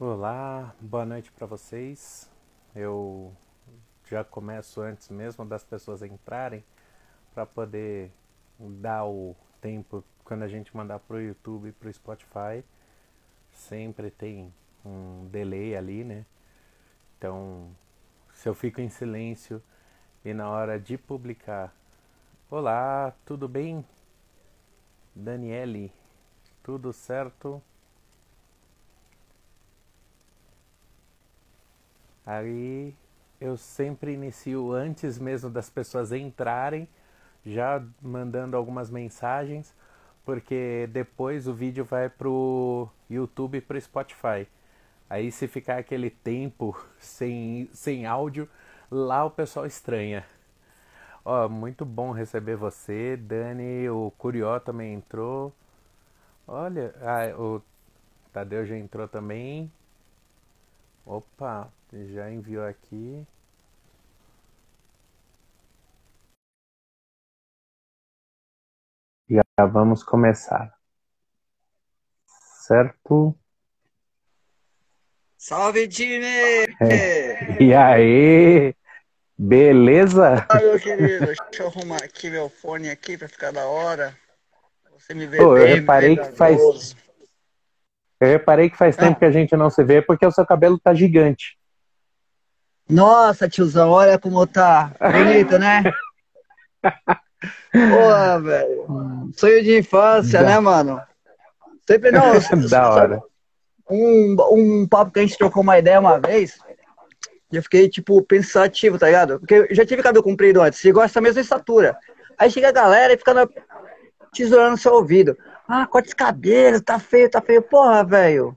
[0.00, 2.28] Olá, boa noite para vocês.
[2.74, 3.32] Eu
[4.10, 6.64] já começo antes mesmo das pessoas entrarem
[7.32, 8.10] para poder
[8.58, 12.64] dar o tempo quando a gente mandar pro YouTube e pro Spotify.
[13.52, 14.52] Sempre tem
[14.84, 16.26] um delay ali, né?
[17.16, 17.70] Então,
[18.32, 19.62] se eu fico em silêncio
[20.24, 21.72] e na hora de publicar,
[22.50, 23.86] olá, tudo bem?
[25.14, 25.92] Daniele,
[26.64, 27.62] tudo certo?
[32.26, 32.94] Aí
[33.40, 36.88] eu sempre inicio antes mesmo das pessoas entrarem,
[37.44, 39.74] já mandando algumas mensagens,
[40.24, 44.48] porque depois o vídeo vai pro YouTube e pro Spotify.
[45.08, 48.48] Aí se ficar aquele tempo sem, sem áudio,
[48.90, 50.24] lá o pessoal estranha.
[51.24, 55.52] Ó, muito bom receber você, Dani, o Curió também entrou.
[56.46, 57.62] Olha, ah, o
[58.32, 59.70] Tadeu já entrou também.
[61.06, 63.24] Opa, já enviou aqui.
[69.28, 70.76] Já vamos começar.
[72.66, 73.36] Certo?
[75.38, 76.26] Salve, time!
[76.80, 77.62] É.
[77.62, 78.74] E aí?
[79.38, 80.46] Beleza?
[80.48, 84.16] Ah, meu querido, deixa eu arrumar aqui meu fone aqui pra ficar da hora.
[84.92, 86.96] Você me vê Pô, eu bem, reparei que faz-.
[88.20, 90.78] Eu reparei que faz tempo que a gente não se vê porque o seu cabelo
[90.78, 91.58] tá gigante.
[92.88, 94.92] Nossa, tiozão, olha como tá.
[95.00, 95.82] Bonito, né?
[97.72, 99.30] Porra, velho.
[99.34, 101.00] Sonho de infância, Da- né, mano?
[101.86, 102.32] Sempre não.
[102.68, 103.22] da hora.
[103.90, 106.58] Um, um papo que a gente trocou uma ideia uma vez.
[107.52, 109.38] E eu fiquei, tipo, pensativo, tá ligado?
[109.38, 111.96] Porque eu já tive cabelo comprido antes, e gosta da mesma estatura.
[112.38, 113.46] Aí chega a galera e fica na...
[114.32, 115.36] tesourando seu ouvido.
[115.68, 117.62] Ah, corta esse cabelo, tá feio, tá feio.
[117.62, 118.56] Porra, velho.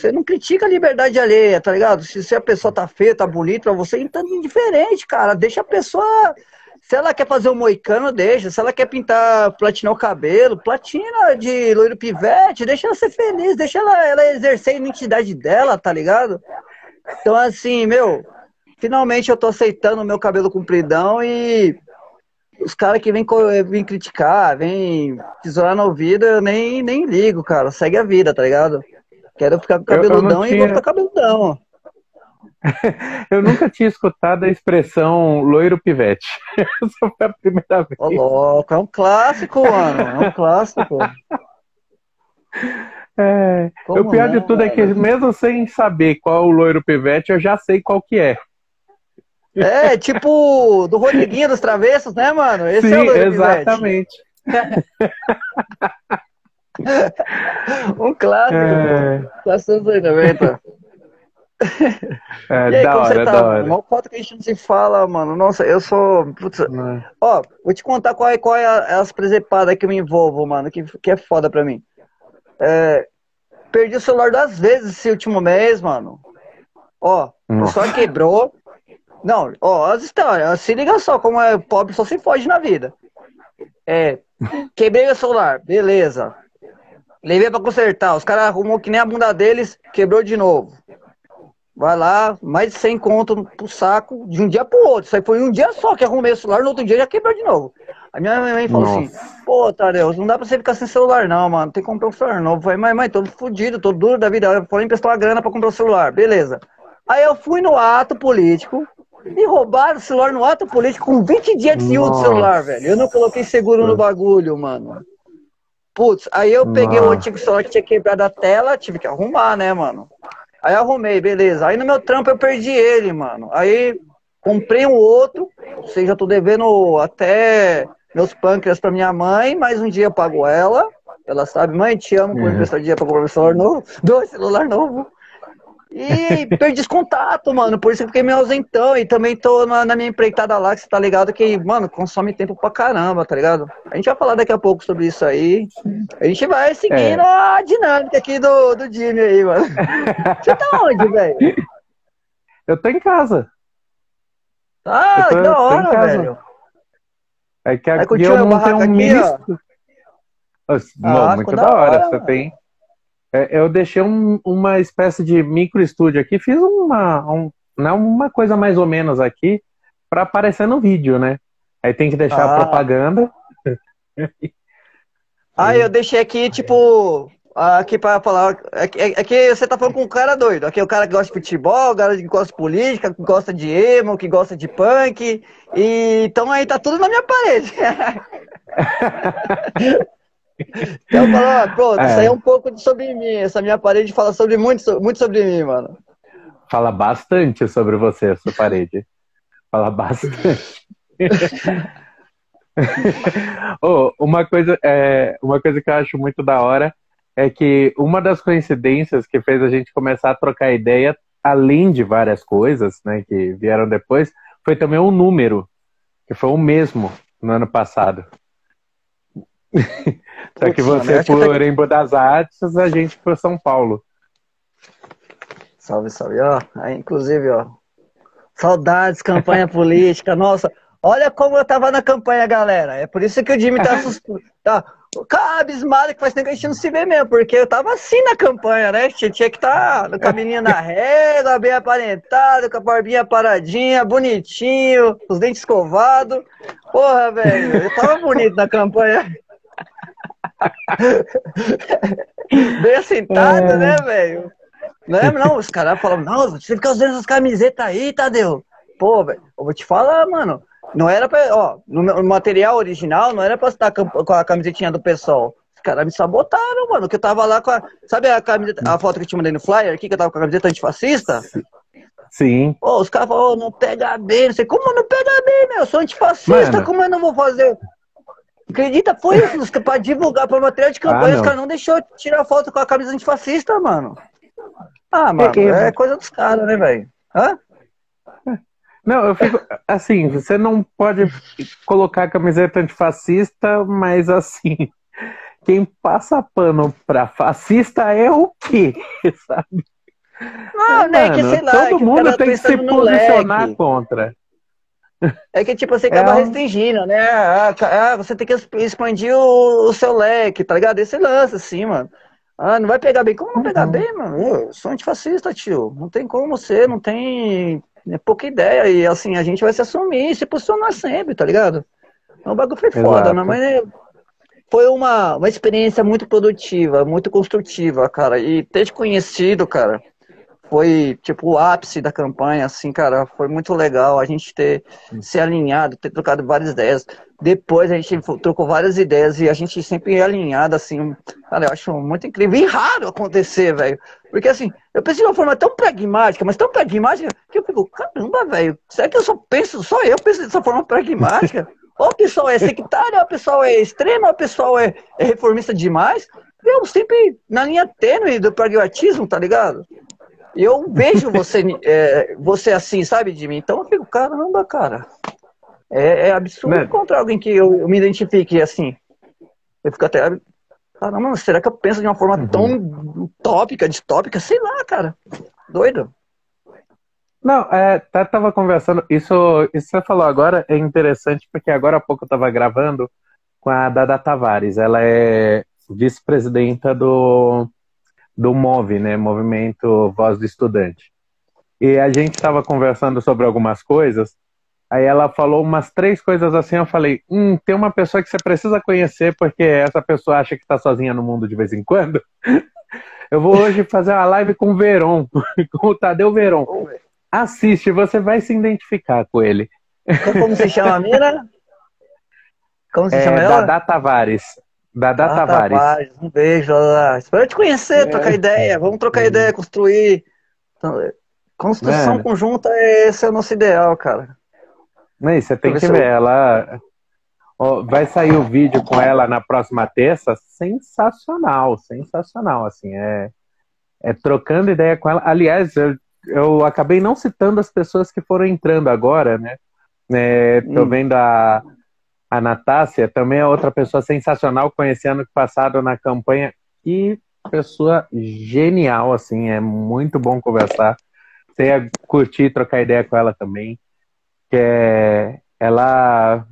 [0.00, 2.02] Você não critica a liberdade alheia, tá ligado?
[2.02, 5.34] Se, se a pessoa tá feia, tá bonita, você então é indiferente, cara.
[5.34, 6.34] Deixa a pessoa.
[6.80, 8.50] Se ela quer fazer um moicano, deixa.
[8.50, 13.56] Se ela quer pintar, platinar o cabelo, platina de loiro pivete, deixa ela ser feliz,
[13.56, 16.40] deixa ela, ela exercer a identidade dela, tá ligado?
[17.20, 18.24] Então, assim, meu,
[18.78, 21.78] finalmente eu tô aceitando o meu cabelo compridão e
[22.58, 23.26] os caras que vêm
[23.66, 27.70] vem criticar, vêm tesourar no ouvido, eu nem, nem ligo, cara.
[27.70, 28.82] Segue a vida, tá ligado?
[29.40, 31.58] Quero ficar com Eu- eu não cabeludão e tinha- vou ficar cabeludão.
[33.30, 36.26] Eu nunca tinha escutado a expressão loiro pivete.
[36.60, 37.98] Essa foi a primeira vez.
[37.98, 40.00] Ô, louco, é um clássico, mano.
[40.24, 40.98] É um clássico.
[43.18, 44.94] É, Como o pior não, de tudo é que velho?
[44.98, 48.36] mesmo sem saber qual o loiro pivete, eu já sei qual que é.
[49.56, 52.68] É, tipo do Rodriguinho dos Travessos, né, mano?
[52.68, 53.60] Esse Sim, é o loiro pivete.
[53.62, 54.16] exatamente.
[57.98, 59.28] Um clássico, É.
[59.42, 60.60] Clássico dos anos 90.
[62.50, 63.44] é, E aí, da como hora, você da tá?
[63.46, 63.64] hora.
[63.64, 65.36] Mal foto que a gente não se fala, mano.
[65.36, 66.32] Nossa, eu sou.
[66.34, 67.04] Putz, Né?
[67.20, 70.46] Ó, vou te contar qual é, qual é a- as presepadas que eu me envolvo,
[70.46, 71.82] mano, que, que é foda pra mim.
[72.58, 73.06] É,
[73.70, 76.20] perdi o celular duas vezes esse último mês, mano.
[77.00, 77.72] Ó, o Nossa.
[77.74, 78.54] celular quebrou.
[79.22, 82.92] Não, ó, as histórias, se liga só, como é pobre, só se foge na vida.
[83.86, 84.18] É,
[84.74, 86.34] quebrei o celular, beleza.
[87.22, 90.72] Levei pra consertar, os caras arrumou que nem a bunda deles, quebrou de novo.
[91.76, 95.04] Vai lá, mais de 100 conto pro saco, de um dia pro outro.
[95.04, 97.34] Isso aí foi um dia só que arrumei o celular, no outro dia já quebrou
[97.34, 97.72] de novo.
[98.12, 99.00] A minha mãe falou Nossa.
[99.00, 102.08] assim, pô, Tadeu, não dá pra você ficar sem celular não, mano, tem que comprar
[102.08, 102.56] um celular novo.
[102.56, 104.46] Eu falei, mãe, mãe, tô fudido, tô duro da vida.
[104.48, 106.58] Eu falei, emprestar uma grana pra comprar o celular, beleza.
[107.08, 108.86] Aí eu fui no ato político,
[109.24, 112.86] me roubaram o celular no ato político com 20 dias de uso do celular, velho.
[112.86, 115.04] Eu não coloquei seguro no bagulho, mano.
[115.94, 119.56] Putz, aí eu peguei o antigo celular que tinha quebrado a tela, tive que arrumar,
[119.56, 120.08] né, mano?
[120.62, 121.66] Aí arrumei, beleza.
[121.66, 123.48] Aí no meu trampo eu perdi ele, mano.
[123.52, 123.98] Aí
[124.40, 129.80] comprei um outro, ou seja, já tô devendo até meus pâncreas pra minha mãe, mas
[129.80, 130.88] um dia eu pago ela.
[131.26, 132.54] Ela sabe, mãe, te amo por Uhum.
[132.54, 133.84] emprestar dinheiro pra comprar celular novo.
[134.02, 135.06] Dois celular novo.
[135.92, 137.78] E perdi esse contato, mano.
[137.78, 138.96] Por isso que eu fiquei meio ausentão.
[138.96, 142.32] E também tô na, na minha empreitada lá, que você tá ligado que, mano, consome
[142.32, 143.68] tempo pra caramba, tá ligado?
[143.90, 145.66] A gente vai falar daqui a pouco sobre isso aí.
[146.20, 149.66] A gente vai seguindo a dinâmica aqui do, do Jimmy aí, mano.
[150.40, 151.36] Você tá onde, velho?
[152.68, 153.50] Eu tô em casa.
[154.84, 156.38] Ah, tô- que da hora, velho.
[157.64, 159.18] É que aqui eu montei um aqui, mini.
[159.18, 159.38] ó?
[160.68, 161.90] Nossa, Ah, não, muito da hora.
[161.90, 162.52] hora, Você tem.
[163.32, 168.28] É, eu deixei um- uma espécie de micro estúdio aqui, fiz uma, um, né, uma
[168.28, 169.62] coisa mais ou menos aqui
[170.08, 171.38] para aparecer no vídeo, né?
[171.82, 172.56] Aí tem que deixar Ah.
[172.56, 173.30] a propaganda.
[175.56, 178.56] Ah, eu deixei aqui, tipo, aqui para falar.
[178.72, 180.64] Aqui, aqui você tá falando com um cara doido.
[180.66, 183.22] Aqui é o cara que gosta de futebol, o cara que gosta de política, que
[183.22, 185.42] gosta de emo, que gosta de punk.
[185.76, 187.74] E então aí tá tudo na minha parede.
[190.60, 192.06] então falou, pronto, é.
[192.06, 193.34] isso aí é um pouco sobre mim.
[193.34, 195.96] Essa minha parede fala sobre muito, muito sobre mim, mano.
[196.70, 199.06] Fala bastante sobre você, essa parede.
[199.70, 200.86] Fala bastante.
[203.82, 206.94] oh, uma, coisa, é, uma coisa que eu acho muito da hora
[207.34, 212.04] é que uma das coincidências que fez a gente começar a trocar ideia, além de
[212.04, 214.32] várias coisas né, que vieram depois,
[214.64, 215.68] foi também um número,
[216.26, 217.10] que foi o mesmo
[217.42, 218.24] no ano passado.
[220.58, 224.02] Só que você por Embo das Artes, a gente por São Paulo.
[225.78, 226.40] Salve, salve.
[226.40, 227.66] Ó, aí, inclusive, ó.
[228.54, 230.36] Saudades, campanha política.
[230.36, 230.70] Nossa,
[231.02, 232.96] olha como eu tava na campanha, galera.
[232.96, 234.40] É por isso que o Jimmy tá assustado.
[234.62, 234.84] Tá,
[235.28, 237.92] Cara, abismado que faz tempo que a gente não se vê mesmo, porque eu tava
[237.92, 239.08] assim na campanha, né?
[239.08, 244.04] Tinha, tinha que estar tá no caminho na régua, bem aparentado, com a barbinha paradinha,
[244.04, 246.44] bonitinho, os dentes escovados.
[246.92, 249.34] Porra, velho, eu tava bonito na campanha.
[252.82, 253.76] bem assentado, é.
[253.76, 254.52] né, velho?
[255.06, 258.64] Não não, os caras falam, não, você fica usando essas camisetas aí, Tadeu.
[258.98, 260.62] Pô, velho, eu vou te falar, mano.
[260.94, 261.54] Não era pra.
[261.54, 265.54] Ó, no material original não era pra estar com a camisetinha do pessoal.
[265.74, 267.08] Os caras me sabotaram, mano.
[267.08, 267.82] Que eu tava lá com a.
[268.06, 270.30] Sabe a, camiseta, a foto que eu te mandei no flyer aqui, que eu tava
[270.30, 271.42] com a camiseta antifascista?
[272.30, 272.76] Sim.
[272.80, 274.64] Pô, os caras falaram, oh, não pega bem, não sei.
[274.64, 275.78] Como não pega bem, meu?
[275.78, 276.84] Eu sou antifascista, mano.
[276.84, 277.76] como eu não vou fazer?
[278.70, 282.44] Acredita, foi isso, pra divulgar para material de campanha, ah, os caras não deixou tirar
[282.44, 284.16] foto com a camisa antifascista, mano.
[285.10, 287.08] Ah, mano, é coisa dos caras, né, velho?
[287.34, 287.58] Hã?
[289.04, 289.60] Não, eu fico.
[289.88, 291.24] Assim, você não pode
[291.86, 294.76] colocar a camiseta antifascista, mas assim.
[295.64, 298.94] Quem passa pano pra fascista é o quê?
[299.46, 299.84] Sabe?
[300.74, 301.72] Não, né, que sei lá.
[301.72, 303.76] Todo mundo tem que se posicionar leque.
[303.76, 304.34] contra.
[305.52, 307.20] É que, tipo, você acaba é restringindo, né?
[307.20, 310.98] Ah, ah, você tem que expandir o, seu leque, tá ligado?
[310.98, 312.10] Esse lance, assim, mano.
[312.56, 313.34] Ah, não vai pegar bem.
[313.34, 313.92] Como não pegar uhum.
[313.92, 314.42] bem, mano?
[314.42, 315.94] Eu sou antifascista, tio.
[315.98, 318.88] Não tem como ser, não tem é pouca ideia.
[318.88, 321.84] E assim, a gente vai se assumir e se posicionar sempre, tá ligado?
[322.44, 323.42] O bagulho foi foda, né?
[323.42, 323.82] Mas
[324.70, 328.38] foi uma, uma experiência muito produtiva, muito construtiva, cara.
[328.38, 330.02] E ter te conhecido, cara,
[330.70, 334.84] foi tipo o ápice da campanha, assim, cara, foi muito legal a gente ter
[335.20, 337.04] se alinhado, ter trocado várias ideias.
[337.42, 341.16] Depois a gente trocou várias ideias e a gente sempre alinhado, assim,
[341.48, 343.98] cara, eu acho muito incrível e raro acontecer, velho.
[344.30, 347.90] Porque assim, eu pensei de uma forma tão pragmática, mas tão pragmática, que eu fico,
[347.90, 351.66] caramba, velho, será que eu só penso, só eu penso dessa forma pragmática?
[352.00, 355.24] ou o pessoal é sectário, ou o pessoal é extremo, ou o pessoal é, é
[355.24, 356.26] reformista demais.
[356.64, 359.86] Eu sempre na linha tênue do pragmatismo, tá ligado?
[360.54, 363.56] Eu vejo você, é, você assim, sabe, de mim.
[363.56, 365.06] Então eu fico, caramba, cara.
[365.90, 366.84] É, é absurdo né?
[366.84, 368.96] encontrar alguém que eu, eu, me identifique assim.
[369.82, 370.20] Eu fico até.
[370.98, 372.48] Caramba, será que eu penso de uma forma uhum.
[372.48, 374.38] tão utópica, distópica?
[374.38, 375.16] Sei lá, cara.
[375.68, 376.12] Doido.
[377.42, 379.04] Não, é, tá, tava conversando.
[379.08, 379.34] Isso,
[379.72, 383.10] isso que você falou agora é interessante, porque agora há pouco eu tava gravando
[383.58, 384.76] com a Dada Tavares.
[384.76, 387.66] Ela é vice-presidenta do,
[388.36, 389.16] do MOVE, né?
[389.16, 391.12] Movimento Voz do Estudante.
[391.80, 394.36] E a gente estava conversando sobre algumas coisas.
[394.90, 396.76] Aí ela falou umas três coisas assim.
[396.76, 400.62] Eu falei: hum, tem uma pessoa que você precisa conhecer, porque essa pessoa acha que
[400.62, 402.20] está sozinha no mundo de vez em quando.
[403.30, 405.28] Eu vou hoje fazer uma live com o Veron,
[405.70, 406.66] com o Tadeu Veron.
[407.30, 409.70] Assiste, você vai se identificar com ele.
[410.40, 411.48] Como se chama a mina?
[412.92, 413.60] Como se é, chama ela?
[413.60, 414.42] Dada Tavares.
[414.94, 415.78] Dadá ah, Tavares.
[415.78, 416.12] Tavares.
[416.20, 417.18] Um beijo, lá.
[417.18, 418.06] Espero te conhecer, é.
[418.06, 418.78] trocar ideia.
[418.78, 419.26] Vamos trocar é.
[419.26, 420.24] ideia, construir.
[420.76, 420.98] Então,
[421.56, 422.24] construção Mano.
[422.24, 422.68] conjunta,
[423.06, 424.36] esse é o nosso ideal, cara.
[425.20, 426.02] Não, você tem que ver.
[426.02, 426.04] Eu...
[426.04, 426.80] Ela.
[427.84, 430.34] vai sair o vídeo com ela na próxima terça.
[430.48, 432.66] Sensacional, sensacional.
[432.66, 433.30] Assim, é,
[434.02, 435.22] é trocando ideia com ela.
[435.24, 435.94] Aliás, eu,
[436.26, 439.56] eu acabei não citando as pessoas que foram entrando agora, né?
[440.12, 440.88] É, tô hum.
[440.88, 441.62] vendo a
[442.30, 446.54] a Natácia também é outra pessoa sensacional, conheci ano passado na campanha.
[446.86, 447.18] E
[447.50, 450.96] pessoa genial, assim, é muito bom conversar.
[451.48, 453.78] Você ia curtir, trocar ideia com ela também.
[454.48, 456.46] Que é, ela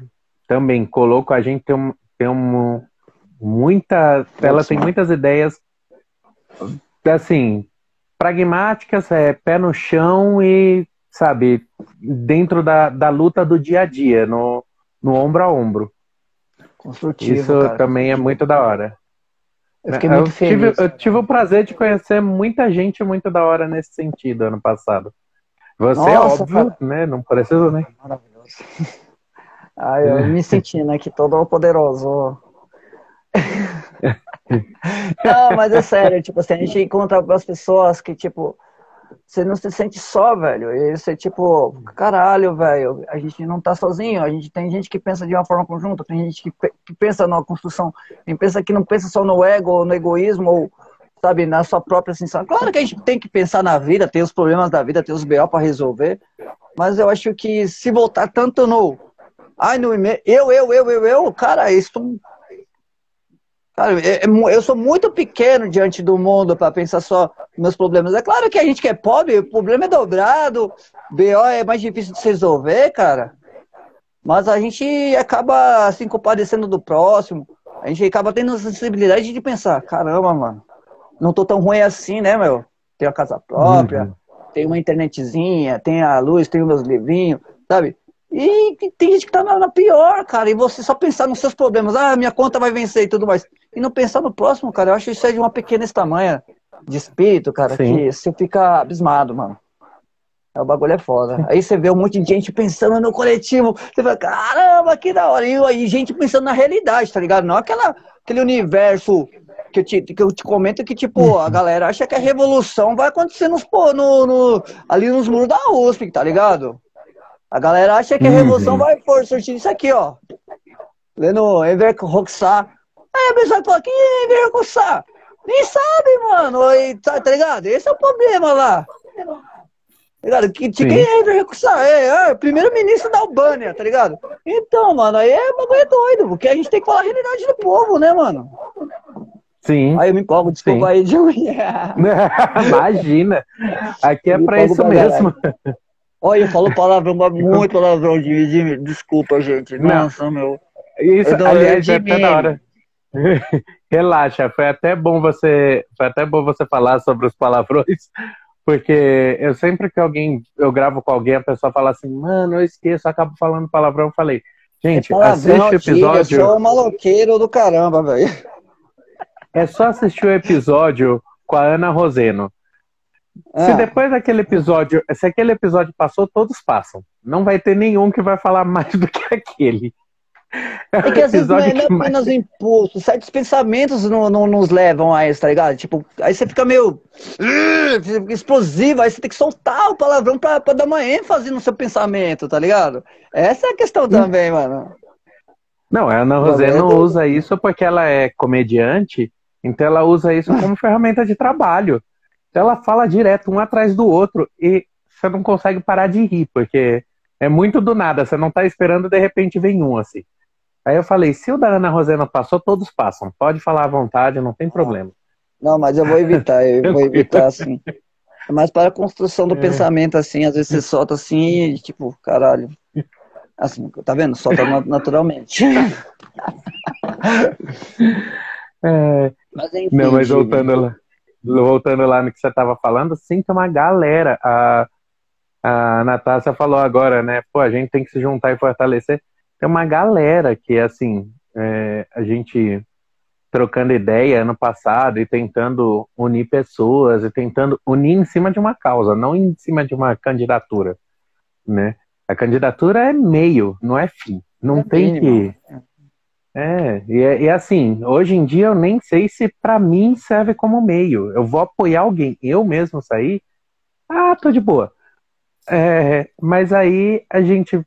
[0.49, 2.83] também colou com a gente, tem, um, tem um,
[3.41, 4.27] muita.
[4.43, 5.61] Ela tem muitas ideias,
[7.05, 7.69] assim,
[8.19, 11.65] pragmáticas, é pé no chão e, sabe,
[12.01, 14.27] dentro da, da luta do dia a dia.
[14.27, 14.65] No,
[15.03, 15.93] no ombro a ombro.
[16.77, 17.41] Construtivo.
[17.41, 17.77] Isso cara.
[17.77, 18.97] também é muito da hora.
[19.85, 20.77] Eu fiquei muito eu feliz.
[20.77, 24.61] Tive, eu tive o prazer de conhecer muita gente muito da hora nesse sentido ano
[24.61, 25.13] passado.
[25.79, 27.07] Você, Nossa, óbvio, né?
[27.07, 27.87] Não precisa, né?
[28.03, 28.49] Maravilhoso.
[29.77, 32.37] Ai, eu me sentindo aqui todo poderoso.
[35.25, 38.59] Não, mas é sério, tipo assim, a gente encontra as pessoas que, tipo,
[39.27, 40.73] você não se sente só, velho.
[40.73, 44.23] E você, tipo, caralho, velho, a gente não tá sozinho.
[44.23, 46.53] A gente tem gente que pensa de uma forma conjunta, tem gente que,
[46.85, 47.93] que pensa na construção,
[48.25, 50.73] tem pensa que não pensa só no ego, ou no egoísmo, ou,
[51.23, 52.47] sabe, na sua própria sensação.
[52.47, 55.15] Claro que a gente tem que pensar na vida, tem os problemas da vida, tem
[55.15, 56.21] os BO para resolver,
[56.77, 58.99] mas eu acho que se voltar tanto no.
[59.59, 62.19] Ai, no eu, eu, eu, eu, eu, cara, isso
[64.51, 68.15] eu sou muito pequeno diante do mundo para pensar só meus problemas.
[68.15, 70.73] É claro que a gente que é pobre, o problema é dobrado,
[71.11, 73.35] BO é mais difícil de se resolver, cara.
[74.25, 74.85] Mas a gente
[75.17, 77.47] acaba se compadecendo do próximo.
[77.83, 80.63] A gente acaba tendo a sensibilidade de pensar, caramba, mano,
[81.21, 82.65] não tô tão ruim assim, né, meu?
[82.97, 84.13] Tenho a casa própria, uhum.
[84.53, 87.97] tenho uma internetzinha, tenho a luz, tenho meus livrinhos, sabe?
[88.31, 91.97] E tem gente que tá na, pior, cara, e você só pensar nos seus problemas,
[91.97, 94.95] ah, minha conta vai vencer e tudo mais, e não pensar no próximo, cara, eu
[94.95, 96.43] acho isso é de uma pequena tamanha
[96.87, 97.97] de espírito, cara, Sim.
[97.97, 99.59] que você fica abismado, mano.
[100.57, 101.47] O bagulho é foda.
[101.49, 105.29] Aí você vê um monte de gente pensando no coletivo, você fala, caramba, que da
[105.29, 105.47] hora.
[105.47, 107.45] E aí gente pensando na realidade, tá ligado?
[107.45, 107.95] Não aquela,
[108.25, 109.29] aquele universo
[109.73, 112.97] que eu, te, que eu te comento que, tipo, a galera acha que a revolução
[112.97, 116.81] vai acontecer nos, no, no, ali nos muros da USP, tá ligado?
[117.51, 118.81] A galera acha que a revolução uhum.
[118.81, 120.15] vai por surtir isso aqui, ó.
[121.17, 122.78] Lendo Enver Roxar.
[123.15, 125.05] Aí a pessoa fala, quem é Enver Roxar?
[125.47, 126.73] Nem sabe, mano.
[126.73, 127.67] E, tá, tá, ligado?
[127.67, 128.87] Esse é o problema lá.
[130.21, 130.53] Tá ligado?
[130.53, 131.79] Que, quem é Enver Roxar?
[131.81, 134.19] É, é primeiro-ministro da Albânia, tá ligado?
[134.45, 137.47] Então, mano, aí é bagulho é doido, porque a gente tem que falar a realidade
[137.47, 138.51] do povo, né, mano?
[139.63, 139.99] Sim.
[139.99, 140.93] Aí eu me empolgo, desculpa Sim.
[140.93, 141.15] aí de
[142.69, 143.45] Imagina.
[144.03, 145.35] Aqui é pra isso mesmo.
[146.21, 148.79] Olha, eu falo palavrão, muito palavrão, Jimmy.
[148.79, 149.79] Desculpa, gente.
[149.79, 150.31] Nossa, não.
[150.31, 150.61] meu.
[150.99, 152.61] Isso, aliás, é até da hora.
[153.91, 158.11] Relaxa, foi até bom você, foi até bom você falar sobre os palavrões,
[158.65, 162.63] porque eu sempre que alguém, eu gravo com alguém, a pessoa fala assim, mano, eu
[162.63, 164.43] esqueço, eu acabo falando palavrão, eu falei,
[164.83, 166.41] gente, é assiste o episódio.
[166.41, 168.29] Eu sou um maloqueiro do caramba, velho.
[169.55, 172.53] É só assistir o episódio com a Ana Roseno.
[173.57, 173.75] Se ah.
[173.75, 177.03] depois daquele episódio, se aquele episódio passou, todos passam.
[177.25, 179.95] Não vai ter nenhum que vai falar mais do que aquele.
[180.53, 184.31] É, é que às vezes não é, não é apenas o impulso, certos pensamentos não,
[184.31, 185.77] não nos levam a isso, tá ligado?
[185.77, 187.01] Tipo, aí você fica meio
[188.29, 191.75] explosivo, aí você tem que soltar o palavrão pra, pra dar uma ênfase no seu
[191.75, 193.05] pensamento, tá ligado?
[193.33, 194.09] Essa é a questão hum.
[194.09, 194.95] também, mano.
[195.91, 200.55] Não, a Ana Rosé não usa isso porque ela é comediante, então ela usa isso
[200.59, 202.03] como ferramenta de trabalho.
[202.51, 206.49] Então ela fala direto, um atrás do outro, e você não consegue parar de rir,
[206.53, 207.05] porque
[207.41, 210.25] é muito do nada, você não tá esperando, de repente vem um assim.
[210.89, 213.31] Aí eu falei, se o da Ana Rosena passou, todos passam.
[213.39, 215.11] Pode falar à vontade, não tem problema.
[215.61, 217.81] Não, mas eu vou evitar, eu vou evitar assim.
[218.49, 219.61] É mais para a construção do é.
[219.61, 222.71] pensamento, assim, às vezes você solta assim, e, tipo, caralho.
[223.59, 224.35] Assim, tá vendo?
[224.35, 225.65] Solta naturalmente.
[228.81, 229.33] É...
[229.53, 230.95] Mas enfim, não, mas voltando lá
[231.43, 234.39] voltando lá no que você estava falando, sim, tem uma galera.
[234.43, 234.87] A,
[235.63, 237.43] a Natácia falou agora, né?
[237.53, 239.21] Pô, a gente tem que se juntar e fortalecer.
[239.59, 242.83] Tem uma galera que, assim, é, a gente
[243.51, 248.75] trocando ideia ano passado e tentando unir pessoas e tentando unir em cima de uma
[248.75, 250.97] causa, não em cima de uma candidatura,
[251.67, 251.97] né?
[252.27, 254.43] A candidatura é meio, não é fim.
[254.61, 255.53] Não é tem mínimo.
[255.53, 255.59] que
[256.55, 260.55] é, e, é, e assim, hoje em dia eu nem sei se para mim serve
[260.55, 261.31] como meio.
[261.33, 263.41] Eu vou apoiar alguém, eu mesmo sair,
[264.09, 264.93] ah, tô de boa.
[265.71, 267.81] É, mas aí a gente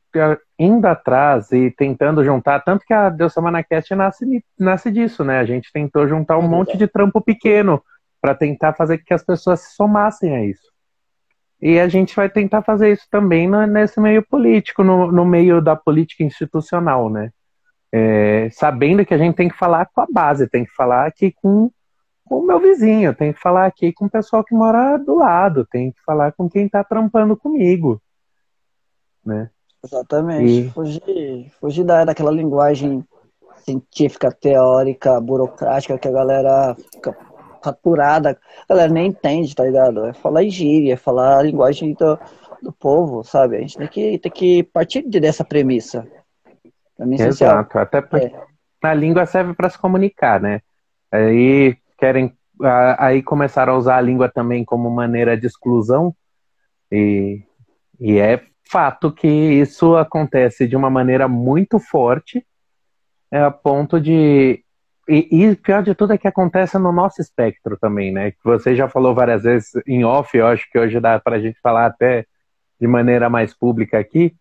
[0.62, 5.38] indo atrás e tentando juntar, tanto que a Deus Semana Cast nasce, nasce disso, né?
[5.38, 7.82] A gente tentou juntar um monte de trampo pequeno
[8.20, 10.72] para tentar fazer que as pessoas se somassem a isso.
[11.60, 15.76] E a gente vai tentar fazer isso também nesse meio político, no, no meio da
[15.76, 17.30] política institucional, né?
[17.92, 21.30] é, sabendo que a gente tem que falar com a base, tem que falar aqui
[21.30, 21.70] com,
[22.24, 25.66] com o meu vizinho, tem que falar aqui com o pessoal que mora do lado,
[25.66, 28.02] tem que falar com quem está trampando comigo,
[29.24, 29.50] né?
[29.84, 30.66] Exatamente.
[30.66, 30.70] E...
[30.70, 33.04] Fugir, fugir da, daquela linguagem
[33.64, 37.16] científica, teórica, burocrática que a galera fica
[37.62, 40.06] faturada, a galera nem entende, tá ligado?
[40.06, 42.18] É falar gíria, é falar a linguagem do,
[42.60, 43.56] do povo, sabe?
[43.56, 46.06] A gente tem que, tem que partir dessa premissa.
[46.98, 48.42] Exato, até porque é.
[48.82, 50.60] a língua serve para se comunicar, né?
[51.10, 52.36] Aí querem
[52.98, 56.14] aí começaram a usar a língua também como maneira de exclusão
[56.90, 57.42] e,
[57.98, 62.44] e é fato que isso acontece de uma maneira muito forte
[63.30, 64.62] é a ponto de
[65.08, 68.30] e, e pior de tudo é que acontece no nosso espectro também, né?
[68.30, 71.40] Que você já falou várias vezes em off, eu acho que hoje dá para a
[71.40, 72.24] gente falar até
[72.80, 74.34] de maneira mais pública aqui,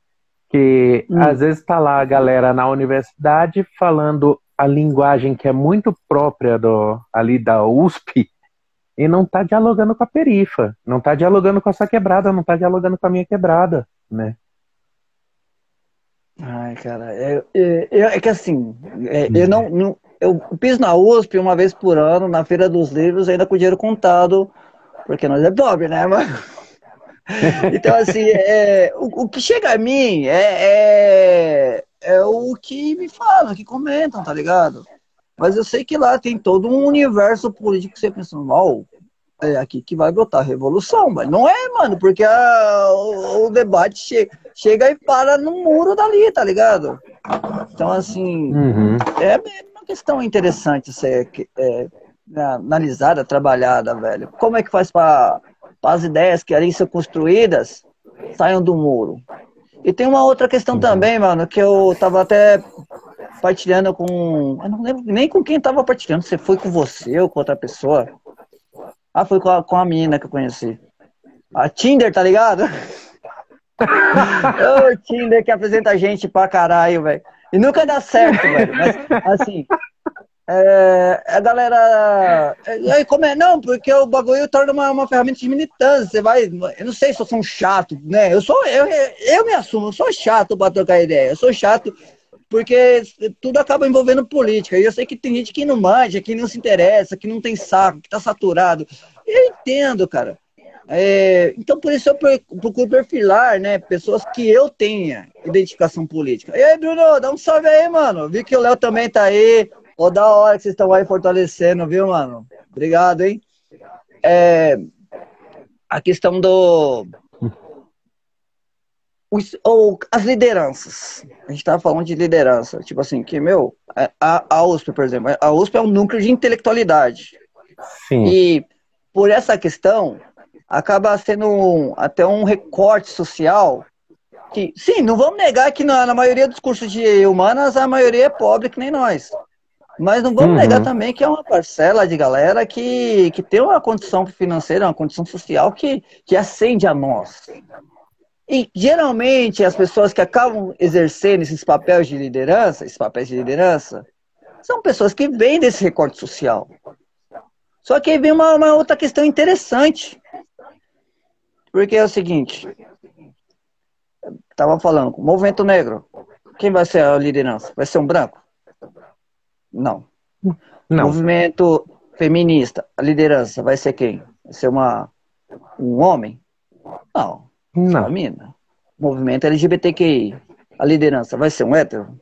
[0.50, 1.20] que hum.
[1.20, 6.60] às vezes está lá a galera na universidade falando a linguagem que é muito própria
[6.60, 8.30] do, ali da USP
[8.98, 12.42] e não está dialogando com a perifa, não está dialogando com a sua quebrada, não
[12.42, 14.36] está dialogando com a minha quebrada, né?
[16.40, 18.76] Ai, cara, é, é, é, é que assim,
[19.08, 22.90] é, eu não, não, eu piso na USP uma vez por ano, na Feira dos
[22.92, 24.52] Livros, ainda com dinheiro contado,
[25.06, 26.30] porque nós é pobre, né, mano?
[27.74, 33.08] Então, assim, é, o, o, que chega a mim é, é, é, o que me
[33.08, 34.84] falam, que comentam, tá ligado?
[35.38, 38.40] Mas eu sei que lá tem todo um universo político que você pensa, é
[39.60, 44.00] aqui que vai brotar a revolução, mas não é, mano, porque a, o, o, debate
[44.00, 47.00] che, chega e para no muro dali, tá ligado?
[47.72, 48.98] Então, assim, uhum.
[49.20, 49.38] é
[49.76, 51.88] uma questão interessante ser é,
[52.36, 54.30] analisada, trabalhada, velho.
[54.40, 55.42] Como é que faz para
[55.84, 57.84] as ideias que ali são construídas
[58.38, 59.18] saiam do muro?
[59.84, 60.82] E tem uma outra questão uhum.
[60.82, 62.64] também, mano, que eu tava até
[63.42, 64.60] partilhando com.
[64.64, 67.56] Eu não lembro nem com quem tava partilhando, se foi com você ou com outra
[67.56, 68.08] pessoa.
[69.14, 70.80] Ah, foi com a, com a menina que eu conheci.
[71.54, 72.64] A Tinder, tá ligado?
[73.80, 77.22] o Tinder que apresenta a gente pra caralho, velho.
[77.52, 78.74] E nunca dá certo, velho.
[78.74, 79.66] Mas, assim,
[80.50, 82.56] é, a galera.
[82.80, 83.36] E aí, como é?
[83.36, 86.10] Não, porque o bagulho torna uma, uma ferramenta de militância.
[86.10, 86.46] Você vai.
[86.46, 88.34] Eu não sei se eu sou um chato, né?
[88.34, 88.66] Eu sou.
[88.66, 91.30] Eu, eu me assumo, eu sou chato pra trocar ideia.
[91.30, 91.94] Eu sou chato
[92.52, 93.02] porque
[93.40, 94.78] tudo acaba envolvendo política.
[94.78, 97.40] E eu sei que tem gente que não manja, que não se interessa, que não
[97.40, 98.86] tem saco, que tá saturado.
[99.26, 100.38] Eu entendo, cara.
[100.86, 102.16] É, então, por isso eu
[102.60, 106.58] procuro perfilar, né, pessoas que eu tenha identificação política.
[106.58, 108.28] E aí, Bruno, dá um salve aí, mano.
[108.28, 109.72] Vi que o Léo também tá aí.
[109.98, 112.46] Ó, da hora que vocês estão aí fortalecendo, viu, mano?
[112.70, 113.40] Obrigado, hein?
[114.22, 114.78] É,
[115.90, 117.08] a questão do
[119.32, 121.26] os, ou as lideranças.
[121.48, 122.82] A gente estava falando de liderança.
[122.82, 123.74] Tipo assim, que, meu,
[124.20, 127.40] a, a USP, por exemplo, a USP é um núcleo de intelectualidade.
[128.10, 128.26] Sim.
[128.26, 128.66] E
[129.14, 130.20] por essa questão,
[130.68, 133.86] acaba sendo um, até um recorte social
[134.54, 138.26] que, sim, não vamos negar que na, na, maioria dos cursos de humanas a maioria
[138.26, 139.32] é pobre que nem nós.
[139.98, 140.62] Mas não vamos uhum.
[140.62, 144.94] negar também que é uma parcela de galera que, que tem uma condição financeira, uma
[144.94, 147.50] condição social que, que acende a nós.
[148.52, 154.06] E geralmente as pessoas que acabam exercendo esses papéis de liderança, esses papéis de liderança,
[154.62, 156.70] são pessoas que vêm desse recorte social.
[157.82, 160.22] Só que aí vem uma, uma outra questão interessante.
[161.72, 162.68] Porque é o seguinte,
[164.50, 166.06] estava falando, movimento negro,
[166.60, 167.72] quem vai ser a liderança?
[167.74, 168.38] Vai ser um branco?
[169.72, 170.06] Não.
[170.90, 171.06] Não.
[171.06, 171.88] Movimento
[172.18, 174.22] feminista, a liderança vai ser quem?
[174.44, 175.10] Vai ser uma,
[175.80, 176.38] um homem?
[177.16, 177.50] Não.
[177.76, 178.10] Não.
[178.10, 178.54] mina.
[179.00, 180.36] Movimento LGBTQI.
[180.78, 182.18] A liderança vai ser um hétero?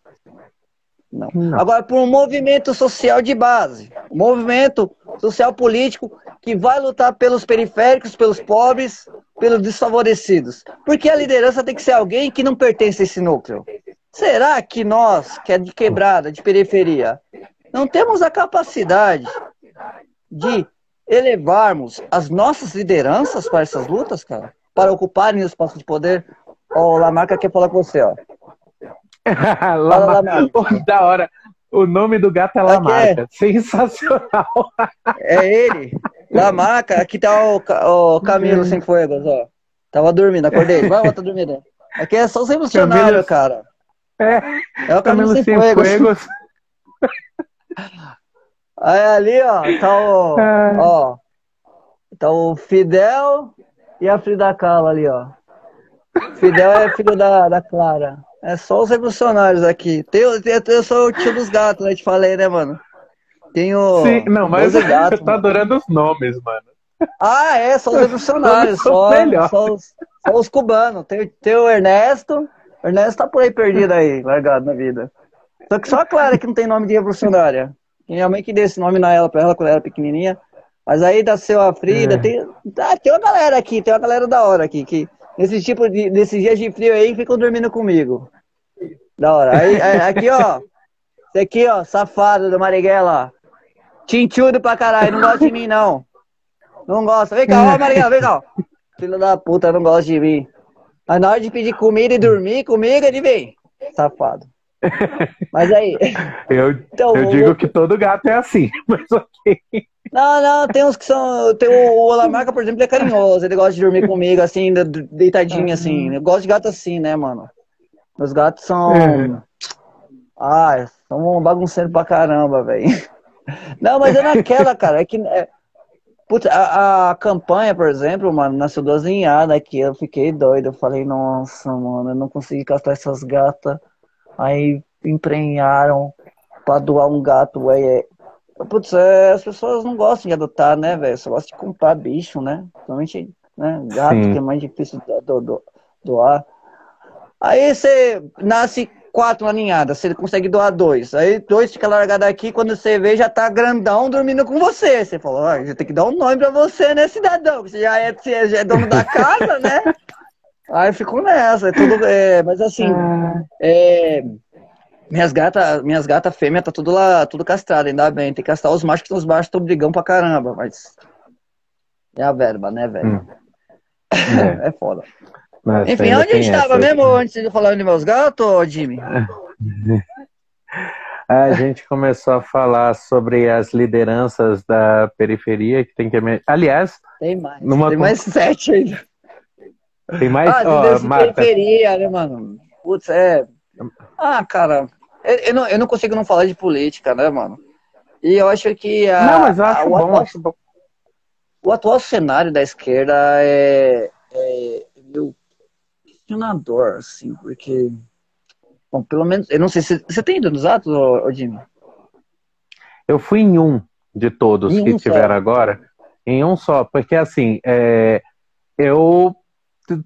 [1.12, 1.30] Não.
[1.34, 1.60] Não.
[1.60, 7.46] Agora, por um movimento social de base, um movimento social político que vai lutar pelos
[7.46, 9.10] periféricos, pelos pobres,
[9.40, 10.64] pelos desfavorecidos.
[10.86, 13.66] Porque a liderança tem que ser alguém que não pertence a esse núcleo.
[14.12, 17.20] Será que nós, que é de quebrada, de periferia,
[17.74, 19.26] não temos a capacidade
[20.30, 20.66] de
[21.08, 24.54] elevarmos as nossas lideranças para essas lutas, cara?
[24.80, 26.26] Para ocuparem o espaço de poder.
[26.74, 28.16] Ó, o Lamarca quer falar com você, ó.
[29.76, 30.24] Lamar...
[30.24, 30.84] Lamarca.
[30.86, 31.30] Da hora.
[31.70, 33.24] O nome do gato é Lamarca.
[33.24, 33.28] É.
[33.30, 34.72] Sensacional.
[35.20, 35.92] É ele.
[36.32, 36.96] Lamarca.
[37.02, 37.58] Aqui tá o,
[38.16, 39.48] o Camilo sem fuegos, ó.
[39.92, 40.88] Tava dormindo, acordei.
[40.88, 41.62] Vai, volta dormindo.
[41.96, 43.26] Aqui é só os revolucionários, Camilo...
[43.26, 43.64] cara.
[44.18, 45.90] É, é o Camilo, Camilo sem, sem fuegos.
[45.90, 46.28] fuegos.
[48.82, 50.40] Aí ali, ó, tá o.
[50.40, 50.78] É.
[50.80, 51.18] Ó.
[52.18, 53.54] Tá o Fidel,
[54.02, 55.28] e a Frida Kahlo ali, ó.
[56.36, 58.18] Fidel é filho da, da Clara.
[58.42, 60.04] É só os revolucionários aqui.
[60.04, 61.94] Tem, tem, eu sou o tio dos gatos, né?
[61.94, 62.80] Te falei, né, mano?
[63.54, 64.04] Tenho.
[64.04, 64.82] Sim, não, mas você
[65.24, 66.68] tá adorando os nomes, mano.
[67.20, 68.80] Ah, é, são os revolucionários.
[68.82, 69.12] só,
[69.50, 69.94] só, os,
[70.26, 71.06] só os cubanos.
[71.06, 72.48] Tem, tem o Ernesto.
[72.84, 75.12] O Ernesto tá por aí perdido aí, largado na vida.
[75.72, 77.74] Só que só a Clara que não tem nome de revolucionária.
[78.08, 80.38] Minha mãe que deu esse nome na ela pra ela quando ela era pequenininha.
[80.90, 82.18] Mas aí da seu Frida, é.
[82.18, 82.40] tem,
[82.80, 86.10] ah, tem uma galera aqui, tem uma galera da hora aqui, que nesse tipo de,
[86.10, 88.28] nesses dias de frio aí ficam dormindo comigo.
[89.16, 89.56] Da hora.
[89.56, 90.60] Aí, aqui, ó.
[91.28, 93.32] Esse aqui, ó, safado do Marighella.
[94.08, 96.04] Tintudo pra caralho, não gosta de mim, não.
[96.88, 97.36] Não gosta.
[97.36, 98.42] Vem cá, ó, Maria, vem cá.
[99.00, 100.48] Filho da puta, não gosta de mim.
[101.08, 103.56] Mas na hora de pedir comida e dormir comigo, ele vem.
[103.96, 104.48] Safado.
[105.54, 105.96] Mas aí.
[106.50, 109.62] Eu, então, eu digo que todo gato é assim, mas ok.
[110.12, 111.56] Não, não, tem uns que são.
[111.56, 114.74] Tem o, o Olamarca, por exemplo, ele é carinhoso, ele gosta de dormir comigo, assim,
[115.12, 116.14] deitadinho, assim.
[116.14, 117.50] Eu gosto de gato assim, né, mano?
[118.18, 118.94] Meus gatos são.
[118.96, 119.42] É.
[120.40, 122.88] Ai, são bagunceiros pra caramba, velho.
[123.82, 125.02] Não, mas é naquela, cara.
[125.02, 125.18] É que.
[125.18, 125.48] É...
[126.28, 129.80] Putz, a, a, campanha, por exemplo, mano, nasceu duas linhadas aqui.
[129.80, 130.68] Eu fiquei doido.
[130.68, 133.78] Eu falei, nossa, mano, eu não consegui castrar essas gatas.
[134.38, 136.14] Aí emprenharam
[136.66, 138.06] pra doar um gato, velho.
[138.68, 141.18] Putz, é, as pessoas não gostam de adotar, né, velho?
[141.18, 142.66] Só gostam de comprar bicho, né?
[142.74, 144.32] Principalmente né, gato, Sim.
[144.32, 145.64] que é mais difícil do, do,
[146.04, 146.46] doar.
[147.40, 151.14] Aí você nasce quatro na ninhada, você consegue doar dois.
[151.14, 155.04] Aí dois fica largado aqui, quando você vê, já tá grandão dormindo com você.
[155.06, 157.64] Você falou, ah, já tem que dar um nome pra você, né, cidadão?
[157.64, 159.82] Você já é, você já é dono da casa, né?
[160.72, 162.06] Aí eu fico nessa, é tudo.
[162.06, 163.42] É, mas assim, ah.
[163.60, 164.24] é,
[165.10, 168.34] minhas gatas, minhas gatas fêmeas tá tudo lá, tudo castrado, ainda bem.
[168.34, 170.96] Tem que castrar os machos, que os machos estão brigando pra caramba, mas.
[172.18, 173.08] É a verba, né, velho?
[173.08, 173.28] Hum.
[174.12, 174.68] É.
[174.70, 175.04] é foda.
[175.64, 179.00] Mas Enfim, onde a gente tava mesmo antes de falar de meus gatos, Jimmy?
[181.28, 186.18] A gente começou a falar sobre as lideranças da periferia que tem que.
[186.48, 187.62] Aliás, tem mais.
[187.62, 187.90] Numa...
[187.90, 189.00] Tem mais sete ainda.
[190.18, 190.50] Tem mais.
[190.50, 191.34] Ah, oh, Marta.
[191.34, 192.58] periferia, né, mano?
[192.82, 193.46] Putz, é.
[194.18, 194.88] Ah, cara,
[195.48, 197.60] eu não, eu não consigo não falar de política, né, mano?
[198.22, 199.10] E eu acho que.
[199.10, 200.54] A, não, mas eu acho a, bom, atual, acho bom.
[201.64, 205.36] O atual cenário da esquerda é, é meio
[206.04, 207.92] questionador, assim, porque.
[208.92, 209.50] Bom, pelo menos.
[209.50, 210.04] Eu não sei se.
[210.08, 211.60] Você tem ido nos atos, ô, Jimmy?
[213.08, 213.82] Eu fui em um
[214.14, 215.38] de todos em que um tiveram só.
[215.38, 215.90] agora.
[216.26, 218.22] Em um só, porque assim, é,
[218.78, 219.36] eu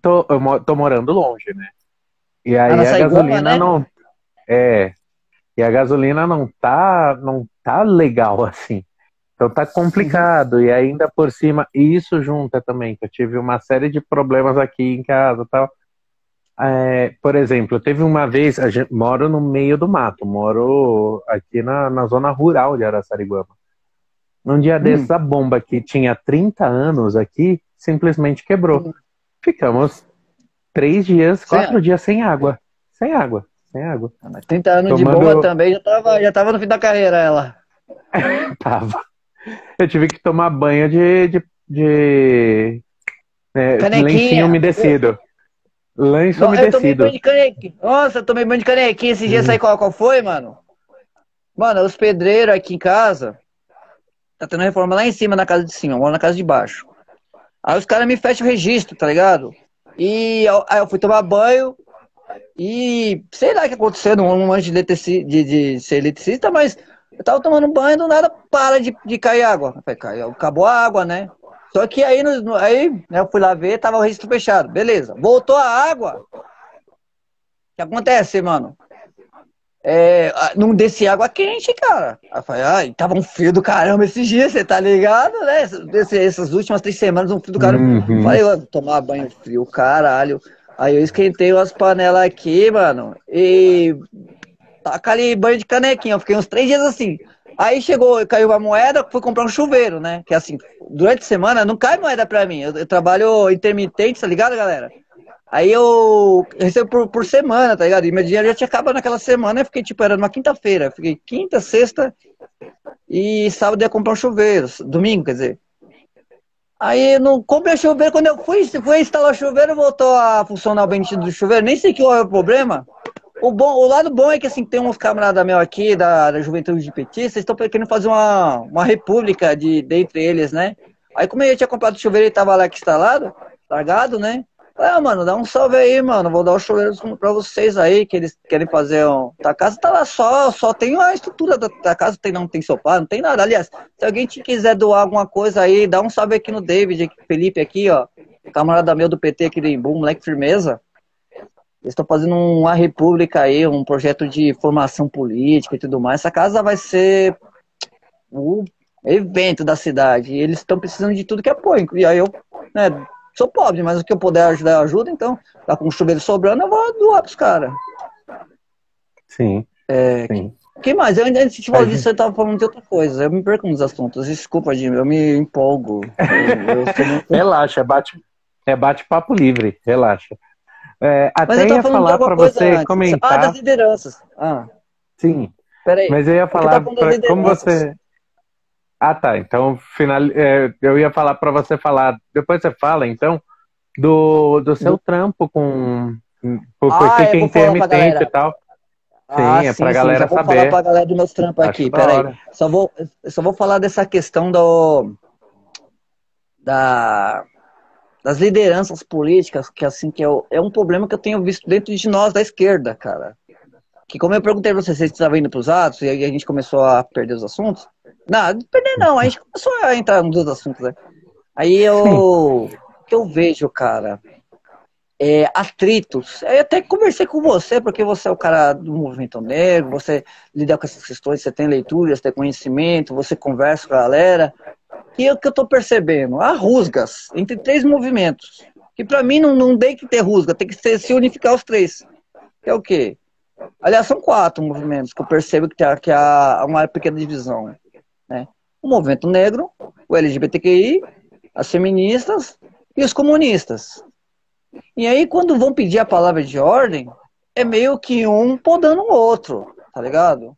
[0.01, 1.67] tô, eu tô morando longe, né?
[2.45, 3.57] E aí a gasolina né?
[3.57, 3.85] não.
[4.47, 4.93] É.
[5.55, 8.83] E a gasolina não tá, não tá legal assim.
[9.35, 10.61] Então tá complicado.
[10.61, 14.57] E ainda por cima, e isso junta também, que eu tive uma série de problemas
[14.57, 15.69] aqui em casa tal.
[16.59, 21.63] É, por exemplo, teve uma vez, a gente moro no meio do mato, moro aqui
[21.63, 23.55] na, na zona rural de Araçariguama.
[24.45, 24.81] Num dia hum.
[24.81, 28.87] desses, a bomba que tinha 30 anos aqui simplesmente quebrou.
[28.87, 28.93] Hum.
[29.43, 30.05] Ficamos
[30.71, 32.59] três dias, quatro dias sem água.
[32.91, 34.13] Sem água, sem água.
[34.21, 35.19] Ah, mas 30 anos Tomando...
[35.19, 37.57] de bomba também já tava, já tava no fim da carreira, ela.
[38.59, 39.03] tava.
[39.79, 42.81] Eu tive que tomar banho de, de, de
[43.53, 45.17] é, lencinho umedecido.
[45.97, 46.67] Lenço umedecido.
[46.67, 47.73] Eu tomei banho de canequinha.
[47.81, 49.57] Nossa, eu tomei banho de canequinha esses dias, hum.
[49.57, 50.57] qual, qual foi, mano?
[51.57, 53.37] Mano, os pedreiros aqui em casa,
[54.37, 56.43] tá tendo reforma lá em cima na casa de cima, eu moro na casa de
[56.43, 56.87] baixo.
[57.61, 59.53] Aí os caras me fecham o registro, tá ligado?
[59.97, 61.75] E aí eu fui tomar banho
[62.57, 66.77] e sei lá o que aconteceu, não manjo de, de, de ser eletricista, mas
[67.17, 69.73] eu tava tomando banho e do nada para de, de cair água.
[69.83, 71.29] Falei, caiu, acabou a água, né?
[71.71, 72.23] Só que aí,
[72.59, 74.69] aí né, eu fui lá ver, tava o registro fechado.
[74.69, 75.15] Beleza.
[75.17, 76.23] Voltou a água.
[76.31, 78.77] O que acontece, mano?
[79.85, 82.17] É, não descia água quente, cara.
[82.31, 85.63] Aí eu falei, ai, tava um frio do caramba esses dias, você tá ligado, né?
[85.93, 87.83] Esse, essas últimas três semanas, um frio do caramba.
[87.83, 88.23] Uhum.
[88.23, 88.41] Falei,
[88.71, 90.39] tomar banho frio, caralho.
[90.77, 93.95] Aí eu esquentei umas panelas aqui, mano, e
[94.83, 96.15] taca ali banho de canequinha.
[96.15, 97.17] Eu fiquei uns três dias assim.
[97.57, 100.23] Aí chegou, caiu a moeda, fui comprar um chuveiro, né?
[100.25, 100.57] Que assim,
[100.89, 102.61] durante a semana não cai moeda pra mim.
[102.61, 104.89] Eu, eu trabalho intermitente, tá ligado, galera?
[105.51, 108.05] Aí eu recebo por, por semana, tá ligado?
[108.05, 109.61] E meu dinheiro já tinha acabado naquela semana.
[109.61, 110.89] Eu fiquei, tipo, era numa quinta-feira.
[110.89, 112.13] Fiquei quinta, sexta
[113.07, 114.67] e sábado ia comprar um chuveiro.
[114.79, 115.59] Domingo, quer dizer.
[116.83, 118.11] Aí não comprei o chuveiro.
[118.11, 121.65] Quando eu fui, fui instalar o chuveiro, voltou a funcionar o bendito do chuveiro.
[121.65, 122.85] Nem sei que é o problema.
[123.41, 126.41] O, bom, o lado bom é que assim, tem uns camaradas meus aqui da, da
[126.41, 130.75] juventude de petistas, estão querendo fazer uma, uma república de, dentre eles, né?
[131.15, 133.33] Aí como eu tinha comprado o chuveiro e tava lá aqui instalado,
[133.69, 134.43] largado, né?
[134.75, 136.31] Ah, mano, dá um salve aí, mano.
[136.31, 139.31] Vou dar os chuveiros pra vocês aí, que eles querem fazer um.
[139.43, 142.61] A casa tá lá só, só tem a estrutura da, da casa, tem, não tem
[142.61, 143.43] sofá, não tem nada.
[143.43, 147.09] Aliás, se alguém te quiser doar alguma coisa aí, dá um salve aqui no David,
[147.27, 148.07] Felipe aqui, ó.
[148.51, 150.81] Camarada meu do PT aqui do Imbu, moleque firmeza.
[151.83, 156.21] Eles estão fazendo uma república aí, um projeto de formação política e tudo mais.
[156.21, 157.37] Essa casa vai ser
[158.31, 158.63] o
[159.05, 160.33] evento da cidade.
[160.33, 161.85] Eles estão precisando de tudo que é apoio.
[161.93, 162.27] E aí eu
[162.73, 162.89] né,
[163.33, 165.09] sou pobre, mas o que eu puder ajudar, eu ajudo.
[165.09, 167.71] Então, tá com o chuveiro sobrando, eu vou doar pros caras.
[169.27, 169.65] Sim.
[169.87, 170.53] É, Sim.
[170.81, 171.17] que mais?
[171.17, 173.23] Eu, antes de falar disso, eu tava falando de outra coisa.
[173.23, 174.27] Eu me perco nos assuntos.
[174.27, 176.01] Desculpa, Jimmy, eu me empolgo.
[176.17, 177.25] Eu, eu muito...
[177.33, 178.23] Relaxa, é bate,
[178.65, 180.37] é bate-papo livre, relaxa.
[181.01, 182.85] É, até ia falar para você antes.
[182.85, 183.33] comentar.
[183.33, 184.21] Ah, das lideranças.
[184.37, 184.67] Ah.
[185.17, 185.51] Sim.
[185.83, 186.07] Peraí.
[186.09, 187.93] Mas eu ia falar, pra, como você.
[189.05, 189.37] Ah, tá.
[189.37, 192.15] Então, final, é, eu ia falar para você falar.
[192.33, 193.41] Depois você fala, então,
[193.97, 196.15] do, do seu trampo com.
[196.79, 198.51] Por, ah, que é intermitente e tal.
[199.35, 200.55] Sim, ah, é sim, pra sim, galera vou saber.
[200.55, 202.33] falar pra galera dos meus trampos aqui, peraí.
[202.53, 202.89] Só vou,
[203.27, 205.13] só vou falar dessa questão do.
[206.59, 207.43] Da,
[208.23, 211.93] das lideranças políticas, que assim, que é, é um problema que eu tenho visto dentro
[211.93, 213.37] de nós da esquerda, cara.
[214.07, 216.45] Que como eu perguntei pra vocês, vocês estavam indo pros atos, e aí a gente
[216.45, 217.85] começou a perder os assuntos.
[218.29, 220.93] Não, perder não, a gente começou a entrar nos assuntos, né?
[221.55, 222.69] Aí eu.
[223.07, 224.19] Que eu vejo, cara,
[225.19, 226.41] é, atritos.
[226.41, 230.77] Eu até conversei com você, porque você é o cara do movimento negro, você lida
[230.77, 234.53] com essas questões, você tem leituras, tem conhecimento, você conversa com a galera.
[235.17, 236.41] E o que eu tô percebendo?
[236.41, 238.65] Há rusgas entre três movimentos.
[238.95, 241.63] Que para mim não, não tem que ter rusga, tem que ser, se unificar os
[241.63, 242.05] três.
[242.61, 243.17] Que é o quê?
[243.81, 247.73] Aliás, são quatro movimentos que eu percebo que, tem, que há uma pequena divisão.
[248.27, 248.47] Né?
[248.81, 249.69] O movimento negro,
[250.07, 251.01] o LGBTQI,
[251.53, 252.57] as feministas
[252.95, 254.03] e os comunistas.
[254.97, 257.09] E aí, quando vão pedir a palavra de ordem,
[257.55, 260.57] é meio que um podando o outro, tá ligado?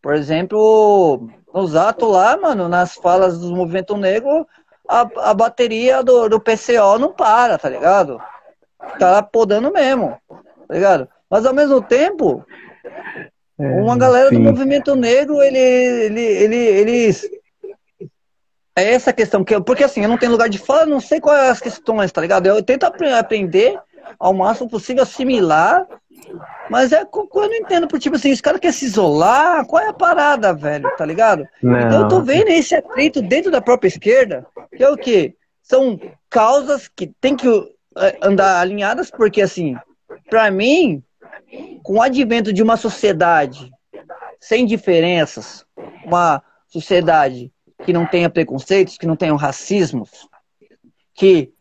[0.00, 4.46] Por exemplo, nos atos lá, mano, nas falas do movimento negro,
[4.88, 8.20] a, a bateria do, do PCO não para, tá ligado?
[8.98, 11.08] Tá podando mesmo, tá ligado?
[11.30, 12.44] Mas ao mesmo tempo,
[13.66, 14.36] uma galera sim.
[14.36, 17.30] do movimento negro, ele, ele, ele, eles
[18.74, 21.20] é essa questão que eu, porque assim, eu não tenho lugar de fala, não sei
[21.20, 22.46] quais as questões, tá ligado?
[22.46, 23.78] Eu tento aprender
[24.18, 25.86] ao máximo possível, assimilar,
[26.70, 29.88] mas é eu não entendo, por tipo assim, os caras querem se isolar, qual é
[29.88, 31.46] a parada, velho, tá ligado?
[31.62, 31.78] Não.
[31.78, 35.34] Então eu tô vendo esse atrito dentro da própria esquerda, que é o quê?
[35.62, 37.46] São causas que tem que
[37.98, 39.76] é, andar alinhadas, porque assim,
[40.30, 41.02] para mim,
[41.82, 43.70] com o advento de uma sociedade
[44.40, 45.64] sem diferenças,
[46.04, 47.52] uma sociedade
[47.84, 50.28] que não tenha preconceitos, que não tenham racismos,
[51.14, 51.52] que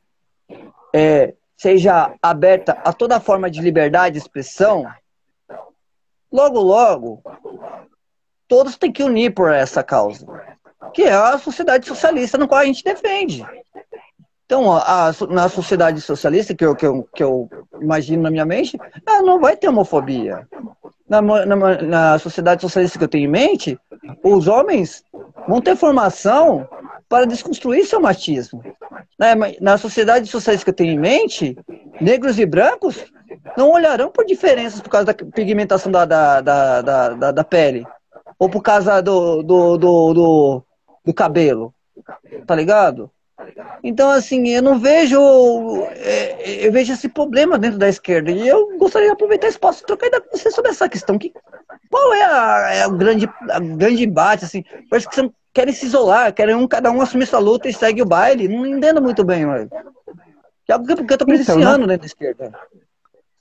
[0.94, 4.86] é, seja aberta a toda forma de liberdade de expressão,
[6.32, 7.24] logo, logo,
[8.48, 10.26] todos têm que unir por essa causa,
[10.94, 13.46] que é a sociedade socialista no qual a gente defende.
[14.52, 18.78] Então, a, na sociedade socialista, que eu, que, eu, que eu imagino na minha mente,
[19.24, 20.46] não vai ter homofobia.
[21.08, 23.80] Na, na, na sociedade socialista que eu tenho em mente,
[24.22, 25.06] os homens
[25.48, 26.68] vão ter formação
[27.08, 28.62] para desconstruir seu machismo.
[29.18, 29.28] Na,
[29.62, 31.58] na sociedade socialista que eu tenho em mente,
[32.02, 33.06] negros e brancos
[33.56, 37.88] não olharão por diferenças por causa da pigmentação da, da, da, da, da pele.
[38.38, 40.64] Ou por causa do, do, do, do,
[41.06, 41.74] do cabelo.
[42.46, 43.10] Tá ligado?
[43.84, 45.20] Então, assim, eu não vejo.
[45.92, 48.32] É, eu vejo esse problema dentro da esquerda.
[48.32, 51.18] E eu gostaria de aproveitar esse espaço e trocar ideia com você sobre essa questão.
[51.18, 51.34] Que,
[51.90, 54.46] qual é, a, é o grande, a grande embate?
[54.46, 57.74] Assim, parece que você querem se isolar, querem um, cada um assumir sua luta e
[57.74, 58.48] segue o baile.
[58.48, 59.68] Não entendo muito bem, mas.
[60.70, 62.52] É algo que eu estou presenciando então, dentro da esquerda.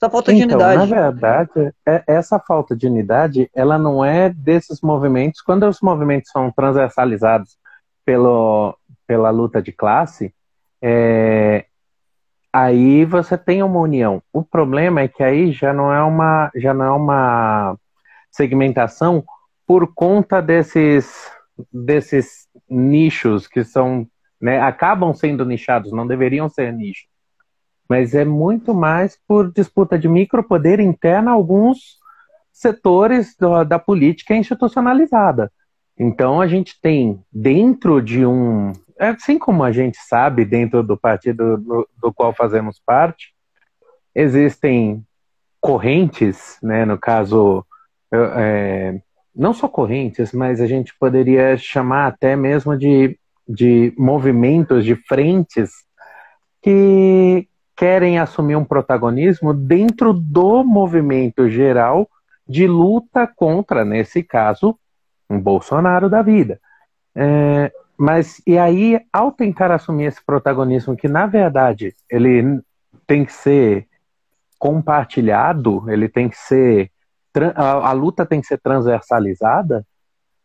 [0.01, 0.77] Essa falta então, de unidade.
[0.77, 5.41] Na verdade, é, essa falta de unidade, ela não é desses movimentos.
[5.41, 7.57] Quando os movimentos são transversalizados
[8.03, 8.75] pelo,
[9.11, 10.33] pela luta de classe,
[10.81, 11.65] é,
[12.53, 14.23] aí você tem uma união.
[14.31, 17.77] O problema é que aí já não é uma, já não é uma
[18.31, 19.21] segmentação
[19.67, 21.29] por conta desses,
[21.73, 24.07] desses nichos que são,
[24.39, 27.09] né, acabam sendo nichados, não deveriam ser nichos.
[27.89, 31.99] Mas é muito mais por disputa de micropoder interna a alguns
[32.53, 35.51] setores do, da política institucionalizada.
[35.99, 38.71] Então a gente tem dentro de um,
[39.09, 43.33] assim como a gente sabe dentro do partido do, do qual fazemos parte,
[44.13, 45.03] existem
[45.59, 47.65] correntes, né, no caso,
[48.11, 48.99] é,
[49.35, 55.71] não só correntes, mas a gente poderia chamar até mesmo de, de movimentos, de frentes
[56.61, 62.07] que querem assumir um protagonismo dentro do movimento geral
[62.47, 64.77] de luta contra, nesse caso,
[65.29, 66.59] um Bolsonaro da vida.
[67.15, 72.59] É, mas, e aí, ao tentar assumir esse protagonismo, que na verdade ele
[73.05, 73.87] tem que ser
[74.57, 76.89] compartilhado, ele tem que ser.
[77.55, 79.85] A, a luta tem que ser transversalizada,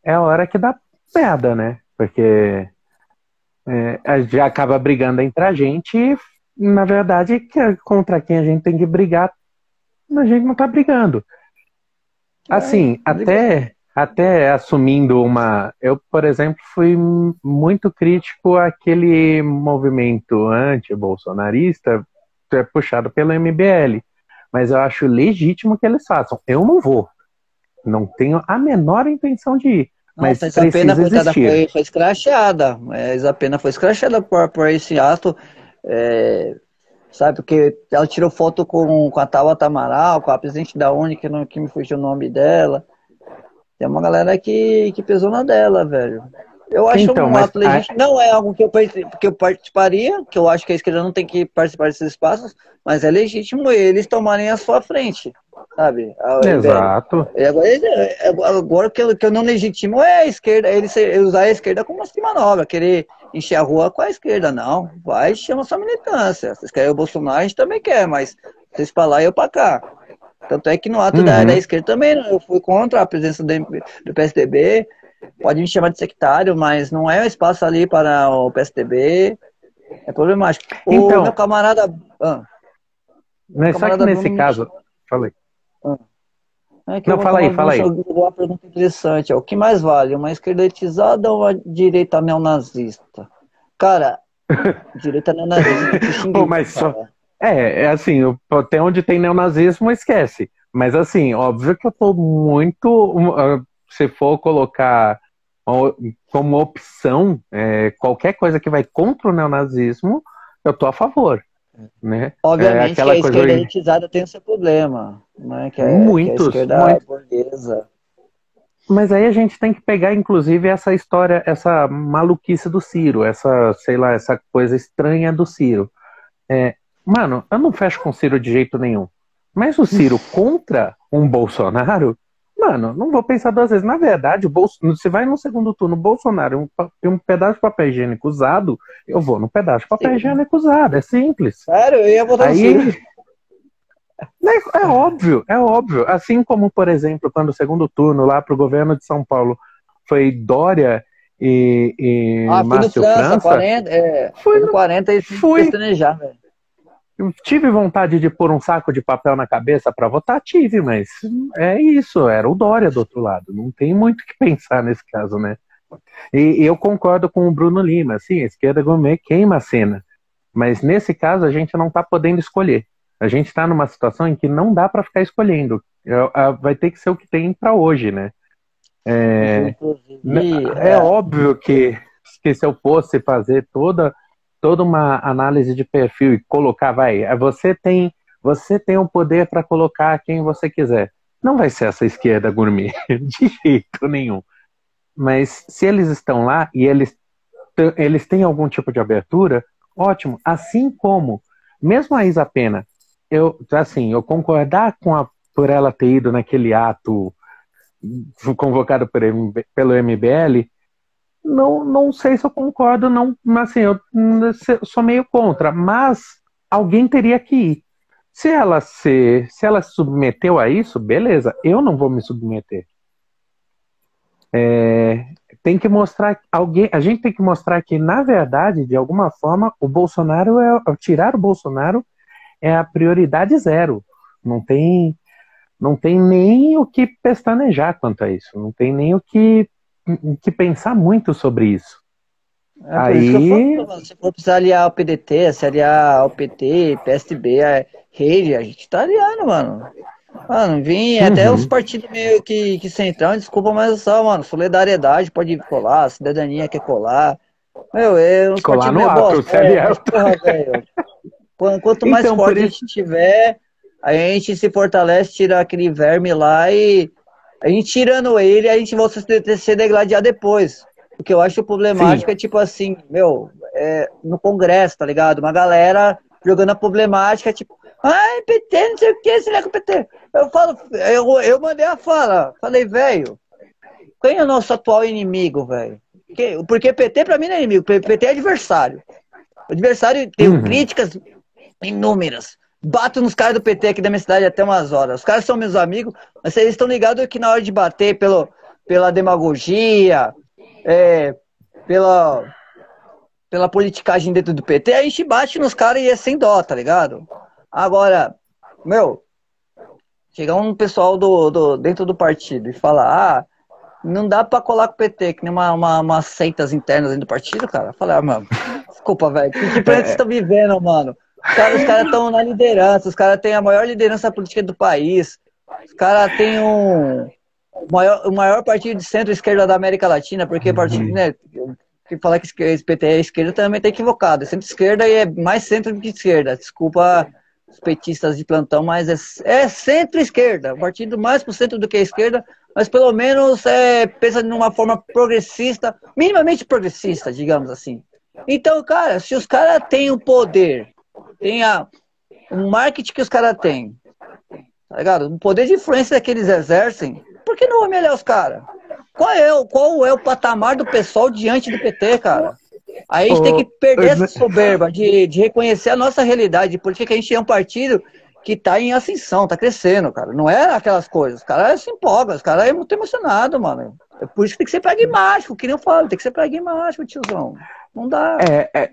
[0.05, 0.79] é a hora que dá
[1.15, 1.79] merda, né?
[1.97, 2.69] Porque
[3.67, 6.19] é, a gente acaba brigando entre a gente e,
[6.59, 9.33] na verdade, que é contra quem a gente tem que brigar,
[10.15, 11.25] a gente não tá brigando.
[12.51, 15.73] Assim, até, até assumindo uma.
[15.81, 16.95] Eu, por exemplo, fui
[17.43, 22.07] muito crítico àquele movimento anti-bolsonarista
[22.53, 24.01] é puxado pelo MBL.
[24.53, 26.39] Mas eu acho legítimo que eles façam.
[26.47, 27.09] Eu não vou.
[27.87, 29.91] Não tenho a menor intenção de ir.
[30.15, 30.95] Mas Nossa, essa pena.
[31.33, 32.79] Foi, foi escrachada.
[32.93, 35.35] Essa pena foi escrachada por, por esse ato.
[35.85, 36.55] É,
[37.11, 41.17] sabe, porque ela tirou foto com, com a Tabata Amaral, com a presidente da Uni,
[41.17, 42.85] que, não, que me fugiu o nome dela.
[43.79, 46.23] Tem uma galera que, que pesou na dela, velho.
[46.71, 47.97] Eu acho então, um ato legítimo.
[47.97, 48.71] Não é algo que eu,
[49.21, 52.55] que eu participaria, que eu acho que a esquerda não tem que participar desses espaços,
[52.85, 55.33] mas é legítimo eles tomarem a sua frente
[55.75, 56.17] sabe?
[56.45, 57.29] Exato.
[58.29, 60.89] Agora, agora que, eu, que eu não legitimo é a esquerda, ele
[61.21, 64.91] usar a esquerda como uma manobra, querer encher a rua com a esquerda, não.
[65.05, 66.55] Vai chama sua militância.
[66.55, 68.37] Vocês querem o Bolsonaro, a gente também quer, mas
[68.73, 69.83] vocês pra lá e eu pra cá.
[70.49, 71.25] Tanto é que no ato uhum.
[71.25, 73.53] da, da, esquerda também eu fui contra a presença do,
[74.05, 74.87] do PSDB.
[75.41, 79.39] Pode me chamar de sectário, mas não é um espaço ali para o PSDB.
[80.07, 80.65] É problemático.
[80.87, 81.93] Então, o meu camarada.
[82.21, 82.43] Ah,
[83.49, 84.71] mas camarada só que nesse Bruno, caso.
[85.09, 85.33] Falei.
[86.89, 87.83] É que não, fala aí, fala aí.
[87.83, 89.33] Uma pergunta interessante.
[89.33, 93.29] É, o que mais vale, uma esquerda elitizada ou uma direita neonazista?
[93.77, 94.21] Cara,
[95.03, 96.31] direita neonazista.
[96.33, 96.95] Pô, mas só...
[97.47, 100.51] É, é assim, até onde tem neonazismo, esquece.
[100.73, 103.65] Mas assim, óbvio que eu tô muito.
[103.89, 105.21] Se for colocar
[106.31, 110.23] como opção é, qualquer coisa que vai contra o neonazismo,
[110.65, 111.43] eu tô a favor.
[112.03, 112.33] Né?
[112.43, 115.71] Obviamente é que a esquerda elitizada tem esse problema, né?
[115.71, 117.07] que, é, muitos, que a esquerda muitos.
[117.07, 117.89] burguesa.
[118.89, 123.73] Mas aí a gente tem que pegar, inclusive, essa história, essa maluquice do Ciro, essa,
[123.75, 125.91] sei lá, essa coisa estranha do Ciro.
[126.49, 126.77] É,
[127.07, 129.07] mano, eu não fecho com o Ciro de jeito nenhum.
[129.55, 132.19] Mas o Ciro contra um Bolsonaro
[132.59, 133.85] Mano, não vou pensar duas vezes.
[133.85, 134.79] Na verdade, o Bolso...
[134.83, 139.39] você vai no segundo turno, Bolsonaro um, um pedaço de papel higiênico usado, eu vou
[139.39, 140.17] no pedaço de papel Sim.
[140.17, 140.97] higiênico usado.
[140.97, 141.63] É simples.
[141.63, 142.95] Sério, eu ia botar Aí...
[144.43, 146.09] É, é óbvio, é óbvio.
[146.09, 149.59] Assim como, por exemplo, quando o segundo turno lá para o governo de São Paulo
[150.09, 151.05] foi Dória
[151.39, 156.39] e, e ah, Márcio França, França 40, é, foi no 40 e fui, velho.
[157.19, 160.41] Eu tive vontade de pôr um saco de papel na cabeça para votar?
[160.41, 161.09] Tive, mas
[161.57, 163.55] é isso, era o Dória do outro lado.
[163.55, 165.57] Não tem muito o que pensar nesse caso, né?
[166.33, 170.05] E, eu concordo com o Bruno Lima, sim, a esquerda gourmet queima a cena.
[170.53, 172.85] Mas nesse caso a gente não está podendo escolher.
[173.19, 175.83] A gente está numa situação em que não dá para ficar escolhendo.
[176.61, 178.31] Vai ter que ser o que tem para hoje, né?
[179.07, 179.75] É,
[180.77, 181.97] é, é óbvio que,
[182.43, 184.15] que se eu fosse fazer toda
[184.67, 189.49] toda uma análise de perfil e colocar, vai, é, você tem, você tem o poder
[189.49, 191.13] para colocar quem você quiser.
[191.41, 194.43] Não vai ser essa esquerda gourmet, de jeito nenhum.
[195.17, 197.17] Mas se eles estão lá e eles,
[197.97, 199.65] eles têm algum tipo de abertura,
[199.97, 200.37] ótimo.
[200.45, 201.41] Assim como,
[201.81, 202.85] mesmo a Isa Pena,
[203.31, 207.33] eu, assim, eu concordar com a, por ela ter ido naquele ato
[208.57, 209.23] convocado por,
[209.77, 210.69] pelo MBL,
[211.47, 214.01] não, não sei se eu concordo, não, mas assim, eu
[214.83, 216.23] sou meio contra, mas
[216.71, 217.85] alguém teria que ir.
[218.33, 222.87] Se ela se, se ela se submeteu a isso, beleza, eu não vou me submeter.
[224.53, 225.25] É,
[225.63, 229.73] tem que mostrar alguém, a gente tem que mostrar que na verdade, de alguma forma,
[229.81, 232.05] o Bolsonaro é tirar o Bolsonaro
[232.61, 234.05] é a prioridade zero.
[234.45, 235.17] Não tem
[235.79, 239.69] não tem nem o que pestanejar quanto a isso, não tem nem o que
[240.41, 242.01] que pensar muito sobre isso.
[242.85, 243.75] É, Aí...
[243.75, 248.63] Isso se for precisar aliar o PDT, se aliar ao PT, PSDB, a rede, a
[248.63, 249.89] gente tá aliando, mano.
[250.49, 251.27] Mano, vim uhum.
[251.27, 256.69] até os partidos meio que, que central, desculpa, mas só, mano, solidariedade pode colar, cidadania
[256.69, 257.39] quer colar.
[257.93, 260.85] Meu, é uns colar no ato, bosta, é, mas, porra, velho.
[261.83, 262.67] Quanto mais então, forte isso...
[262.67, 263.59] a gente tiver,
[264.03, 267.11] a gente se fortalece, tira aquele verme lá e
[267.63, 270.85] a gente tirando ele, a gente volta a se degladiar depois.
[271.19, 272.33] O que eu acho problemático Sim.
[272.33, 275.39] é tipo assim, meu, é, no Congresso, tá ligado?
[275.39, 279.71] Uma galera jogando a problemática, tipo, ai, PT, não sei o que, será que o
[279.71, 280.07] PT.
[280.35, 283.39] Eu falo, eu, eu mandei a fala, falei, velho,
[284.23, 286.01] quem é o nosso atual inimigo, velho?
[286.69, 289.03] Porque PT pra mim não é inimigo, PT é adversário.
[289.69, 290.63] O adversário tem uhum.
[290.63, 291.19] críticas
[291.83, 295.21] inúmeras bato nos caras do PT aqui da minha cidade até umas horas.
[295.21, 298.49] Os caras são meus amigos, mas vocês estão ligados que na hora de bater pelo,
[298.87, 300.35] pela demagogia,
[300.85, 301.35] é,
[301.87, 302.55] pela,
[303.51, 306.75] pela politicagem dentro do PT, a gente bate nos caras e é sem dó, tá
[306.75, 307.27] ligado?
[307.71, 308.35] Agora,
[308.85, 309.23] meu,
[310.33, 313.45] chegar um pessoal do, do, dentro do partido e falar, ah,
[314.05, 317.27] não dá pra colar com o PT, que nem uma, uma, uma seitas internas dentro
[317.27, 317.93] do partido, cara.
[317.93, 318.47] Falar, ah, mano,
[318.89, 321.17] desculpa, velho, que, que planeta vocês estão vivendo, mano?
[321.49, 325.39] Os caras estão na liderança, os caras têm a maior liderança política do país,
[325.85, 327.29] os caras têm um,
[327.73, 330.75] o maior, o maior partido de centro-esquerda da América Latina, porque uhum.
[330.75, 331.35] partido, né,
[332.09, 334.45] que falar que PT é esquerda também tá equivocado.
[334.45, 336.57] É centro-esquerda e é mais centro do que esquerda.
[336.57, 337.29] Desculpa
[337.67, 340.75] os petistas de plantão, mas é, é centro-esquerda.
[340.75, 342.45] O partido mais pro centro do que a esquerda,
[342.75, 348.03] mas pelo menos é, pensa numa forma progressista, minimamente progressista, digamos assim.
[348.47, 350.89] Então, cara, se os caras têm o poder,
[351.39, 351.87] tem a,
[352.51, 353.97] o marketing que os caras têm,
[354.89, 355.27] tá ligado?
[355.27, 358.63] O poder de influência que eles exercem, por que não humilhar os caras?
[359.13, 362.55] Qual é, o, qual é o patamar do pessoal diante do PT, cara?
[363.09, 366.79] Aí a gente oh, tem que perder essa soberba de, de reconhecer a nossa realidade,
[366.79, 368.03] porque a gente é um partido
[368.45, 370.33] que está em ascensão, está crescendo, cara.
[370.33, 371.41] Não é aquelas coisas.
[371.41, 373.97] Os caras se empolgam, os caras é muito emocionado, mano.
[374.21, 376.31] É por isso que tem que ser pragmático, que nem eu falo, tem que ser
[376.31, 377.55] pragmático, tiozão.
[377.95, 378.39] Não dá.
[378.41, 378.91] É, é,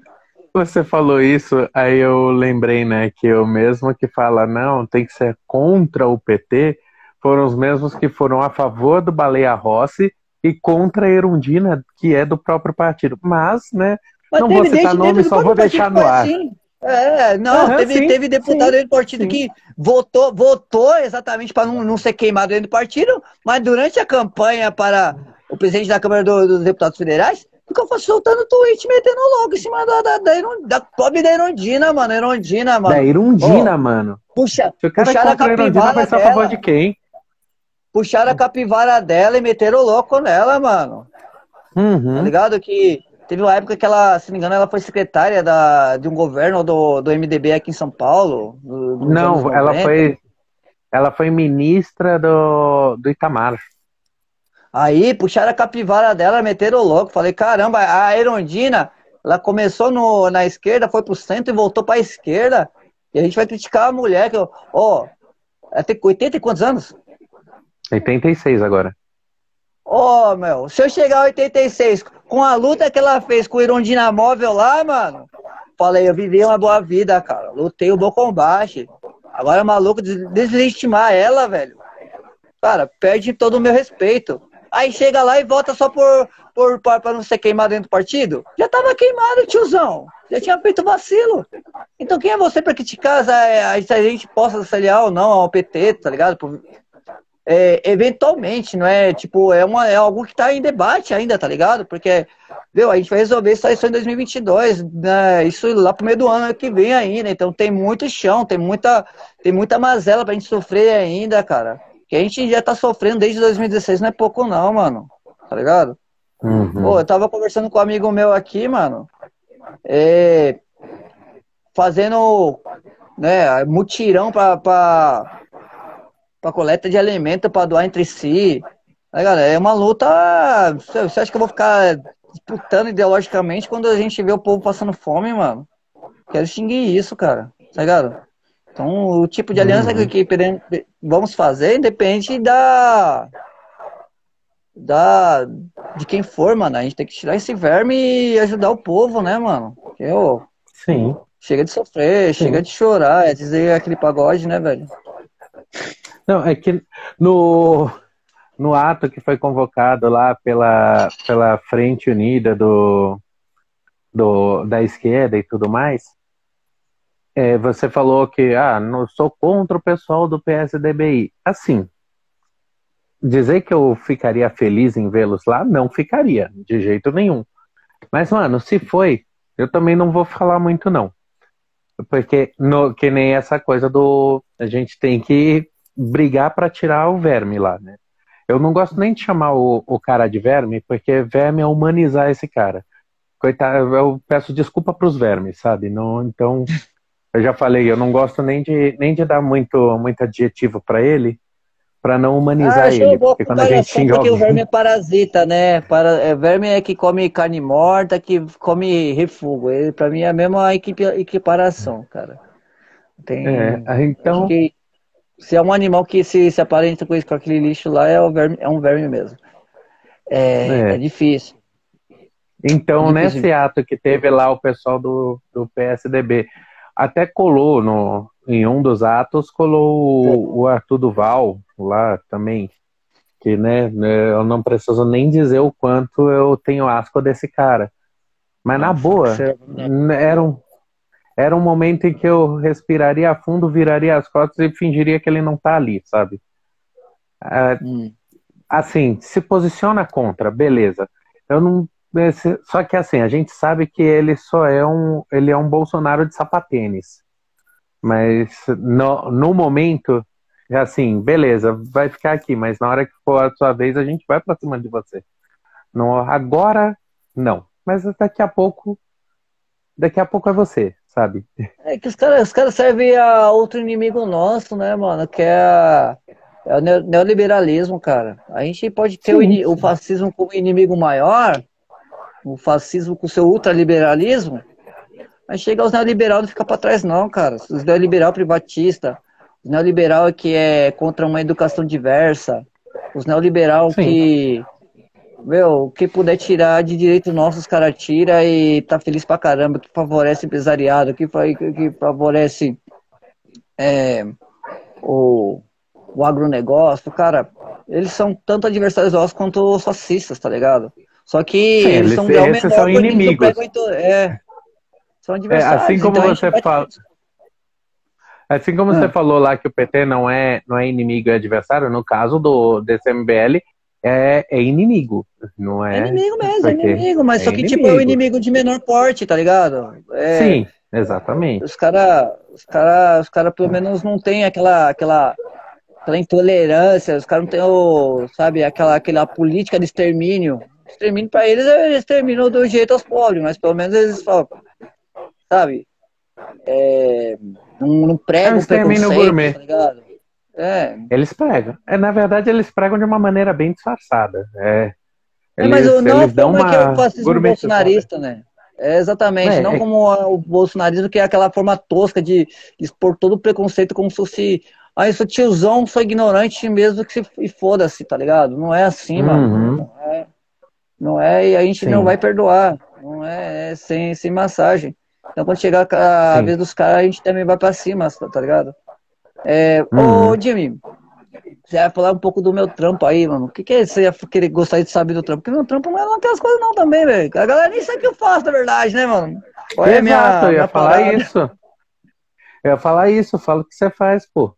[0.54, 5.14] você falou isso, aí eu lembrei, né, que eu mesmo que fala, não, tem que
[5.14, 6.78] ser contra o PT,
[7.22, 12.14] foram os mesmos que foram a favor do Baleia Rossi e contra a Erundina, que
[12.14, 13.18] é do próprio partido.
[13.22, 13.97] Mas, né,
[14.32, 16.24] Mas não vou citar nome, só vou deixar no ar.
[16.24, 16.51] Assim.
[16.84, 19.30] É, não, uhum, teve, sim, teve deputado sim, dentro do partido sim.
[19.30, 24.06] que votou, votou exatamente para não, não ser queimado dentro do partido, mas durante a
[24.06, 25.16] campanha para
[25.49, 29.86] o presidente da Câmara do, dos Deputados Federais, ficou soltando tweet, metendo logo em cima
[29.86, 30.34] da, da, da,
[30.66, 32.14] da pobre da Erundina, mano.
[32.14, 32.95] Erundina, mano.
[32.95, 34.20] Da Erundina, oh, mano.
[34.36, 36.07] Puxa, puxaram a capivara dela.
[36.07, 36.97] favor de quem?
[37.91, 41.07] Puxaram a capivara dela e meteram o louco nela, mano.
[41.76, 42.16] Uhum.
[42.16, 42.59] Tá ligado?
[42.59, 46.07] Que teve uma época que ela, se não me engano, ela foi secretária da, de
[46.07, 48.59] um governo do, do MDB aqui em São Paulo.
[48.64, 50.18] Do, do não, ela foi,
[50.91, 53.59] ela foi ministra do, do Itamar.
[54.74, 57.12] Aí puxaram a capivara dela, meteram o louco.
[57.12, 58.92] Falei, caramba, a Erondina,
[59.24, 62.68] ela começou no, na esquerda, foi pro centro e voltou pra esquerda.
[63.14, 65.08] E a gente vai criticar a mulher, que, ó, oh,
[65.72, 66.96] ela tem 80 e quantos anos?
[67.92, 68.96] 86 agora.
[69.86, 73.58] Ô, oh, meu, se eu chegar a 86 com a luta que ela fez com
[73.58, 75.30] o Irondina Móvel lá, mano,
[75.78, 77.52] falei, eu vivi uma boa vida, cara.
[77.52, 78.90] Lutei um bom combate.
[79.32, 81.78] Agora é maluco deslegitimar ela, velho.
[82.60, 84.42] Cara, perde todo o meu respeito.
[84.74, 88.44] Aí chega lá e volta só por, por, pra não ser queimado dentro do partido.
[88.58, 90.08] Já tava queimado, tiozão.
[90.32, 91.46] Já tinha feito vacilo.
[92.00, 95.48] Então quem é você pra criticar se a gente possa se aliar ou não ao
[95.48, 96.60] PT, tá ligado?
[97.46, 99.14] É, eventualmente, não é?
[99.14, 101.86] Tipo, é, uma, é algo que está em debate ainda, tá ligado?
[101.86, 102.26] Porque,
[102.74, 105.44] viu, a gente vai resolver isso em 2022, né?
[105.46, 107.30] Isso lá pro meio do ano que vem ainda.
[107.30, 109.06] Então tem muito chão, tem muita,
[109.44, 111.80] tem muita mazela pra gente sofrer ainda, cara.
[112.14, 115.07] Que a gente já tá sofrendo desde 2016, não é pouco não, mano.
[115.49, 115.97] Tá ligado?
[116.43, 116.72] Uhum.
[116.72, 119.09] Pô, eu tava conversando com um amigo meu aqui, mano.
[119.84, 120.59] É,
[121.74, 122.59] fazendo
[123.18, 125.41] né, mutirão pra, pra
[126.39, 128.61] para coleta de alimento para doar entre si.
[129.11, 130.05] Aí, galera, é uma luta.
[130.76, 131.97] Você acha que eu vou ficar
[132.32, 135.68] disputando ideologicamente quando a gente vê o povo passando fome, mano?
[136.32, 137.51] Quero extinguir isso, cara.
[137.74, 138.22] Tá ligado?
[138.74, 140.08] Então, o tipo de aliança uhum.
[140.08, 140.66] que, que
[141.02, 143.30] vamos fazer independe da.
[144.76, 145.46] Da,
[145.96, 146.78] de quem for, mano.
[146.78, 149.78] A gente tem que tirar esse verme e ajudar o povo, né, mano?
[150.00, 150.42] Eu,
[150.74, 151.16] Sim.
[151.40, 152.46] Chega de sofrer, Sim.
[152.46, 154.88] chega de chorar, é dizer aquele pagode, né, velho?
[156.28, 156.82] Não, é que
[157.20, 157.92] no,
[158.58, 163.20] no ato que foi convocado lá pela, pela Frente Unida do,
[164.14, 166.04] do, da esquerda e tudo mais,
[167.36, 171.32] é, você falou que ah, não sou contra o pessoal do PSDBI.
[171.44, 171.88] Assim,
[173.22, 177.46] dizer que eu ficaria feliz em vê-los lá, não ficaria, de jeito nenhum.
[178.12, 179.24] Mas, mano, se foi,
[179.58, 181.12] eu também não vou falar muito, não.
[182.10, 184.44] Porque, no, que nem essa coisa do.
[184.60, 187.98] A gente tem que brigar para tirar o verme lá, né?
[188.48, 192.30] Eu não gosto nem de chamar o, o cara de verme, porque verme é humanizar
[192.30, 192.84] esse cara.
[193.40, 195.90] Coitado, eu peço desculpa para os vermes, sabe?
[195.90, 196.66] Não, então,
[197.34, 201.02] eu já falei, eu não gosto nem de, nem de dar muito, muito adjetivo para
[201.02, 201.40] ele,
[202.02, 203.18] para não humanizar ah, ele.
[203.18, 204.32] Porque quando a gente xinga alguém...
[204.32, 205.82] o verme é parasita, né?
[205.82, 209.70] Para, é, verme é que come carne morta, que come refugo.
[209.96, 212.40] Para mim é a mesma equiparação, cara.
[213.26, 214.48] Tem, é, então.
[214.48, 214.74] Que
[215.40, 218.18] se é um animal que se, se aparenta com, isso, com aquele lixo lá, é,
[218.30, 219.38] verme, é um verme mesmo.
[220.30, 220.80] É, é.
[220.94, 221.56] é difícil.
[222.64, 223.42] Então, é difícil.
[223.42, 226.48] nesse ato que teve lá o pessoal do, do PSDB,
[226.96, 232.70] até colou no, em um dos atos, colou o, o Arthur Duval lá também.
[233.41, 233.91] Que, né,
[234.32, 237.91] eu não preciso nem dizer o quanto eu tenho asco desse cara.
[238.64, 239.36] Mas na boa,
[240.18, 240.58] era um,
[241.36, 245.30] era um momento em que eu respiraria a fundo, viraria as costas e fingiria que
[245.30, 246.39] ele não tá ali, sabe?
[247.44, 248.14] É, hum.
[248.70, 251.08] Assim, se posiciona contra, beleza.
[251.50, 251.88] Eu não.
[252.66, 255.24] Só que assim, a gente sabe que ele só é um.
[255.32, 257.24] Ele é um Bolsonaro de sapatênis.
[258.01, 260.26] Mas no, no momento,
[260.70, 264.03] é assim, beleza, vai ficar aqui, mas na hora que for a sua vez, a
[264.03, 265.24] gente vai pra cima de você.
[265.93, 266.97] Não, agora,
[267.36, 267.66] não.
[267.86, 268.97] Mas daqui a pouco.
[269.95, 271.45] Daqui a pouco é você, sabe?
[271.86, 275.28] É que os caras os cara servem a outro inimigo nosso, né, mano?
[275.28, 276.18] Que é, a,
[276.66, 278.43] é o neoliberalismo, cara.
[278.49, 281.64] A gente pode ter sim, o, o, fascismo como inimigo maior,
[282.44, 284.62] o fascismo com seu ultraliberalismo,
[285.48, 287.56] mas chega aos neoliberais não fica pra trás, não, cara.
[287.56, 289.18] Os neoliberal privatista,
[289.64, 292.66] os neoliberal que é contra uma educação diversa,
[293.14, 294.04] os neoliberal sim.
[294.04, 294.66] que
[295.46, 299.78] meu, quem puder tirar de direito nosso, os caras tira e tá feliz pra caramba,
[299.78, 302.78] que favorece empresariado, que, que favorece
[303.78, 304.26] é,
[305.02, 305.62] o,
[306.16, 307.50] o agronegócio, cara,
[307.89, 310.91] eles são tanto adversários nossos quanto os fascistas, tá ligado?
[311.26, 313.48] Só que eles, são grau menor, são inimigos.
[313.94, 314.40] é,
[315.22, 315.82] são adversários.
[315.82, 316.88] É, assim como então você fala.
[318.50, 318.96] Assim como ah.
[318.96, 322.40] você falou lá que o PT não é, não é inimigo e adversário, no caso
[322.40, 323.60] do desse MBL,
[324.04, 325.26] é, é inimigo,
[325.58, 326.00] não é?
[326.00, 327.78] É inimigo mesmo, é inimigo, mas é só que inimigo.
[327.78, 329.96] tipo é o inimigo de menor porte, tá ligado?
[330.12, 331.64] É, Sim, exatamente.
[331.64, 335.34] Os caras, os cara, os cara pelo menos não tem aquela, aquela,
[336.02, 340.62] aquela intolerância, os caras não tem o, sabe, aquela, aquela política de extermínio.
[340.94, 344.48] Extermínio pra eles, eles exterminam do jeito aos pobres, mas pelo menos eles falam,
[345.52, 345.88] sabe?
[346.66, 347.38] É,
[347.80, 349.54] não, não pregam é um preconceito, gourmet.
[349.54, 350.04] tá ligado?
[350.56, 350.96] É.
[351.10, 351.78] Eles pregam.
[351.88, 354.46] É, na verdade, eles pregam de uma maneira bem disfarçada.
[354.58, 354.94] É,
[355.58, 358.44] eles, é mas o, não eles dão uma que é o fascismo bolsonarista, né?
[358.78, 359.80] É, exatamente, é, não é...
[359.80, 362.48] como o bolsonarismo, que é aquela forma tosca de
[362.80, 364.64] expor todo o preconceito como se fosse.
[364.96, 368.56] Ah, isso tiozão, sou ignorante mesmo que se foda-se, tá ligado?
[368.56, 369.26] Não é assim, uhum.
[369.26, 369.78] mano.
[369.78, 370.28] Não é,
[371.04, 371.91] não é, e a gente Sim.
[371.91, 372.78] não vai perdoar.
[373.01, 374.95] Não é, é, sem, sem massagem.
[375.32, 378.74] Então quando chegar a vez dos caras, a gente também vai pra cima, tá ligado?
[379.43, 380.30] É, uhum.
[380.30, 380.80] Ô, Jimmy,
[381.66, 383.45] você vai falar um pouco do meu trampo aí, mano.
[383.45, 385.43] O que, que é você ia querer gostaria de saber do trampo?
[385.43, 387.30] Porque meu trampo não é aquelas coisas não também, velho.
[387.36, 389.41] A galera nem sabe o que eu faço, na verdade, né, mano?
[389.76, 391.14] Qual é minha, eu ia minha falar parada?
[391.16, 391.39] isso.
[392.64, 394.56] Eu ia falar isso, fala o que você faz, pô.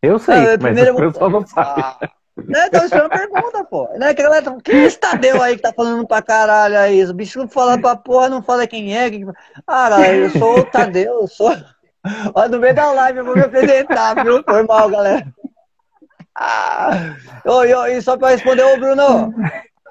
[0.00, 1.82] Eu sei, mas o pessoal não sabe.
[1.82, 2.10] Ah.
[2.36, 3.88] Né, então isso é uma pergunta, pô.
[3.96, 7.04] Né, que galera, quem é esse Tadeu aí que tá falando pra caralho aí?
[7.04, 9.10] O bicho fala pra porra, não fala quem é.
[9.10, 9.26] Quem...
[9.66, 11.56] Ah, eu sou o Tadeu, eu sou.
[12.34, 14.42] Ó, no meio da live eu vou me apresentar, viu?
[14.42, 15.26] Foi mal, galera.
[16.36, 17.14] Ah,
[17.88, 19.32] e, só pra responder, ô Bruno,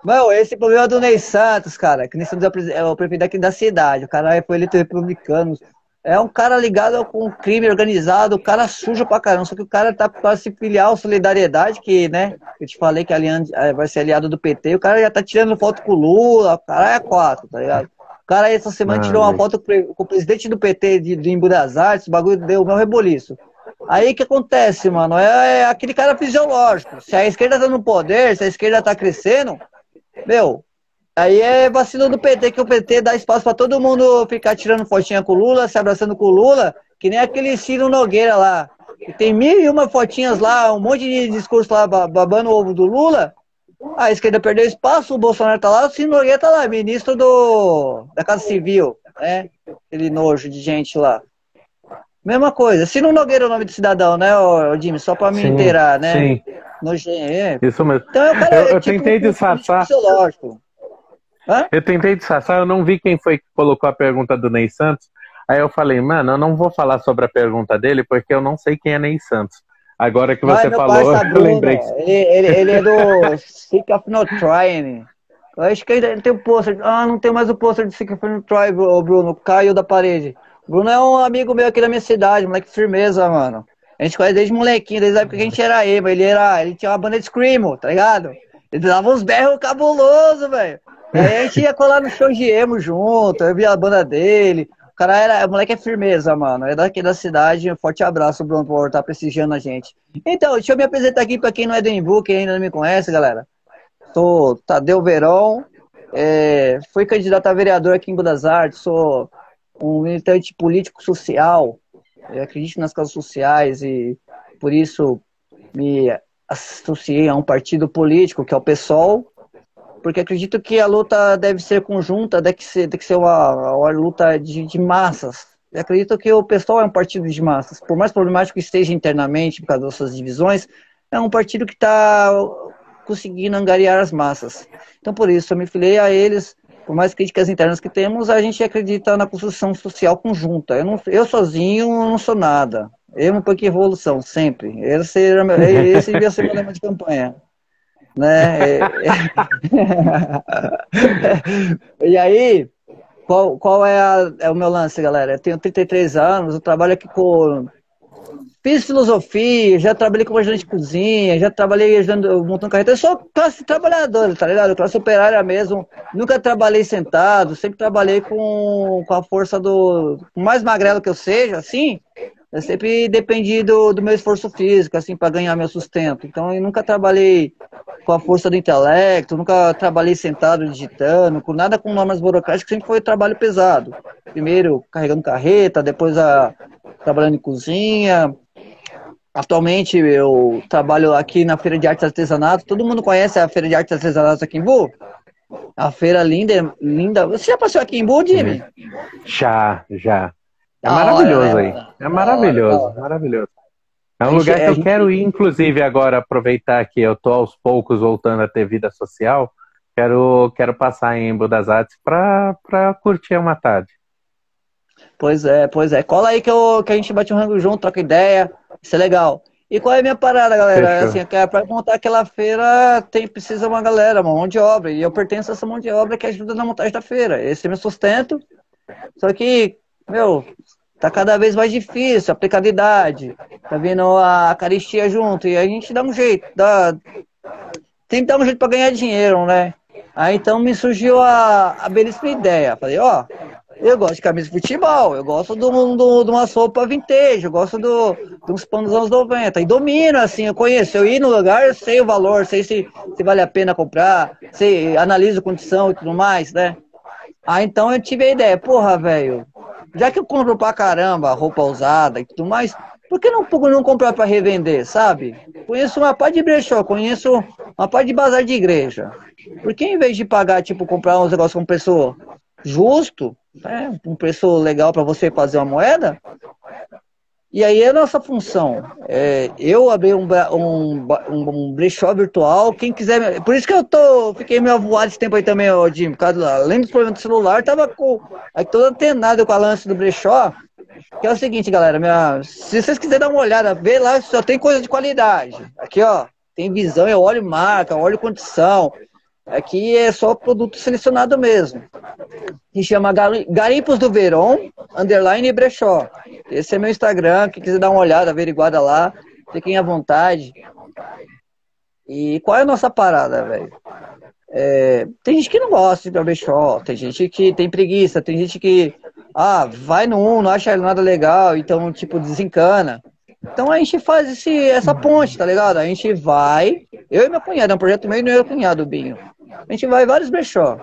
[0.03, 3.53] Mano, esse problema do Ney Santos, cara, que Ney Santos é o prefeito aqui da
[3.53, 5.57] cidade, o cara foi eleito republicano.
[6.03, 9.67] É um cara ligado com crime organizado, o cara sujo pra caramba, só que o
[9.67, 13.87] cara tá para se filiar ao Solidariedade, que, né, eu te falei que é, vai
[13.87, 16.95] ser aliado do PT, o cara já tá tirando foto com o Lula, o cara
[16.95, 17.85] é quatro, tá ligado?
[17.85, 21.47] O cara essa semana tirou uma foto com o presidente do PT de, de Embu
[21.47, 23.37] das Artes, o bagulho deu o meu reboliço.
[23.87, 25.17] Aí o que acontece, mano?
[25.17, 27.01] É, é, aquele cara fisiológico.
[27.01, 29.59] Se a esquerda tá no poder, se a esquerda tá crescendo,
[30.25, 30.63] meu,
[31.15, 34.85] aí é vacilo do PT, que o PT dá espaço para todo mundo ficar tirando
[34.85, 38.69] fotinha com o Lula, se abraçando com o Lula, que nem aquele Ciro Nogueira lá.
[38.99, 42.73] Que tem mil e uma fotinhas lá, um monte de discurso lá babando o ovo
[42.73, 43.33] do Lula.
[43.97, 48.05] A esquerda perdeu espaço, o Bolsonaro tá lá, o Ciro Nogueira tá lá, ministro do,
[48.15, 49.49] da Casa Civil, né?
[49.87, 51.21] Aquele nojo de gente lá.
[52.23, 52.85] Mesma coisa.
[52.85, 54.29] Ciro Nogueira é o nome do cidadão, né,
[54.79, 54.99] Jimmy?
[54.99, 56.13] Só pra me sim, inteirar, né?
[56.13, 56.41] Sim.
[56.81, 57.59] No é.
[57.61, 58.05] Isso mesmo.
[58.09, 59.87] Então, eu, cara, eu, eu tipo, tentei disfarçar.
[61.71, 65.07] Eu tentei disfarçar, eu não vi quem foi que colocou a pergunta do Ney Santos.
[65.47, 68.57] Aí eu falei, mano, eu não vou falar sobre a pergunta dele porque eu não
[68.57, 69.57] sei quem é Ney Santos.
[69.97, 71.79] Agora que você falou, eu lembrei.
[71.97, 75.05] Ele, ele, ele é do Sick of No Trying.
[75.55, 76.79] Eu acho que ainda tem o um pôster.
[76.81, 79.35] Ah, não tem mais o pôster de Sick of No Try, Bruno.
[79.35, 80.35] Caiu da parede.
[80.67, 83.65] Bruno é um amigo meu aqui da minha cidade, moleque firmeza, mano.
[83.99, 86.07] A gente conhece desde molequinho, desde a época que a gente era emo.
[86.07, 86.61] Ele era.
[86.61, 88.31] Ele tinha uma banda de Screamo, tá ligado?
[88.71, 90.79] Ele dava uns berros cabuloso, velho.
[91.13, 94.69] Aí a gente ia colar no show de emo junto, eu via a banda dele.
[94.93, 95.45] O cara era.
[95.45, 96.65] O moleque é firmeza, mano.
[96.65, 97.71] É daqui da cidade.
[97.71, 99.95] Um forte abraço, Bruno, por estar prestigiando a gente.
[100.25, 102.59] Então, deixa eu me apresentar aqui pra quem não é do Embu, quem ainda não
[102.59, 103.47] me conhece, galera.
[104.13, 105.65] Sou Tadeu Verão.
[106.13, 108.79] É, fui candidato a vereador aqui em Budas Artes.
[108.79, 109.29] Sou
[109.81, 111.79] um militante político social.
[112.31, 114.17] Eu acredito nas causas sociais e
[114.59, 115.19] por isso
[115.75, 116.09] me
[116.47, 119.25] associei a um partido político, que é o PSOL,
[120.03, 124.37] porque acredito que a luta deve ser conjunta, deve ser, deve ser uma, uma luta
[124.37, 125.47] de, de massas.
[125.71, 127.79] Eu acredito que o PSOL é um partido de massas.
[127.79, 130.67] Por mais problemático que esteja internamente por causa das suas divisões,
[131.09, 132.29] é um partido que está
[133.05, 134.67] conseguindo angariar as massas.
[134.99, 136.55] Então, por isso, eu me filiei a eles.
[136.85, 140.75] Por mais críticas internas que temos, a gente acredita na construção social conjunta.
[140.75, 142.91] Eu, não, eu sozinho não sou nada.
[143.15, 144.79] Eu não pouco evolução, sempre.
[144.81, 145.43] Esse, era,
[145.97, 147.35] esse devia ser meu lema de campanha.
[148.15, 148.79] Né?
[152.01, 152.69] e aí,
[153.25, 155.33] qual, qual é, a, é o meu lance, galera?
[155.33, 157.67] Eu tenho 33 anos, eu trabalho aqui com
[158.63, 162.91] Fiz filosofia, já trabalhei como ajudante de cozinha, já trabalhei ajudando, montando carreta.
[162.91, 164.73] Eu sou classe trabalhadora, tá ligado?
[164.73, 165.85] Classe operária mesmo.
[166.13, 170.17] Nunca trabalhei sentado, sempre trabalhei com, com a força do.
[170.33, 171.99] mais magrelo que eu seja, assim.
[172.53, 176.27] Eu sempre dependi do, do meu esforço físico, assim, para ganhar meu sustento.
[176.27, 177.51] Então, eu nunca trabalhei
[178.05, 182.85] com a força do intelecto, nunca trabalhei sentado digitando, com nada com normas burocráticas, sempre
[182.85, 183.95] foi trabalho pesado.
[184.31, 186.53] Primeiro carregando carreta, depois a,
[187.03, 188.35] trabalhando em cozinha,
[189.33, 192.65] Atualmente eu trabalho aqui na Feira de Artes Artesanato.
[192.65, 194.91] Todo mundo conhece a Feira de Artes Artesanato aqui em Bu?
[195.75, 197.25] A feira linda, linda.
[197.25, 198.63] Você já passou aqui em Bu, Jimmy?
[199.25, 200.31] Já, já.
[200.83, 201.61] É maravilhoso né?
[201.61, 201.87] aí.
[201.99, 203.49] É maravilhoso, maravilhoso.
[204.19, 207.99] É um lugar que eu quero ir, inclusive, agora aproveitar que eu tô aos poucos
[207.99, 209.51] voltando a ter vida social.
[209.95, 213.91] Quero, quero passar em Embu das Artes para curtir uma tarde.
[215.17, 216.03] Pois é, pois é.
[216.03, 218.51] Cola aí que, eu, que a gente bate um rango junto, troca ideia.
[218.81, 219.43] Isso é legal.
[219.69, 220.89] E qual é a minha parada, galera?
[220.89, 224.91] É assim, é para montar aquela feira tem precisa uma galera, uma mão de obra.
[224.91, 227.41] E eu pertenço a essa mão de obra que ajuda na montagem da feira.
[227.41, 228.39] Esse é meu sustento.
[229.17, 229.77] Só que,
[230.09, 230.45] meu,
[230.99, 233.35] tá cada vez mais difícil, a aplicabilidade.
[233.69, 235.47] Tá vindo a caristia junto.
[235.47, 236.45] E a gente dá um jeito.
[236.55, 236.95] Dá...
[238.07, 239.73] Tem que dar um jeito para ganhar dinheiro, né?
[240.15, 242.75] Aí então me surgiu a, a belíssima ideia.
[242.75, 243.25] Falei, ó,
[243.77, 248.13] eu gosto de camisa de futebol, eu gosto de uma sopa vintage, eu gosto do,
[248.13, 249.59] de uns panos dos anos 90.
[249.59, 250.97] E domino, assim, eu conheço.
[250.97, 254.37] Eu ir no lugar, eu sei o valor, sei se, se vale a pena comprar,
[254.51, 256.77] sei, analiso condição e tudo mais, né?
[257.45, 259.45] Ah, então eu tive a ideia, porra, velho,
[259.95, 262.75] já que eu compro pra caramba roupa usada e tudo mais,
[263.09, 265.35] por que não, não comprar para revender, sabe?
[265.67, 267.43] Conheço uma parte de brechó, conheço
[267.77, 269.11] uma parte de bazar de igreja.
[269.61, 272.17] Por que em vez de pagar, tipo, comprar uns negócios com pessoa
[272.63, 276.19] justo, né, um preço legal para você fazer uma moeda.
[277.53, 278.83] E aí é a nossa função.
[279.07, 283.43] É, eu abri um, um, um, brechó virtual, quem quiser.
[283.43, 286.15] Por isso que eu tô, fiquei meio avoado esse tempo aí também, ó, Jim.
[286.19, 288.19] além dos problemas do celular, tava com,
[288.55, 290.51] aí todo antenado com a lance do brechó.
[291.21, 294.41] Que é o seguinte, galera, minha, se vocês quiserem dar uma olhada, vê lá, só
[294.41, 295.55] tem coisa de qualidade.
[295.77, 296.25] Aqui, ó,
[296.55, 298.91] tem visão, eu olho marca, olho condição.
[299.45, 301.83] Aqui é só produto selecionado mesmo.
[302.71, 303.13] Que chama
[303.49, 306.09] Garimpos do Verão, underline brechó.
[306.49, 309.13] Esse é meu Instagram, quem quiser dar uma olhada, averiguada lá,
[309.51, 310.53] fiquem à vontade.
[312.07, 313.71] E qual é a nossa parada, velho?
[314.49, 318.59] É, tem gente que não gosta de brechó, tem gente que tem preguiça, tem gente
[318.59, 318.93] que
[319.33, 323.01] ah, vai no um, não acha nada legal, então tipo desencana.
[323.43, 325.77] Então a gente faz esse, essa ponte, tá ligado?
[325.77, 329.17] A gente vai, eu e meu cunhado, é um projeto meio e meu cunhado, Binho.
[329.67, 330.77] A gente vai vários brechó.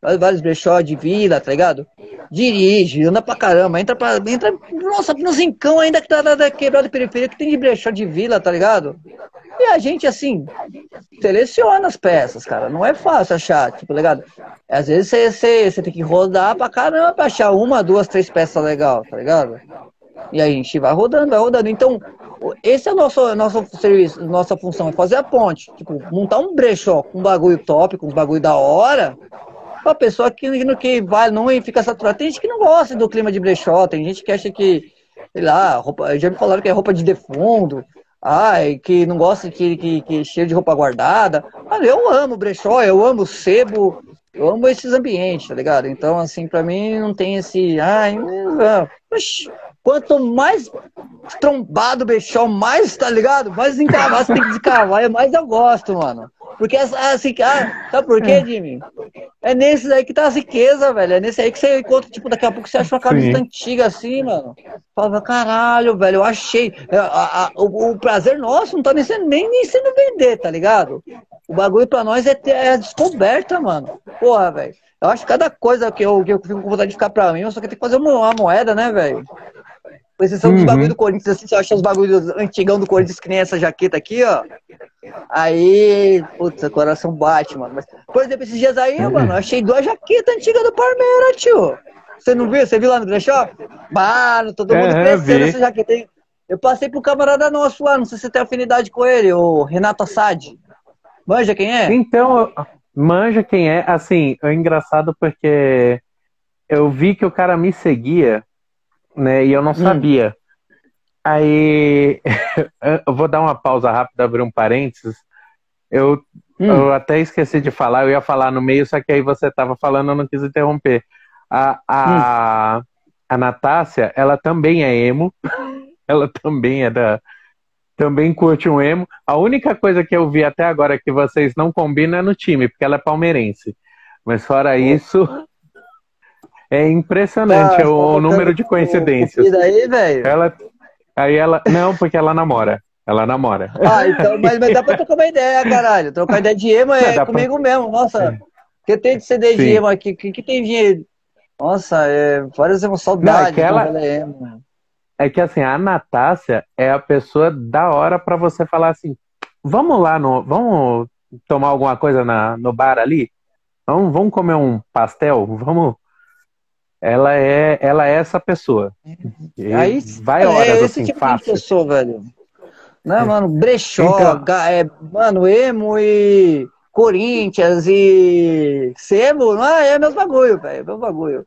[0.00, 1.86] Vários brechó de vila, tá ligado?
[2.30, 4.16] Dirige, anda pra caramba, entra pra.
[4.16, 7.90] Entra, nossa, no zincão ainda que tá, tá quebrado de periferia, que tem de brechó
[7.90, 8.98] de vila, tá ligado?
[9.58, 10.44] E a gente, assim,
[11.20, 12.68] seleciona as peças, cara.
[12.68, 14.24] Não é fácil achar, tipo, tá ligado?
[14.68, 18.28] Às vezes você, você, você tem que rodar pra caramba pra achar uma, duas, três
[18.30, 19.60] peças legal, tá ligado?
[20.30, 21.68] E aí a gente vai rodando, vai rodando.
[21.68, 22.00] Então,
[22.62, 25.70] esse é o nosso, nosso serviço, nossa função, é fazer a ponte.
[25.76, 29.16] Tipo, montar um brechó com um bagulho top, com um bagulho da hora,
[29.82, 32.18] pra pessoa que, que vai, não fica saturada.
[32.18, 34.92] Tem gente que não gosta do clima de brechó, tem gente que acha que,
[35.32, 37.84] sei lá, roupa, já me falaram que é roupa de defundo,
[38.20, 41.44] ai, que não gosta que, que, que cheio de roupa guardada.
[41.68, 44.02] Mas eu amo brechó, eu amo sebo,
[44.32, 45.86] eu amo esses ambientes, tá ligado?
[45.86, 47.78] Então, assim, pra mim não tem esse.
[47.80, 48.88] Ai, não,
[49.82, 50.70] Quanto mais
[51.40, 53.50] trombado o bechão, mais, tá ligado?
[53.50, 56.30] Mais encravado você tem que descavar, mais eu gosto, mano.
[56.58, 58.44] Porque assim, ah, sabe por quê, é.
[58.44, 58.80] Jimmy?
[59.42, 61.14] É nesses aí que tá a riqueza, velho.
[61.14, 63.86] É nesse aí que você encontra, tipo, daqui a pouco você acha uma camisa antiga
[63.86, 64.54] assim, mano.
[64.94, 66.72] Fala, caralho, velho, eu achei.
[66.88, 70.36] É, a, a, o, o, prazer nosso não tá nem sendo, nem, nem sendo vender,
[70.36, 71.02] tá ligado?
[71.48, 74.00] O bagulho pra nós é, ter, é a descoberta, mano.
[74.20, 74.74] porra, velho.
[75.00, 77.32] Eu acho que cada coisa que eu, que eu fico com vontade de ficar pra
[77.32, 79.24] mim, só que tem que fazer uma, uma moeda, né, velho?
[80.22, 80.56] Com exceção uhum.
[80.58, 83.58] dos bagulho do Corinthians, assim, você acha os bagulhos antigão do Corinthians, que nem essa
[83.58, 84.44] jaqueta aqui, ó.
[85.28, 87.74] Aí, putz, coração bate, mano.
[87.74, 89.10] Mas, por exemplo, esses dias aí, uhum.
[89.10, 91.76] mano, achei duas jaquetas antigas do Palmeiras, tio.
[92.16, 92.64] Você não viu?
[92.64, 93.48] Você viu lá no brechó?
[93.90, 95.92] Mano, todo mundo é, crescendo essa jaqueta.
[96.48, 99.64] Eu passei pro camarada nosso lá, não sei se você tem afinidade com ele, o
[99.64, 100.56] Renato Assad.
[101.26, 101.92] Manja quem é?
[101.92, 102.52] Então,
[102.94, 103.84] manja quem é.
[103.88, 106.00] Assim, é engraçado porque
[106.68, 108.44] eu vi que o cara me seguia,
[109.16, 109.74] né, e eu não hum.
[109.74, 110.36] sabia.
[111.24, 112.20] Aí,
[113.06, 115.16] eu vou dar uma pausa rápida, abrir um parênteses.
[115.90, 116.22] Eu,
[116.58, 116.66] hum.
[116.66, 119.76] eu até esqueci de falar, eu ia falar no meio, só que aí você estava
[119.76, 121.04] falando, eu não quis interromper.
[121.50, 122.84] A, a, hum.
[123.28, 125.32] a Natácia, ela também é emo,
[126.08, 127.20] ela também é da,
[127.96, 129.06] também curte um emo.
[129.26, 132.68] A única coisa que eu vi até agora que vocês não combinam é no time,
[132.68, 133.76] porque ela é palmeirense.
[134.24, 135.28] Mas fora isso,
[136.72, 139.46] é impressionante ah, o, o número de coincidências.
[139.46, 140.26] E daí, velho?
[140.26, 140.54] Ela,
[141.14, 142.82] aí ela, não, porque ela namora.
[143.06, 143.72] Ela namora.
[143.84, 146.12] Ah, então, mas, mas dá pra trocar uma ideia, caralho.
[146.12, 147.62] Trocar ideia de emo é, é comigo pra...
[147.62, 147.90] mesmo.
[147.90, 149.56] Nossa, o que tem de CD Sim.
[149.56, 150.12] de emo aqui?
[150.12, 151.04] O que, que tem de.
[151.60, 153.56] Nossa, é, várias emo, saudades.
[153.56, 154.00] Não, é ela...
[154.00, 154.62] é emo
[155.22, 159.16] é que assim, a Natácia é a pessoa da hora para você falar assim,
[159.62, 161.08] vamos lá no, vamos
[161.46, 163.30] tomar alguma coisa na, no bar ali?
[163.86, 165.46] Vamos, vamos comer um pastel?
[165.46, 165.94] Vamos
[167.02, 168.92] ela é ela é essa pessoa.
[169.58, 171.44] E Aí vai horas é esse assim, tipo fácil.
[171.46, 172.22] de pessoa, velho.
[173.04, 173.24] Não, é.
[173.24, 174.54] mano, brechó, então...
[174.56, 180.96] é, mano, emo e Corinthians e Semo, não é, é meu bagulho, velho, é meu
[180.96, 181.44] bagulho.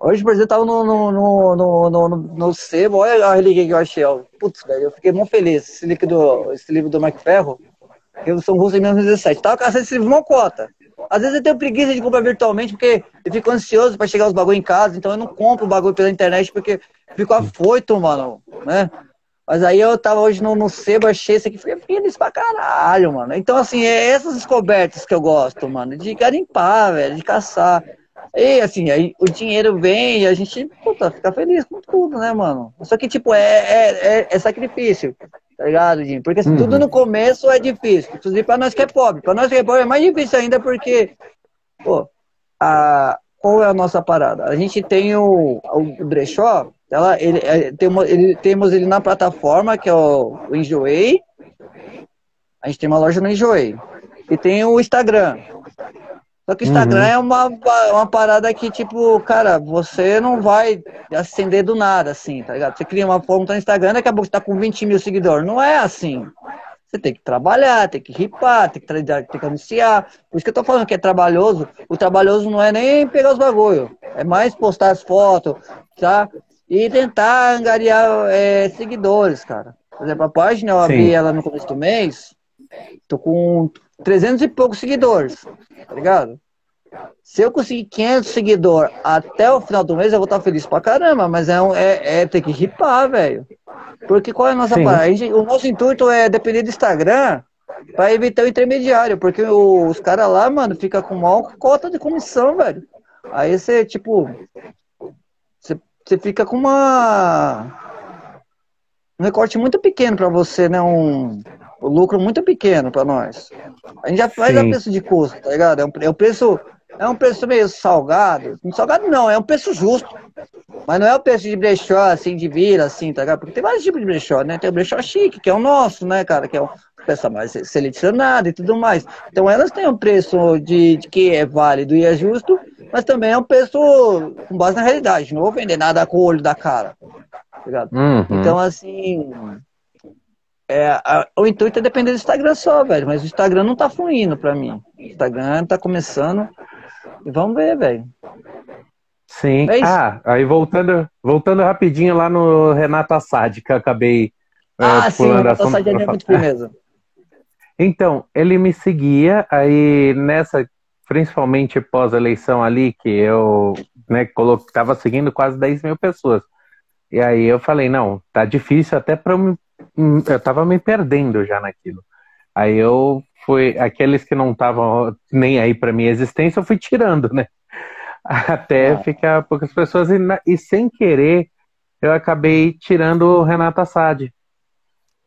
[0.00, 3.64] Hoje, por exemplo, eu tava no, no, no, no, no, no sebo, olha a relíquia
[3.64, 4.20] que eu achei, ó.
[4.38, 5.68] Putz, velho, eu fiquei muito feliz.
[5.68, 7.58] Esse livro do, esse livro do Mike Ferro,
[8.12, 9.40] Revolução Russa em 1917.
[9.40, 10.68] Tava caçando esse livro uma cota.
[11.10, 14.32] Às vezes eu tenho preguiça de comprar virtualmente, porque eu fico ansioso para chegar os
[14.32, 16.80] bagulho em casa, então eu não compro o bagulho pela internet, porque
[17.14, 18.90] fico afoito, mano, né?
[19.46, 23.12] Mas aí eu tava hoje no, no sebo, achei esse aqui, fiquei feliz pra caralho,
[23.12, 23.32] mano.
[23.34, 27.84] Então, assim, é essas descobertas que eu gosto, mano, de garimpar, velho, de caçar.
[28.34, 32.32] E assim, aí o dinheiro vem e a gente, puta, fica feliz com tudo, né,
[32.32, 32.74] mano?
[32.82, 35.16] Só que, tipo, é, é, é, é sacrifício,
[35.56, 36.20] tá ligado, Jim?
[36.22, 36.56] Porque assim, uhum.
[36.56, 38.10] tudo no começo é difícil.
[38.14, 39.22] Inclusive pra nós que é pobre.
[39.22, 41.16] Pra nós que é pobre é mais difícil ainda porque,
[41.82, 42.08] pô,
[42.60, 44.44] a, qual é a nossa parada?
[44.44, 49.76] A gente tem o, o brechó, ela, ele, é, temos, ele, temos ele na plataforma,
[49.76, 51.20] que é o, o Enjoei.
[52.62, 53.76] A gente tem uma loja no Enjoei.
[54.30, 55.38] E tem o Instagram.
[56.48, 57.08] Só que o Instagram uhum.
[57.08, 57.46] é uma,
[57.90, 60.80] uma parada que, tipo, cara, você não vai
[61.12, 62.78] acender do nada, assim, tá ligado?
[62.78, 65.44] Você cria uma conta no Instagram, daqui a pouco você tá com 20 mil seguidores.
[65.44, 66.24] Não é assim.
[66.86, 70.06] Você tem que trabalhar, tem que ripar, tem que, tem que anunciar.
[70.30, 71.68] Por isso que eu tô falando que é trabalhoso.
[71.88, 73.98] O trabalhoso não é nem pegar os bagulho.
[74.14, 75.54] É mais postar as fotos,
[75.98, 76.28] tá?
[76.70, 79.74] E tentar angariar é, seguidores, cara.
[79.90, 81.10] Por exemplo, a página eu abri Sim.
[81.10, 82.35] ela no começo do mês.
[83.08, 83.70] Tô com
[84.02, 85.46] 300 e poucos seguidores,
[85.86, 86.40] tá ligado?
[87.22, 90.80] Se eu conseguir 500 seguidores até o final do mês, eu vou estar feliz pra
[90.80, 93.46] caramba, mas é, um, é, é ter que ripar, velho.
[94.06, 95.10] Porque qual é a nossa parada?
[95.34, 97.42] O nosso intuito é depender do Instagram
[97.94, 102.56] pra evitar o intermediário, porque os caras lá, mano, fica com maior cota de comissão,
[102.56, 102.82] velho.
[103.32, 104.30] Aí você, tipo,
[105.60, 107.66] você, você fica com uma
[109.18, 110.80] um recorte muito pequeno para você, né?
[110.80, 111.42] Um,
[111.80, 113.50] o lucro muito pequeno para nós.
[114.02, 114.58] A gente já faz Sim.
[114.58, 115.80] a preço de custo, tá ligado?
[115.80, 116.58] É um, é um preço
[116.98, 118.58] é um preço meio salgado.
[118.72, 120.08] Salgado não, é um preço justo.
[120.86, 123.40] Mas não é o preço de brechó, assim, de vila, assim, tá ligado?
[123.40, 124.56] Porque tem vários tipos de brechó, né?
[124.56, 126.48] Tem o brechó chique, que é o nosso, né, cara?
[126.48, 126.70] Que é o
[127.06, 129.06] peça mais selecionada e tudo mais.
[129.30, 132.58] Então elas têm um preço de, de, que é válido e é justo,
[132.92, 133.78] mas também é um preço
[134.48, 135.32] com base na realidade.
[135.32, 136.96] Não vou vender nada com o olho da cara.
[137.52, 137.92] Tá ligado?
[137.92, 138.40] Uhum.
[138.40, 139.32] Então, assim,
[140.68, 143.06] é, a, o intuito é depender do Instagram só, velho.
[143.06, 144.82] Mas o Instagram não tá fluindo pra mim.
[144.98, 146.48] O Instagram tá começando.
[147.24, 148.04] E vamos ver, velho.
[149.26, 149.68] Sim.
[149.70, 154.32] É ah, aí voltando, voltando rapidinho lá no Renato Assad, que eu acabei.
[154.78, 156.70] É, ah, sim, o Renato Assad é muito firmeza.
[157.78, 160.66] Então, ele me seguia, aí nessa,
[161.06, 163.74] principalmente pós-eleição ali, que eu
[164.08, 164.26] né,
[164.66, 166.40] estava seguindo quase 10 mil pessoas.
[167.12, 169.58] E aí eu falei, não, tá difícil até para eu
[169.96, 172.02] eu tava me perdendo já naquilo.
[172.54, 177.28] Aí eu fui, aqueles que não estavam nem aí para minha existência, eu fui tirando,
[177.32, 177.46] né?
[178.24, 178.98] Até ah.
[178.98, 181.48] ficar poucas pessoas e, e, sem querer
[182.00, 184.30] eu acabei tirando o Renato Assad.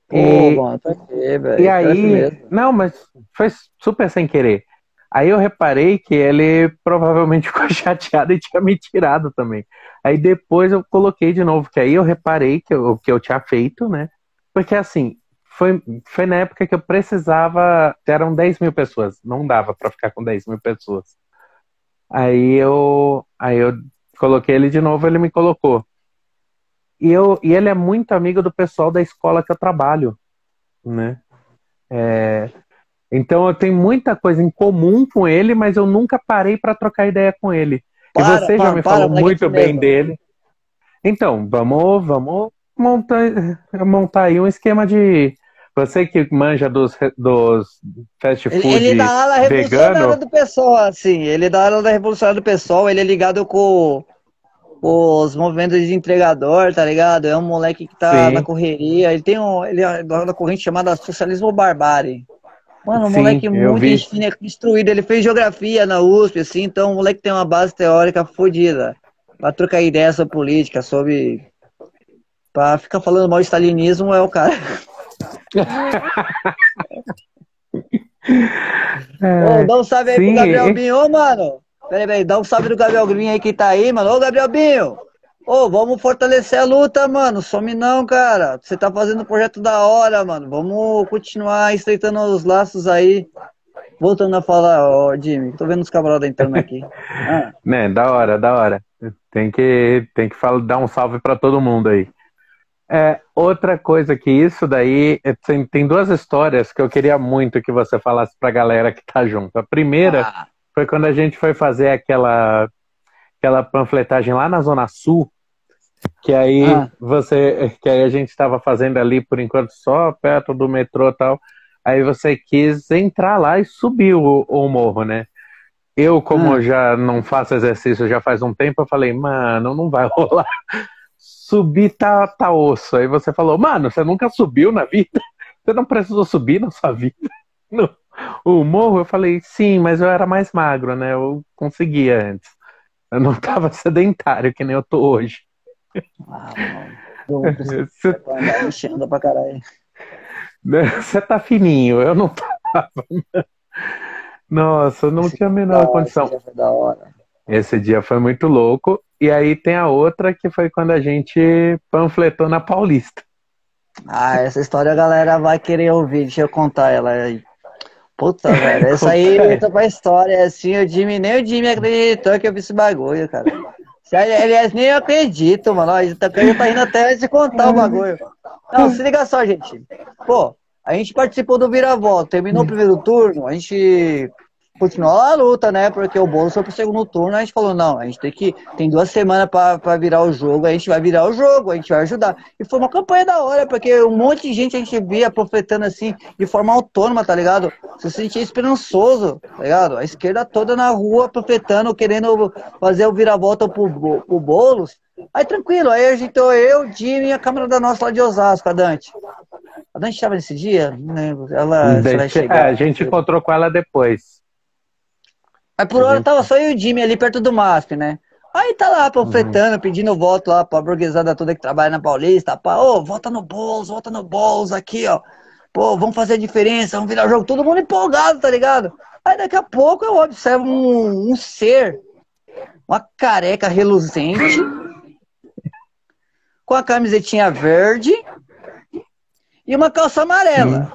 [0.07, 1.62] Pô, e, tá aqui, velho.
[1.62, 2.93] E aí, não, mas
[3.36, 3.47] foi
[3.80, 4.64] super sem querer.
[5.12, 9.66] Aí eu reparei que ele provavelmente ficou chateado e tinha me tirado também.
[10.03, 13.39] Aí depois eu coloquei de novo, que aí eu reparei que o que eu tinha
[13.39, 14.10] feito, né?
[14.54, 15.18] Porque assim,
[15.60, 17.95] foi, foi na época que eu precisava.
[18.08, 21.18] Eram 10 mil pessoas, não dava para ficar com 10 mil pessoas.
[22.10, 23.74] Aí eu, aí eu
[24.18, 25.86] coloquei ele de novo, ele me colocou.
[27.00, 30.18] E, eu, e ele é muito amigo do pessoal da escola que eu trabalho,
[30.84, 31.20] né?
[31.89, 32.50] É,
[33.12, 37.08] então eu tenho muita coisa em comum com ele, mas eu nunca parei para trocar
[37.08, 37.84] ideia com ele.
[38.14, 39.80] Para, e você para, já me para, falou muito bem mesmo.
[39.80, 40.20] dele.
[41.04, 43.32] Então, vamos, vamos montar,
[43.86, 45.36] montar aí um esquema de.
[45.76, 47.80] Você que manja dos, dos
[48.22, 51.24] fast food ele, ele dá ala revolucionária do pessoal, assim.
[51.24, 54.04] Ele dá ala da revolucionária do pessoal, ele é ligado com
[54.82, 57.26] os movimentos de entregador, tá ligado?
[57.26, 58.34] É um moleque que tá Sim.
[58.34, 59.14] na correria.
[59.14, 59.64] Ele tem um.
[59.64, 62.26] Ele é da corrente chamada Socialismo Barbárie.
[62.86, 63.86] Mano, um Sim, moleque muito
[64.42, 64.90] instruído.
[64.90, 68.96] Ele fez geografia na USP, assim, então o moleque tem uma base teórica fodida.
[69.38, 71.49] Pra trocar ideia sobre política, sobre.
[72.52, 74.54] Pra ficar falando mal de stalinismo é o cara.
[79.22, 80.26] é, Ô, dá um salve aí sim.
[80.28, 81.62] pro Gabriel Binho, Ô, mano.
[81.89, 84.12] Peraí, peraí, dá um salve do Gabriel Binho aí que tá aí, mano.
[84.12, 84.97] Ô, Gabriel Binho!
[85.45, 87.41] Ô, vamos fortalecer a luta, mano.
[87.41, 88.60] Some não, cara.
[88.62, 90.47] Você tá fazendo um projeto da hora, mano.
[90.47, 93.28] Vamos continuar estreitando os laços aí.
[94.00, 96.82] Voltando a falar, ó, Jimmy, tô vendo os camaradas entrando aqui.
[97.10, 97.52] Ah.
[97.66, 98.84] Né, da hora, da hora.
[99.32, 102.08] Tem que, tem que falar, dar um salve para todo mundo aí.
[102.92, 107.62] É, outra coisa que isso daí, é, tem, tem duas histórias que eu queria muito
[107.62, 109.56] que você falasse pra galera que tá junto.
[109.58, 110.48] A primeira ah.
[110.74, 112.68] foi quando a gente foi fazer aquela,
[113.38, 115.32] aquela panfletagem lá na Zona Sul,
[116.24, 116.92] que aí ah.
[117.00, 121.14] você, que aí a gente estava fazendo ali por enquanto só perto do metrô e
[121.14, 121.40] tal.
[121.86, 125.28] Aí você quis entrar lá e subir o, o morro, né?
[125.96, 126.62] Eu, como ah.
[126.62, 130.48] já não faço exercício já faz um tempo, eu falei, mano, não vai rolar.
[131.50, 132.95] Subir tá, tá osso.
[132.95, 135.10] Aí você falou, mano, você nunca subiu na vida?
[135.66, 137.16] Você não precisou subir na sua vida?
[137.72, 137.88] No,
[138.43, 141.14] o morro, eu falei, sim, mas eu era mais magro, né?
[141.14, 142.50] Eu conseguia antes.
[143.12, 145.41] Eu não tava sedentário, que nem eu tô hoje.
[146.28, 146.52] Ah,
[147.28, 149.62] Você tá enchendo pra caralho.
[150.64, 153.06] Você tá fininho, eu não tava.
[154.50, 156.24] Nossa, não esse tinha a menor condição.
[156.24, 157.14] Esse dia, foi da hora.
[157.50, 159.02] Esse dia foi muito louco.
[159.20, 163.24] E aí tem a outra que foi quando a gente panfletou na Paulista.
[164.08, 166.22] Ah, essa história a galera vai querer ouvir.
[166.22, 167.43] Deixa eu contar ela aí.
[168.16, 168.88] Puta, velho.
[168.88, 170.45] Essa aí entra pra história.
[170.45, 173.52] Assim, o Jimmy, nem o Jimmy acreditou que eu vi esse bagulho, cara.
[174.14, 175.91] Aliás, nem eu acredito, mano.
[175.91, 178.18] A gente tá, rindo até de contar o bagulho.
[178.72, 179.84] Não, se liga só, gente.
[180.26, 184.32] Pô, a gente participou do Vira-Volta, terminou o primeiro turno, a gente
[184.80, 185.90] continuou a luta, né?
[185.90, 188.56] Porque o Boulos foi pro segundo turno, a gente falou, não, a gente tem que.
[188.78, 191.90] Tem duas semanas para virar o jogo, a gente vai virar o jogo, a gente
[191.90, 192.36] vai ajudar.
[192.60, 195.86] E foi uma campanha da hora, porque um monte de gente a gente via profetando
[195.86, 197.72] assim, de forma autônoma, tá ligado?
[197.98, 199.98] Se sentia esperançoso, tá ligado?
[199.98, 203.90] A esquerda toda na rua profetando, querendo fazer o vira-volta pro,
[204.22, 204.98] pro Boulos.
[205.34, 208.70] Aí tranquilo, aí a gente, eu, Jimmy e a câmera da nossa lá de Osasco,
[208.70, 209.12] a Dante.
[209.94, 210.92] A Dante estava nesse dia?
[210.98, 211.54] Não lembro.
[211.54, 214.40] Ela, Deixa, é, a gente encontrou com ela depois.
[215.80, 218.20] Mas por hora tava só eu e o Jimmy ali perto do MASP, né?
[218.54, 219.80] Aí tá lá panfletando, uhum.
[219.80, 222.58] pedindo voto lá pra burguesada toda que trabalha na Paulista.
[222.58, 225.22] Pá, ô, oh, vota no Boulos, vota no Boulos aqui, ó.
[225.72, 227.46] Pô, vamos fazer a diferença, vamos virar o jogo.
[227.46, 228.92] Todo mundo empolgado, tá ligado?
[229.24, 231.98] Aí daqui a pouco eu observo um, um ser,
[232.86, 234.60] uma careca reluzente,
[236.66, 238.12] com a camisetinha verde
[239.66, 240.92] e uma calça amarela.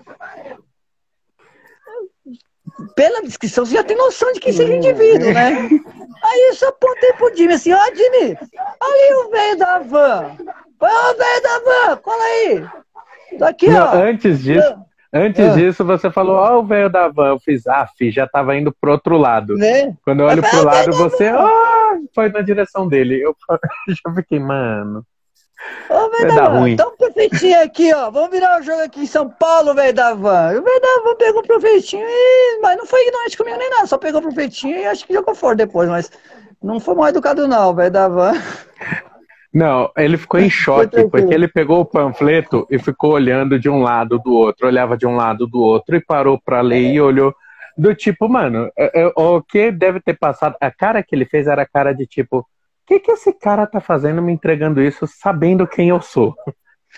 [2.95, 5.69] Pela descrição, você já tem noção de quem seja o indivíduo, né?
[6.25, 8.37] Aí eu só apontei pro Jimmy assim, ó, oh, Jimmy,
[8.81, 10.37] ali o velho da van.
[10.81, 12.67] Ô, oh, velho da van, cola aí.
[13.39, 13.95] Tô aqui, Não, ó.
[13.95, 14.75] Antes disso,
[15.13, 15.55] antes ah.
[15.55, 17.29] disso, você falou, ó, oh, o velho da van.
[17.29, 19.55] Eu fiz, ah, fi, já tava indo pro outro lado.
[19.55, 19.95] Né?
[20.03, 23.21] Quando eu olho pro lado, você, ó, oh, foi na direção dele.
[23.21, 23.37] Eu
[23.89, 25.05] já fiquei, mano.
[25.89, 28.11] Ô, Verdavan, então um aqui, ó.
[28.11, 30.59] Vamos virar o jogo aqui em São Paulo, Verdavan.
[30.59, 32.61] O Verdavan pegou o profetinho e.
[32.63, 35.35] Mas não foi ignorante comigo nem nada, só pegou o profetinho e acho que jogou
[35.35, 36.11] fora depois, mas
[36.63, 38.33] não foi mal educado, não, Verdavan.
[39.53, 43.83] Não, ele ficou em choque, porque ele pegou o panfleto e ficou olhando de um
[43.83, 47.33] lado do outro, olhava de um lado do outro e parou para ler e olhou
[47.77, 51.47] do tipo, mano, é, é, o que deve ter passado, a cara que ele fez
[51.47, 52.47] era a cara de tipo,
[52.87, 56.35] que, que esse cara tá fazendo me entregando isso sabendo quem eu sou?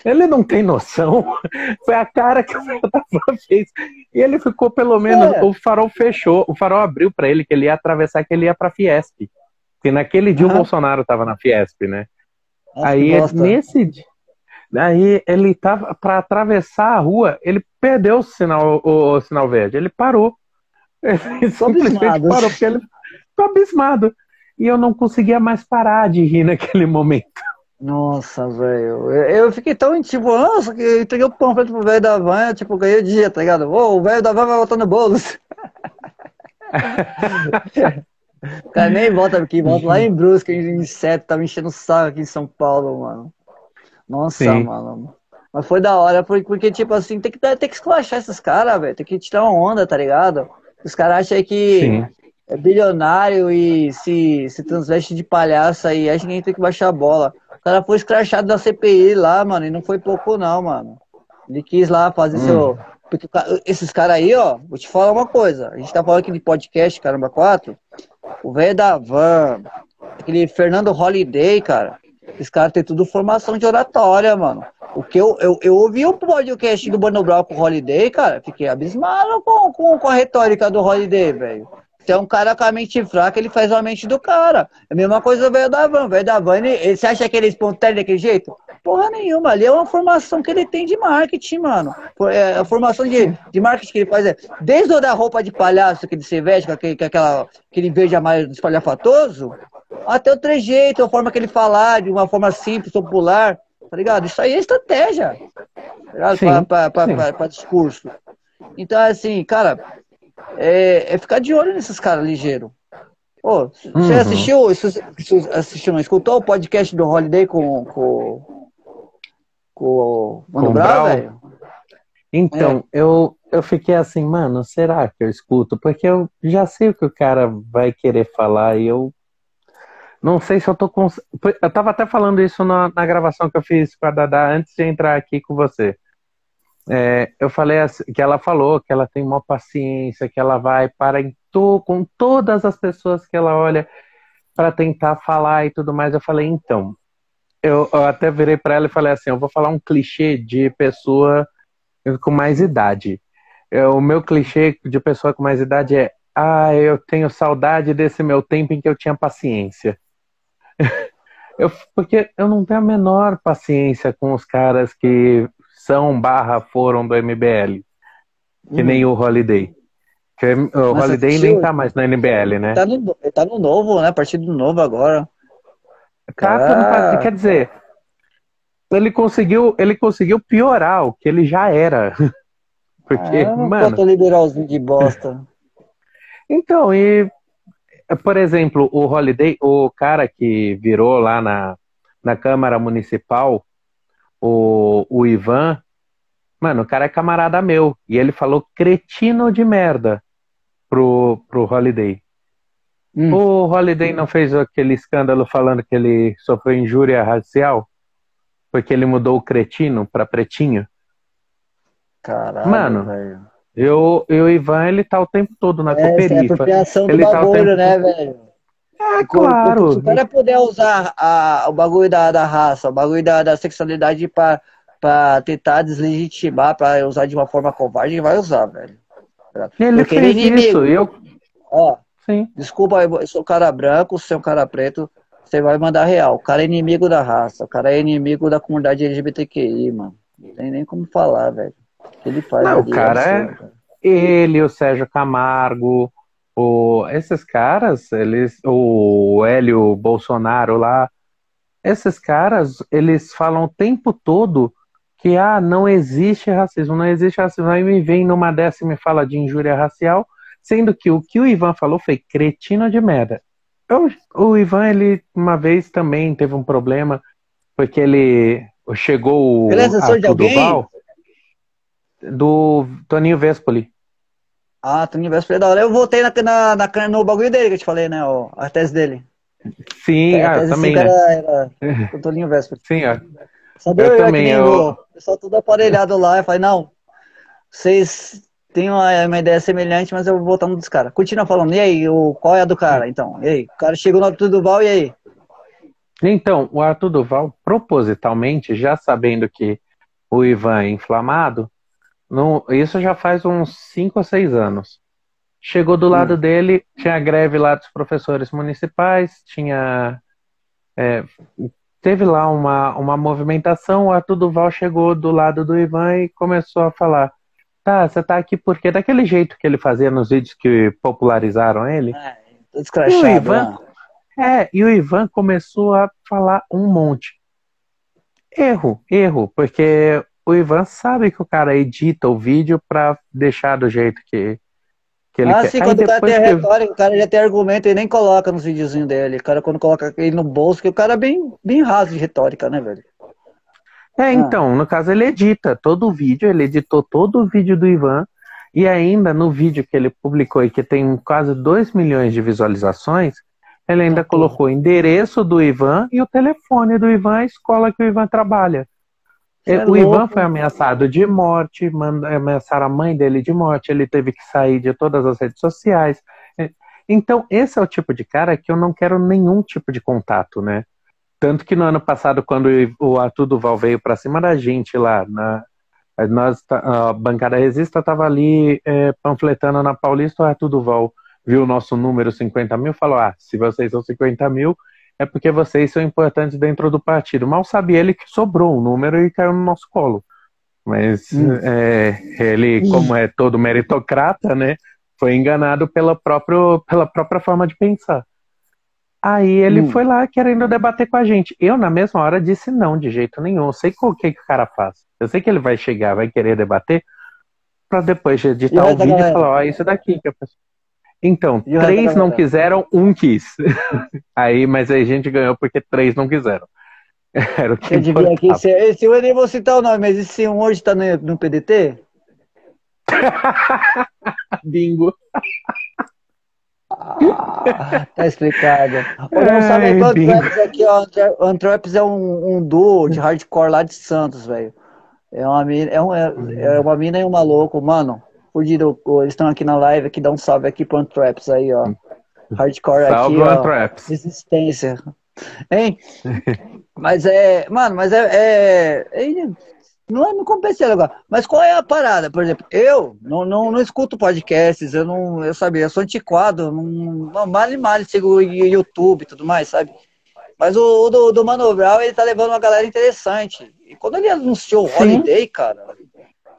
[0.05, 1.24] Ele não tem noção.
[1.84, 3.05] Foi a cara que o Tava
[3.49, 3.70] fez.
[4.12, 5.34] E ele ficou pelo menos.
[5.34, 5.43] É.
[5.43, 8.55] O farol fechou, o farol abriu para ele que ele ia atravessar, que ele ia
[8.55, 9.30] pra Fiesp.
[9.78, 12.07] Porque naquele dia o Bolsonaro tava na Fiesp, né?
[12.74, 14.05] Nossa, aí nesse dia.
[14.76, 19.76] Aí ele tava para atravessar a rua, ele perdeu o sinal, o, o sinal verde.
[19.76, 20.34] Ele parou.
[21.03, 22.28] Ele simplesmente abismado.
[22.28, 24.16] parou, porque ele ficou abismado.
[24.59, 27.26] E eu não conseguia mais parar de rir naquele momento.
[27.80, 29.11] Nossa, velho.
[29.12, 32.76] Eu fiquei tão, tipo, nossa, que eu entreguei o panfleto pro velho da van, tipo,
[32.78, 33.70] ganhei o dia, tá ligado?
[33.70, 35.38] Ô, o velho da van vai voltar no bolos.
[38.64, 42.09] o cara nem volta aqui, volta lá em Brusque, em Inseto, tava enchendo o saco
[42.09, 43.30] aqui em São Paulo, mano.
[44.09, 44.64] Nossa, Sim.
[44.64, 45.14] mano.
[45.52, 48.94] Mas foi da hora, porque, tipo assim, tem que, tem que esculachar esses caras, velho.
[48.94, 50.48] Tem que tirar uma onda, tá ligado?
[50.82, 52.07] Os caras acham que Sim.
[52.49, 56.61] É bilionário e se, se transveste de palhaço aí, acha que a gente tem que
[56.61, 57.32] baixar a bola
[57.66, 60.97] cara foi escrachado da CPI lá, mano, e não foi pouco não, mano.
[61.51, 62.47] Ele quis lá fazer hum.
[62.47, 62.78] seu...
[63.11, 63.28] Porque
[63.64, 65.70] esses caras aí, ó, vou te falar uma coisa.
[65.70, 67.76] A gente tá falando aqui de podcast, caramba, quatro.
[68.42, 69.62] O velho da van,
[70.18, 71.99] aquele Fernando Holiday, cara.
[72.38, 74.64] Esse cara tem tudo formação de oratória, mano.
[74.94, 78.40] O que eu, eu, eu ouvi o podcast do Bono Brown com o Holiday, cara,
[78.44, 81.68] fiquei abismado com, com, com a retórica do Holiday, velho.
[82.07, 84.70] Tem um cara com a mente fraca, ele faz a mente do cara.
[84.88, 86.04] É a mesma coisa o velho da van.
[86.04, 88.57] O velho da van, ele, ele, você acha que ele é espontâneo daquele jeito?
[88.82, 89.50] Porra nenhuma.
[89.50, 91.92] Ali é uma formação que ele tem de marketing, mano.
[92.30, 95.50] É, a formação de, de marketing que ele faz é desde o da roupa de
[95.50, 99.52] palhaço que ele se veste, com aquele, com aquela, aquele verde amarelo espalhafatoso,
[100.07, 103.59] até o trejeito, a forma que ele falar, de uma forma simples, popular.
[103.90, 104.26] Tá ligado?
[104.26, 105.36] Isso aí é estratégia.
[106.16, 106.36] Tá
[107.32, 108.09] Para discurso.
[108.76, 109.78] Então, assim, cara,
[110.57, 112.70] é, é ficar de olho nesses caras ligeiros.
[113.43, 114.20] Pô, você uhum.
[114.20, 115.05] assistiu, você
[115.53, 118.70] assistiu, não escutou o podcast do Holiday com, com,
[119.72, 121.41] com o Mano Brown, velho?
[122.32, 123.01] Então, é.
[123.01, 125.78] eu, eu fiquei assim, mano, será que eu escuto?
[125.78, 129.12] Porque eu já sei o que o cara vai querer falar e eu
[130.20, 131.07] não sei se eu tô com.
[131.62, 134.74] Eu tava até falando isso na, na gravação que eu fiz com a Dada antes
[134.74, 135.97] de entrar aqui com você
[136.89, 140.89] é, eu falei assim, que ela falou que ela tem uma paciência, que ela vai
[140.89, 141.18] para
[141.51, 143.89] to, com todas as pessoas que ela olha
[144.55, 146.14] para tentar falar e tudo mais.
[146.14, 146.95] Eu falei, então,
[147.62, 150.70] eu, eu até virei para ela e falei assim, eu vou falar um clichê de
[150.70, 151.47] pessoa
[152.20, 153.20] com mais idade.
[153.70, 158.22] É, o meu clichê de pessoa com mais idade é, ah, eu tenho saudade desse
[158.22, 159.99] meu tempo em que eu tinha paciência.
[161.59, 165.49] eu, porque eu não tenho a menor paciência com os caras que
[165.87, 167.80] são barra foram do MBL.
[168.74, 168.84] Que hum.
[168.84, 169.72] nem o Holiday.
[170.37, 172.74] Que o Mas Holiday nem tá mais no MBL, né?
[172.74, 174.11] Tá no, tá no novo, né?
[174.11, 175.28] Partido novo agora.
[176.34, 177.16] Cara, ah.
[177.18, 177.70] quer dizer,
[178.91, 182.14] ele conseguiu, ele conseguiu piorar o que ele já era.
[183.07, 184.05] Porque, ah, mano.
[184.05, 185.41] liberalzinho de bosta.
[186.51, 187.30] então, e
[188.24, 191.76] por exemplo, o Holiday, o cara que virou lá na,
[192.22, 193.64] na Câmara Municipal
[194.41, 195.80] o, o Ivan,
[196.61, 197.96] mano, o cara é camarada meu.
[198.09, 200.22] E ele falou cretino de merda
[200.88, 202.22] pro, pro Holiday.
[203.14, 203.32] Hum.
[203.32, 207.88] O Holiday não fez aquele escândalo falando que ele sofreu injúria racial?
[208.70, 210.86] Porque ele mudou o cretino pra pretinho?
[212.22, 213.46] Caralho, Mano, velho.
[213.74, 216.34] Eu, eu, Ivan, ele tá o tempo todo na é, Cooperifa.
[216.34, 217.76] É apropriação do ele bagulho, tá tempo...
[217.76, 218.36] né, velho?
[218.98, 219.92] É, claro.
[219.92, 223.57] Se o cara puder usar a, o bagulho da, da raça, o bagulho da, da
[223.57, 224.61] sexualidade pra,
[225.01, 228.99] pra tentar deslegitimar, pra usar de uma forma covarde, ele vai usar, velho.
[229.78, 231.14] Ele Porque fez ele é isso, eu...
[231.70, 232.49] Ó, Sim.
[232.57, 235.11] desculpa, eu sou cara branco, você é um cara preto,
[235.44, 236.34] você vai mandar real.
[236.34, 240.16] O cara é inimigo da raça, o cara é inimigo da comunidade LGBTQI, mano.
[240.38, 241.74] Não tem nem como falar, velho.
[242.24, 243.76] Ele faz Não, o cara é...
[244.03, 246.12] Ele, o Sérgio Camargo,
[246.55, 251.11] o, esses caras, eles, o Hélio Bolsonaro lá,
[251.82, 254.72] esses caras, eles falam o tempo todo
[255.18, 257.70] que ah, não existe racismo, não existe racismo.
[257.70, 260.26] Aí me vem numa dessa e me fala de injúria racial,
[260.62, 263.40] sendo que o que o Ivan falou foi cretino de merda.
[263.88, 267.22] Eu, o Ivan, ele uma vez também teve um problema,
[267.76, 270.56] porque ele chegou ele é assessor de alguém?
[272.22, 273.90] do Toninho Vespoli.
[274.82, 275.80] Ah, Toninho Vesper é da hora.
[275.80, 278.24] Eu voltei na, na, na, no bagulho dele que eu te falei, né?
[278.24, 279.24] Ó, a tese dele.
[280.04, 281.00] Sim, a ah, também, né?
[281.00, 282.78] Era, era o Toninho Vesper.
[282.86, 283.18] Sim, ó.
[283.79, 284.89] Sabe eu, eu também, eu...
[284.91, 286.39] O pessoal tudo aparelhado lá.
[286.39, 286.91] Eu falei, não,
[287.70, 291.12] vocês têm uma, uma, ideia semelhante, mas eu vou voltar no dos caras.
[291.12, 293.39] Continua falando, e aí, o, qual é a do cara, então?
[293.43, 293.62] E aí?
[293.64, 295.14] O cara chegou no Arthur Duval, e aí?
[296.22, 299.81] Então, o Arthur Duval, propositalmente, já sabendo que
[300.31, 301.70] o Ivan inflamado,
[302.29, 305.01] no, isso já faz uns 5 ou 6 anos.
[305.61, 306.39] Chegou do lado hum.
[306.39, 310.20] dele, tinha greve lá dos professores municipais, tinha.
[310.97, 311.24] É,
[312.07, 316.84] teve lá uma, uma movimentação, o Arthur Duval chegou do lado do Ivan e começou
[316.84, 317.32] a falar:
[317.82, 322.14] Tá, você tá aqui porque daquele jeito que ele fazia nos vídeos que popularizaram ele.
[322.14, 322.38] É,
[323.11, 323.76] e o Ivan,
[324.38, 324.61] né?
[324.61, 327.40] é, e o Ivan começou a falar um monte.
[328.57, 333.90] Erro, erro, porque o Ivan sabe que o cara edita o vídeo pra deixar do
[333.90, 334.61] jeito que,
[335.37, 335.68] que ele ah, quer.
[335.68, 338.64] sim, quando o cara tem retórica, o cara já tem argumento e nem coloca nos
[338.64, 339.37] videozinhos dele.
[339.37, 342.18] O cara, quando coloca ele no bolso, que o cara é bem, bem raso de
[342.18, 343.05] retórica, né, velho?
[344.18, 344.32] É, ah.
[344.32, 348.26] então, no caso ele edita todo o vídeo, ele editou todo o vídeo do Ivan,
[348.74, 353.34] e ainda no vídeo que ele publicou e que tem quase 2 milhões de visualizações,
[353.87, 358.03] ele ainda colocou o endereço do Ivan e o telefone do Ivan, a escola que
[358.03, 358.89] o Ivan trabalha.
[359.66, 359.96] É o louco.
[359.96, 361.90] Ivan foi ameaçado de morte,
[362.24, 366.22] ameaçaram a mãe dele de morte, ele teve que sair de todas as redes sociais.
[366.56, 366.70] É,
[367.08, 370.62] então, esse é o tipo de cara que eu não quero nenhum tipo de contato,
[370.62, 370.84] né?
[371.40, 372.68] Tanto que no ano passado, quando
[373.00, 375.64] o Arthur Duval veio para cima da gente lá, na,
[376.28, 381.12] nós, a bancada Resista estava ali é, panfletando na Paulista, o Arthur Duval
[381.44, 384.76] viu o nosso número 50 mil falou: Ah, se vocês são 50 mil,
[385.18, 387.46] é porque vocês são importantes dentro do partido.
[387.46, 390.24] Mal sabia ele que sobrou um número e caiu no nosso colo.
[390.84, 391.54] Mas hum.
[391.62, 394.76] é, ele, como é todo meritocrata, né,
[395.18, 398.24] foi enganado pela, próprio, pela própria forma de pensar.
[399.20, 399.90] Aí ele hum.
[399.90, 401.56] foi lá querendo debater com a gente.
[401.58, 403.66] Eu, na mesma hora, disse não, de jeito nenhum.
[403.66, 405.04] Eu sei o que, que o cara faz.
[405.18, 407.02] Eu sei que ele vai chegar, vai querer debater,
[407.88, 409.30] para depois editar o vídeo galera.
[409.30, 410.58] e falar, ó, isso daqui que a pessoa.
[411.22, 413.44] Então, três não quiseram, um quis.
[414.34, 416.66] aí, mas aí a gente ganhou porque três não quiseram.
[417.56, 420.16] Era o que eu devia aqui ser, esse eu nem vou citar o nome, mas
[420.16, 421.98] esse um hoje tá no, no PDT?
[424.64, 425.14] Bingo.
[426.90, 428.96] Ah, tá explicado.
[429.30, 431.04] O não sabe Antraps aqui, ó.
[431.40, 434.72] Antraps é um, um duo de hardcore lá de Santos, velho.
[435.32, 438.22] É uma mina, é, um, é, é, uma mina e um maluco, mano.
[438.57, 441.92] Fudido, eles estão aqui na live aqui, dá um salve aqui pro Antraps aí, ó.
[442.57, 444.07] Hardcore salve aqui, Antraps.
[444.07, 444.98] Resistência.
[445.70, 445.98] Hein?
[446.96, 449.46] mas é, mano, mas é, é, é
[450.09, 451.12] não, é, não compensei agora.
[451.28, 452.30] Mas qual é a parada?
[452.30, 456.72] Por exemplo, eu não, não, não escuto podcasts, eu não, eu sabia, eu sou antiquado,
[456.72, 459.92] não, não mal e mal sigo o YouTube e tudo mais, sabe?
[460.59, 463.70] Mas o, o do, do Mano Brown, ele tá levando uma galera interessante.
[463.86, 465.94] E quando ele anunciou o Holiday, cara,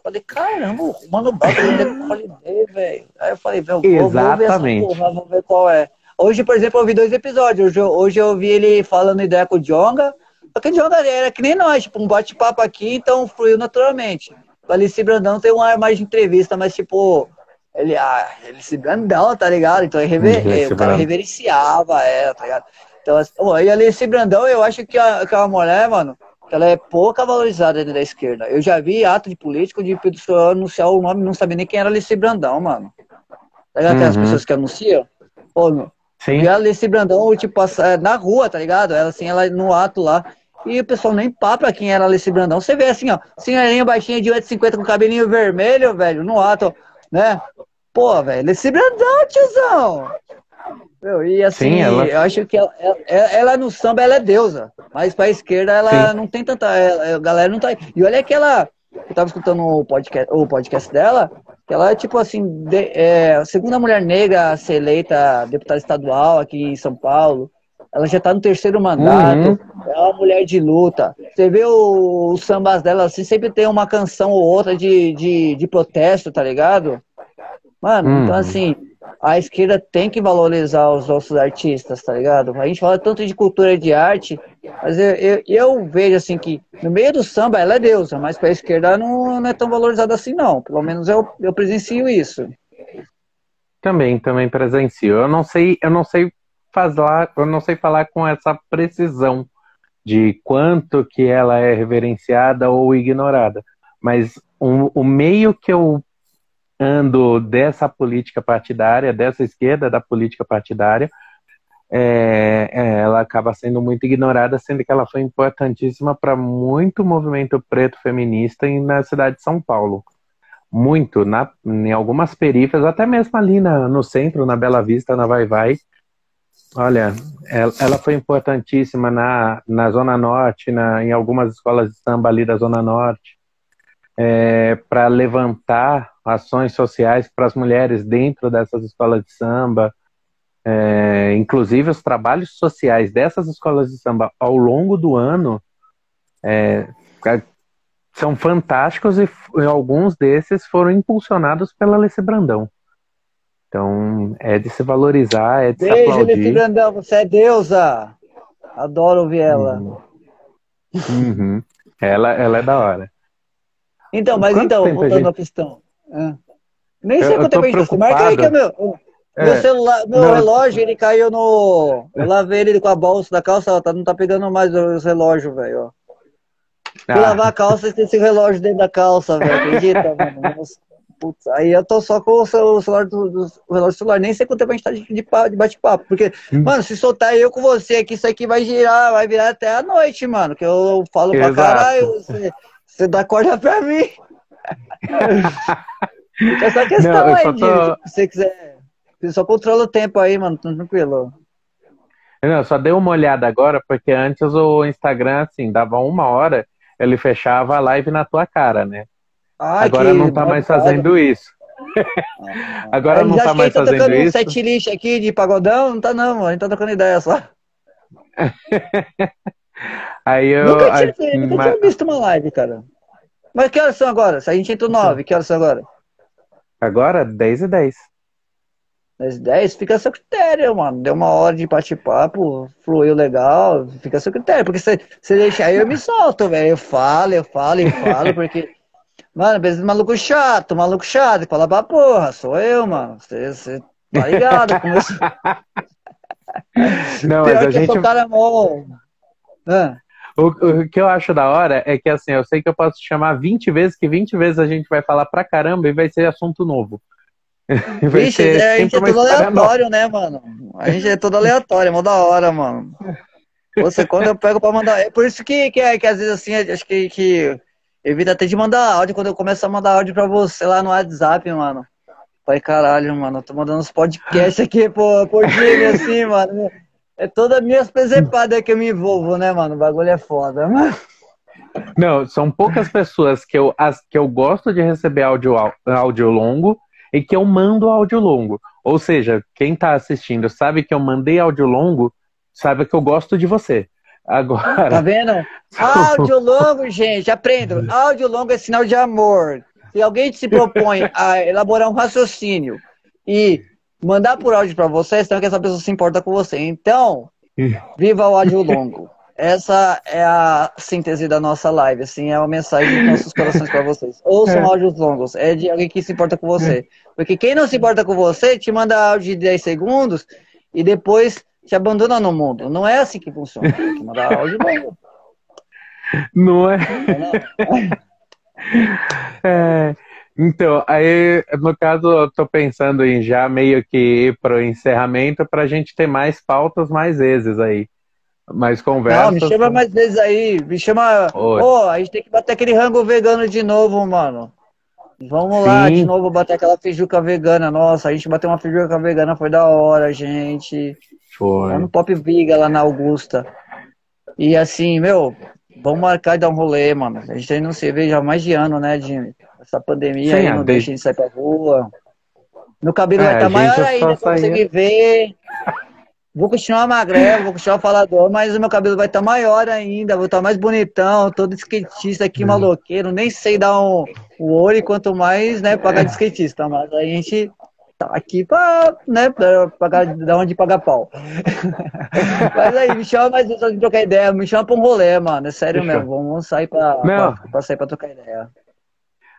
[0.07, 3.05] falei, caramba, o Mano Brown tá Holiday, velho.
[3.19, 5.89] Aí eu falei, velho, vou, vou ver essa porra, vamos ver qual é.
[6.17, 7.69] Hoje, por exemplo, eu vi dois episódios.
[7.69, 10.13] Hoje, hoje eu vi ele falando ideia com o Jonga,
[10.57, 14.35] Aquele jogador era que nem nós, tipo, um bate-papo aqui, então fluiu naturalmente.
[14.67, 17.29] O Alice Brandão tem uma mais de entrevista, mas tipo,
[17.75, 19.85] ele, ah, Alice Brandão, tá ligado?
[19.85, 22.65] Então ele rever, o cara reverenciava ela, tá ligado?
[23.01, 23.33] Então, assim,
[23.63, 26.17] e Alice Brandão, eu acho que, a, que a mulher, mano,
[26.51, 28.47] ela é pouca valorizada dentro da esquerda.
[28.47, 31.79] Eu já vi ato de político de pessoa anunciar o nome não sabia nem quem
[31.79, 32.93] era Alice Brandão, mano.
[33.73, 33.93] Tá ligado?
[33.93, 33.99] Uhum.
[33.99, 35.07] Tem as pessoas que anunciam.
[35.53, 35.89] Pô,
[36.19, 36.41] Sim.
[36.41, 37.61] E a Alice Brandão, tipo,
[38.01, 38.93] na rua, tá ligado?
[38.93, 40.25] Ela assim, ela no ato lá.
[40.65, 42.59] E o pessoal nem papa quem era Alice Brandão.
[42.59, 46.73] Você vê assim, ó, senhorinha baixinha de 1,50 com cabelinho vermelho, velho, no ato,
[47.11, 47.39] né?
[47.93, 50.11] Pô, velho, Alice Brandão, tiozão!
[51.01, 52.05] Meu, e assim, Sim, ela...
[52.05, 56.09] eu acho que ela, ela, ela, no samba ela é deusa, mas pra esquerda ela
[56.09, 56.17] Sim.
[56.17, 56.75] não tem tanta.
[56.75, 57.69] Ela, a galera não tá.
[57.95, 58.67] E olha que ela.
[58.91, 61.29] Eu tava escutando o podcast, o podcast dela,
[61.67, 65.77] que ela é tipo assim, de, é, a segunda mulher negra a ser eleita deputada
[65.77, 67.51] estadual aqui em São Paulo.
[67.93, 69.49] Ela já tá no terceiro mandato.
[69.49, 69.91] Uhum.
[69.91, 71.15] É uma mulher de luta.
[71.35, 75.67] Você vê os sambas dela assim, sempre tem uma canção ou outra de, de, de
[75.67, 77.01] protesto, tá ligado?
[77.81, 78.23] Mano, uhum.
[78.23, 78.75] então assim,
[79.21, 82.59] a esquerda tem que valorizar os nossos artistas, tá ligado?
[82.59, 84.39] A gente fala tanto de cultura de arte,
[84.81, 88.37] mas eu, eu, eu, vejo assim que no meio do samba ela é deusa, mas
[88.37, 90.61] pra esquerda não, não é tão valorizada assim, não.
[90.61, 92.47] Pelo menos eu, eu presencio isso.
[93.81, 95.15] Também, também presencio.
[95.15, 96.31] Eu não sei, eu não sei
[96.73, 99.47] falar, eu não sei falar com essa precisão
[100.05, 103.63] de quanto que ela é reverenciada ou ignorada.
[104.01, 106.03] Mas o meio que eu
[106.79, 111.09] ando dessa política partidária, dessa esquerda da política partidária,
[111.89, 117.63] é, é, ela acaba sendo muito ignorada, sendo que ela foi importantíssima para muito movimento
[117.69, 120.03] preto feminista na cidade de São Paulo.
[120.71, 125.25] Muito, na, em algumas periferias, até mesmo ali na, no centro, na Bela Vista, na
[125.25, 125.77] Vai Vai,
[126.75, 127.13] Olha,
[127.79, 132.57] ela foi importantíssima na, na Zona Norte, na, em algumas escolas de samba ali da
[132.57, 133.37] Zona Norte.
[134.17, 139.93] é, para levantar ações sociais para as mulheres dentro dessas escolas de samba.
[140.65, 145.61] É, inclusive, os trabalhos sociais dessas escolas de samba ao longo do ano
[146.43, 146.87] é,
[148.13, 152.69] são fantásticos e, e, alguns desses foram impulsionados pela Alessia Brandão.
[153.67, 156.35] Então, é de se valorizar, é de Beijo, se aplaudir.
[156.35, 158.13] Beijo, Brandão, você é deusa!
[158.75, 159.79] Adoro ouvir ela.
[159.79, 159.97] Uhum.
[161.09, 161.63] uhum.
[161.99, 163.11] Ela, ela é da hora.
[164.13, 165.27] Então, mas Quanto então, voltando gente...
[165.27, 165.81] à questão.
[166.11, 166.33] É.
[167.03, 168.99] Nem sei quanto tempo a gente Marca aí que é meu.
[169.37, 169.45] É.
[169.45, 170.33] Meu celular, meu não.
[170.33, 172.09] relógio, ele caiu no.
[172.15, 175.53] Eu lavei ele com a bolsa da calça, tá, não tá pegando mais o relógio,
[175.53, 175.93] velho.
[177.05, 177.19] Fui ah.
[177.19, 179.53] lavar a calça e tem esse relógio dentro da calça, velho.
[179.53, 180.41] Acredita, mano?
[181.19, 184.45] Putz, aí eu tô só com o celular do, do o relógio celular, nem sei
[184.45, 186.05] quanto tempo a gente tá de, de, de bate-papo.
[186.07, 186.61] Porque, hum.
[186.63, 189.81] mano, se soltar eu com você aqui, isso aqui vai girar, vai virar até a
[189.81, 190.55] noite, mano.
[190.55, 191.53] Que eu falo Exato.
[191.53, 192.51] pra caralho, você,
[192.85, 194.09] você dá corda pra mim.
[196.63, 197.95] Essa questão Não, aí, tô...
[198.07, 198.77] se você quiser.
[199.19, 201.33] Você só controla o tempo aí, mano, tranquilo.
[202.43, 206.67] Não, só dei uma olhada agora, porque antes o Instagram, assim, dava uma hora,
[206.99, 209.05] ele fechava a live na tua cara, né?
[209.57, 211.49] Ah, agora não tá mais fazendo isso.
[211.89, 214.27] Ah, agora não tá mais fazendo isso.
[214.27, 215.95] um set list aqui de pagodão?
[215.95, 216.47] Não tá não, mano.
[216.47, 217.41] A gente tá trocando ideia só.
[220.23, 220.65] aí eu...
[220.65, 222.83] Nunca tinha, nunca tinha visto uma live, cara.
[223.57, 224.39] Mas que horas são agora?
[224.39, 225.81] Se a gente entrou nove, que horas são agora?
[226.79, 227.95] Agora, 10 e 10.
[229.19, 231.01] 10 e 10, fica a seu critério, mano.
[231.01, 234.63] Deu uma hora de bate-papo, fluiu legal, fica a seu critério.
[234.63, 236.67] Porque se você deixar aí, eu me solto, velho.
[236.67, 238.75] Eu falo, eu falo e falo, porque.
[239.33, 241.47] Mano, pensa maluco chato, maluco chato.
[241.47, 243.17] Fala pra porra, sou eu, mano.
[243.19, 243.81] Você,
[244.11, 244.79] tá ligado?
[244.79, 245.01] Como eu...
[247.27, 248.01] Não, mas a gente.
[248.01, 248.83] Cara mó...
[249.67, 249.97] Ah.
[250.37, 252.97] O, o, que eu acho da hora é que, assim, eu sei que eu posso
[253.01, 256.27] chamar 20 vezes, que 20 vezes a gente vai falar pra caramba e vai ser
[256.27, 257.01] assunto novo.
[257.67, 259.89] vai Vixe, é, a gente é todo aleatório, nova.
[259.89, 260.41] né, mano?
[260.77, 262.93] A gente é todo aleatório, é mó da hora, mano.
[263.77, 264.99] Você, quando eu pego pra mandar.
[264.99, 267.59] É por isso que, que, é, que às vezes, assim, acho que, que
[268.03, 270.91] evita até de mandar áudio quando eu começo a mandar áudio pra você lá no
[270.91, 271.85] WhatsApp, mano.
[272.45, 276.71] Pai, caralho, mano, eu tô mandando uns podcasts aqui por, por dia, assim, mano.
[277.17, 279.75] É toda a minha presepada que eu me envolvo, né, mano?
[279.75, 280.95] O bagulho é foda, mano.
[281.97, 286.79] Não, são poucas pessoas que eu, as, que eu gosto de receber áudio, áudio longo
[287.11, 288.61] e que eu mando áudio longo.
[288.83, 292.13] Ou seja, quem tá assistindo sabe que eu mandei áudio longo,
[292.53, 293.87] sabe que eu gosto de você.
[294.25, 294.89] Agora.
[294.89, 295.31] Tá vendo?
[295.77, 297.83] Áudio longo, gente, aprenda.
[297.91, 299.63] Áudio longo é sinal de amor.
[299.91, 302.77] Se alguém se propõe a elaborar um raciocínio
[303.25, 303.63] e
[304.03, 306.57] mandar por áudio para você, então que essa pessoa se importa com você.
[306.57, 307.29] Então,
[307.97, 309.09] viva o áudio longo.
[309.35, 313.83] Essa é a síntese da nossa live, assim, é a mensagem dos nossos corações para
[313.83, 314.19] vocês.
[314.25, 314.63] Ouçam é.
[314.63, 316.79] áudios longos, é de alguém que se importa com você.
[316.79, 316.83] É.
[317.15, 320.25] Porque quem não se importa com você, te manda áudio de 10 segundos
[320.73, 322.67] e depois te abandona no mundo.
[322.67, 323.71] Não é assim que funciona.
[323.71, 324.97] Tem que mandar áudio longo.
[326.33, 326.77] Não é?
[329.43, 329.95] é.
[330.37, 335.63] Então, aí, no caso, eu tô pensando em já meio que ir pro encerramento para
[335.63, 337.87] a gente ter mais pautas mais vezes aí.
[338.53, 339.25] Mais conversas.
[339.25, 340.63] Não, me chama mais vezes aí.
[340.63, 341.27] Me chama.
[341.33, 344.51] Ô, oh, a gente tem que bater aquele rango vegano de novo, mano.
[345.19, 345.65] Vamos Sim.
[345.65, 347.71] lá, de novo, bater aquela feijuca vegana.
[347.71, 350.95] Nossa, a gente bateu uma feijuca vegana, foi da hora, gente.
[351.35, 351.73] Foi.
[351.73, 353.45] Lá no Pop Viga, lá na Augusta.
[354.37, 355.35] E assim, meu,
[355.83, 357.19] vamos marcar e dar um rolê, mano.
[357.27, 359.33] A gente não se há mais de ano, né, Jimmy?
[359.61, 361.89] Essa pandemia Sim, aí não deixa de sair pra rua.
[362.81, 365.35] Meu cabelo é, vai estar tá maior ainda pra conseguir ver.
[366.37, 370.15] Vou continuar magrelo, vou continuar falador, mas o meu cabelo vai estar tá maior ainda,
[370.15, 372.49] vou estar tá mais bonitão, todo skatista aqui, uhum.
[372.49, 374.05] maloqueiro, nem sei dar um,
[374.37, 377.51] o olho, quanto mais, né, pagar de skatista, mas a gente
[377.97, 381.09] tá aqui pra, né, pra pagar, dar onde pagar pau.
[382.55, 385.51] mas aí, me chama mais pra trocar ideia, me chama pra um rolê, mano, é
[385.51, 385.99] sério Fechou.
[386.01, 388.47] mesmo, vamos sair pra, pra, pra, sair pra trocar ideia.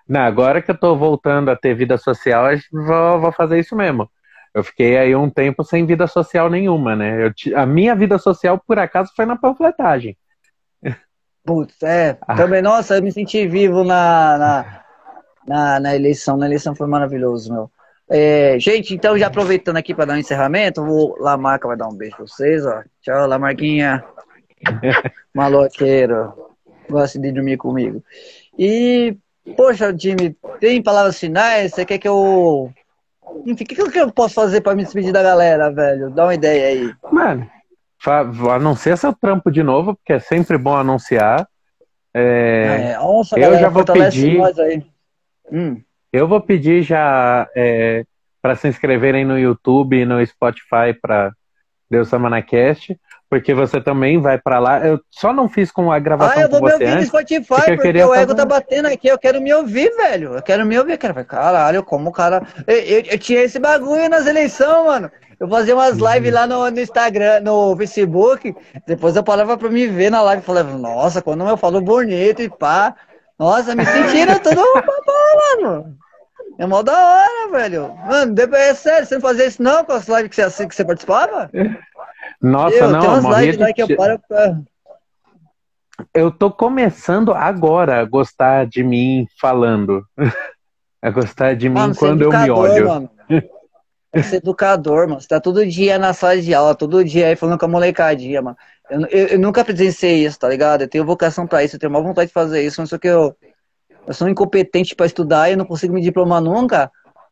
[0.08, 4.08] Não, agora que eu tô voltando a ter vida social, vou, vou fazer isso mesmo.
[4.54, 7.26] Eu fiquei aí um tempo sem vida social nenhuma, né?
[7.26, 10.16] Eu, a minha vida social, por acaso, foi na panfletagem.
[11.44, 12.16] Putz, é.
[12.22, 12.34] Ah.
[12.34, 14.84] Também, nossa, eu me senti vivo na, na,
[15.46, 16.36] na, na eleição.
[16.36, 17.70] Na eleição foi maravilhoso, meu.
[18.10, 21.94] É, gente, então já aproveitando aqui para dar um encerramento, o Lamarca vai dar um
[21.94, 22.82] beijo pra vocês, ó.
[23.02, 24.02] Tchau, Lamarquinha.
[25.34, 26.32] Maloqueiro.
[26.88, 28.02] Gosta de dormir comigo.
[28.58, 29.16] E
[29.56, 31.72] Poxa, Jimmy, tem palavras finais?
[31.72, 32.72] Você quer que eu.
[33.46, 36.10] Enfim, o que, que eu posso fazer para me despedir da galera, velho?
[36.10, 36.94] Dá uma ideia aí.
[37.12, 37.48] Mano,
[38.50, 41.46] anuncia seu trampo de novo, porque é sempre bom anunciar.
[42.14, 42.98] É, é.
[42.98, 44.40] Nossa, eu galera, já vou pedir.
[45.52, 45.80] Hum.
[46.12, 48.04] Eu vou pedir já é,
[48.40, 51.32] para se inscreverem no YouTube e no Spotify para
[51.90, 52.98] Deus Samanacast,
[53.30, 54.86] porque você também vai para lá.
[54.86, 57.76] Eu só não fiz com a gravação ah, eu vou me ouvir no Spotify, porque,
[57.76, 59.08] porque o ego tá batendo aqui.
[59.08, 60.34] Eu quero me ouvir, velho.
[60.34, 60.96] Eu quero me ouvir.
[60.96, 61.24] Quero...
[61.24, 62.42] Caralho, como o cara.
[62.66, 65.10] Eu, eu, eu tinha esse bagulho nas eleições, mano.
[65.38, 66.12] Eu fazia umas uhum.
[66.12, 68.56] lives lá no, no, Instagram, no Facebook.
[68.86, 70.42] Depois eu parava pra me ver na live.
[70.42, 72.94] Falava, nossa, quando eu falo bonito e pá.
[73.38, 75.98] Nossa, me sentindo bom, mano.
[76.58, 77.94] É mó da hora, velho.
[77.94, 80.84] Mano, é sério, você não fazia isso não com as lives que você, que você
[80.84, 81.48] participava?
[82.40, 84.60] Nossa, eu, não, tem umas lives lá que eu paro pra...
[86.14, 90.04] Eu tô começando agora a gostar de mim falando.
[91.02, 92.86] a gostar de mim mano, quando eu me olho.
[92.86, 93.10] Mano.
[94.14, 95.20] Você é educador, mano.
[95.20, 98.40] Você tá todo dia na sala de aula, todo dia aí falando com a molecadinha,
[98.40, 98.56] mano.
[98.88, 100.82] Eu, eu, eu nunca presenciei isso, tá ligado?
[100.82, 103.08] Eu tenho vocação pra isso, eu tenho uma vontade de fazer isso, mas só que
[103.08, 103.36] eu,
[104.06, 106.90] eu sou incompetente pra estudar e eu não consigo me diplomar nunca.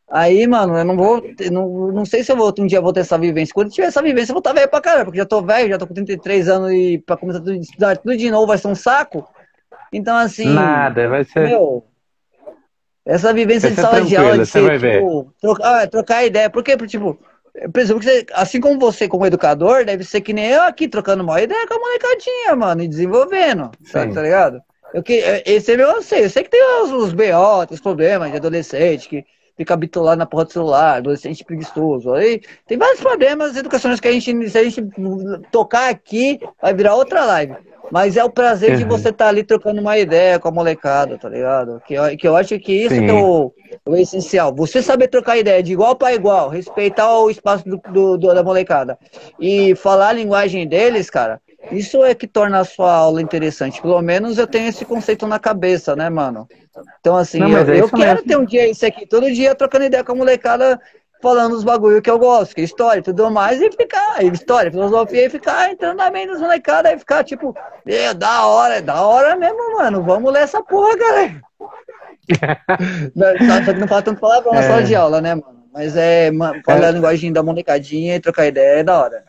[0.09, 1.21] Aí, mano, eu não vou.
[1.51, 3.53] Não, não sei se eu vou um dia vou ter essa vivência.
[3.53, 5.69] Quando tiver essa vivência, eu vou estar tá velho pra caramba, porque já tô velho,
[5.69, 8.67] já tô com 33 anos e pra começar a estudar tudo de novo vai ser
[8.67, 9.27] um saco.
[9.91, 10.45] Então, assim.
[10.45, 11.49] Nada, vai ser.
[11.49, 11.83] Meu,
[13.05, 16.49] essa vivência de sala de aula, de ser, tipo, trocar, ah, trocar ideia.
[16.49, 16.77] Por quê?
[16.77, 17.19] Porque, tipo,
[17.73, 21.41] por você, assim como você, como educador, deve ser que nem eu aqui, trocando uma
[21.41, 23.71] ideia com a molecadinha, mano, e desenvolvendo.
[23.91, 24.61] Tá, tá, ligado?
[24.93, 26.25] Eu, que, é, esse é meu anseio.
[26.25, 29.25] Eu sei que tem os, os BO, os problemas de adolescente, que
[29.57, 32.13] fica bitolado na porra do celular, adolescente preguiçoso.
[32.13, 34.85] Aí tem vários problemas educacionais que a gente, se a gente
[35.51, 37.55] tocar aqui, vai virar outra live.
[37.89, 38.77] Mas é o prazer uhum.
[38.77, 41.81] de você estar tá ali trocando uma ideia com a molecada, tá ligado?
[41.87, 43.53] Que eu, que eu acho que isso que é o,
[43.85, 44.53] o, essencial.
[44.53, 48.43] Você saber trocar ideia de igual para igual, respeitar o espaço do, do, do, da
[48.43, 48.97] molecada
[49.39, 51.39] e falar a linguagem deles, cara,
[51.71, 53.81] isso é que torna a sua aula interessante.
[53.81, 56.47] Pelo menos eu tenho esse conceito na cabeça, né, mano?
[56.99, 59.85] Então, assim, Não, eu, é eu quero ter um dia isso aqui, todo dia trocando
[59.85, 60.79] ideia com a molecada
[61.21, 64.71] falando os bagulho que eu gosto, que é história e tudo mais, e ficar, história,
[64.71, 67.55] filosofia, e ficar entrando na mente dos e ficar tipo,
[67.85, 71.41] é da hora, é da hora mesmo, mano, vamos ler essa porra, galera.
[73.65, 74.67] Só que não fala tanto palavrão na é.
[74.67, 75.57] sala de aula, né, mano?
[75.73, 76.31] Mas é,
[76.65, 76.87] falar é.
[76.87, 79.23] a linguagem da molecadinha e trocar ideia é da hora.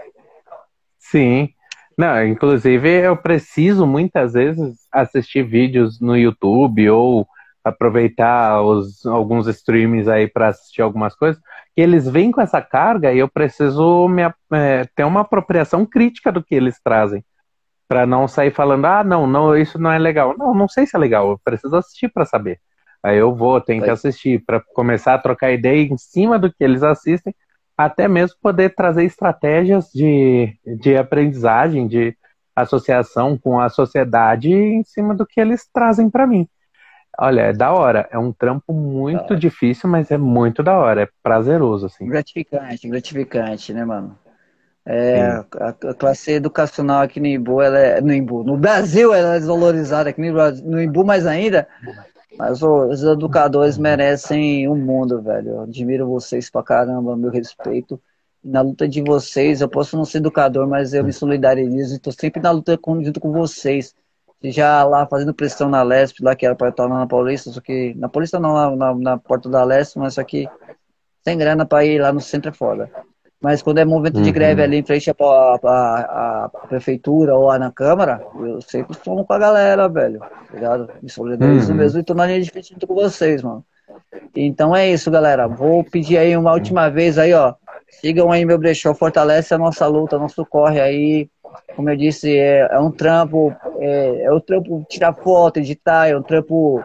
[0.99, 1.51] Sim.
[1.99, 7.27] Não, inclusive eu preciso muitas vezes assistir vídeos no YouTube ou
[7.65, 11.43] aproveitar os, alguns streams aí para assistir algumas coisas,
[11.75, 14.23] que eles vêm com essa carga e eu preciso me,
[14.53, 17.25] é, ter uma apropriação crítica do que eles trazem.
[17.89, 20.37] Para não sair falando, ah, não, não, isso não é legal.
[20.39, 22.61] Não, não sei se é legal, eu preciso assistir para saber.
[23.03, 26.63] Aí eu vou, tenho que assistir para começar a trocar ideia em cima do que
[26.63, 27.35] eles assistem,
[27.79, 30.53] até mesmo poder trazer estratégias de,
[30.83, 32.17] de aprendizagem, de
[32.57, 36.49] associação com a sociedade em cima do que eles trazem para mim.
[37.17, 38.09] Olha, é da hora.
[38.11, 41.03] É um trampo muito difícil, mas é muito da hora.
[41.03, 42.07] É prazeroso, assim.
[42.09, 44.19] Gratificante, gratificante, né, mano?
[44.85, 45.21] É,
[45.61, 49.39] a, a, classe educacional aqui no Imbu, ela é, no Imbu, no Brasil ela é
[49.39, 51.69] desvalorizada, aqui no, no Imbu mais ainda,
[52.37, 55.51] mas os educadores merecem um mundo, velho.
[55.51, 58.01] Eu admiro vocês pra caramba, meu respeito.
[58.43, 62.13] Na luta de vocês, eu posso não ser educador, mas eu me solidarizo e tô
[62.13, 63.95] sempre na luta junto com vocês
[64.45, 67.61] já lá fazendo pressão na Lesp, lá que era para estar lá na Paulista, só
[67.61, 70.49] que na Paulista não, lá na, na porta da Lesp, mas só que
[71.25, 72.91] sem grana para ir lá no centro é foda.
[73.41, 74.23] Mas quando é movimento uhum.
[74.23, 79.33] de greve ali em frente à, prefeitura ou lá na Câmara, eu sempre fumo com
[79.33, 80.19] a galera, velho.
[80.19, 80.91] Tá ligado?
[81.01, 81.79] Me solidarizo uhum.
[81.79, 83.65] mesmo e tô na linha de frente com vocês, mano.
[84.35, 85.47] Então é isso, galera.
[85.47, 87.55] Vou pedir aí uma última vez aí, ó.
[87.89, 91.29] Sigam aí meu brechó, fortalece a nossa luta, nosso corre aí
[91.75, 96.17] como eu disse, é, é um trampo, é, é um trampo tirar foto, editar, é
[96.17, 96.83] um trampo.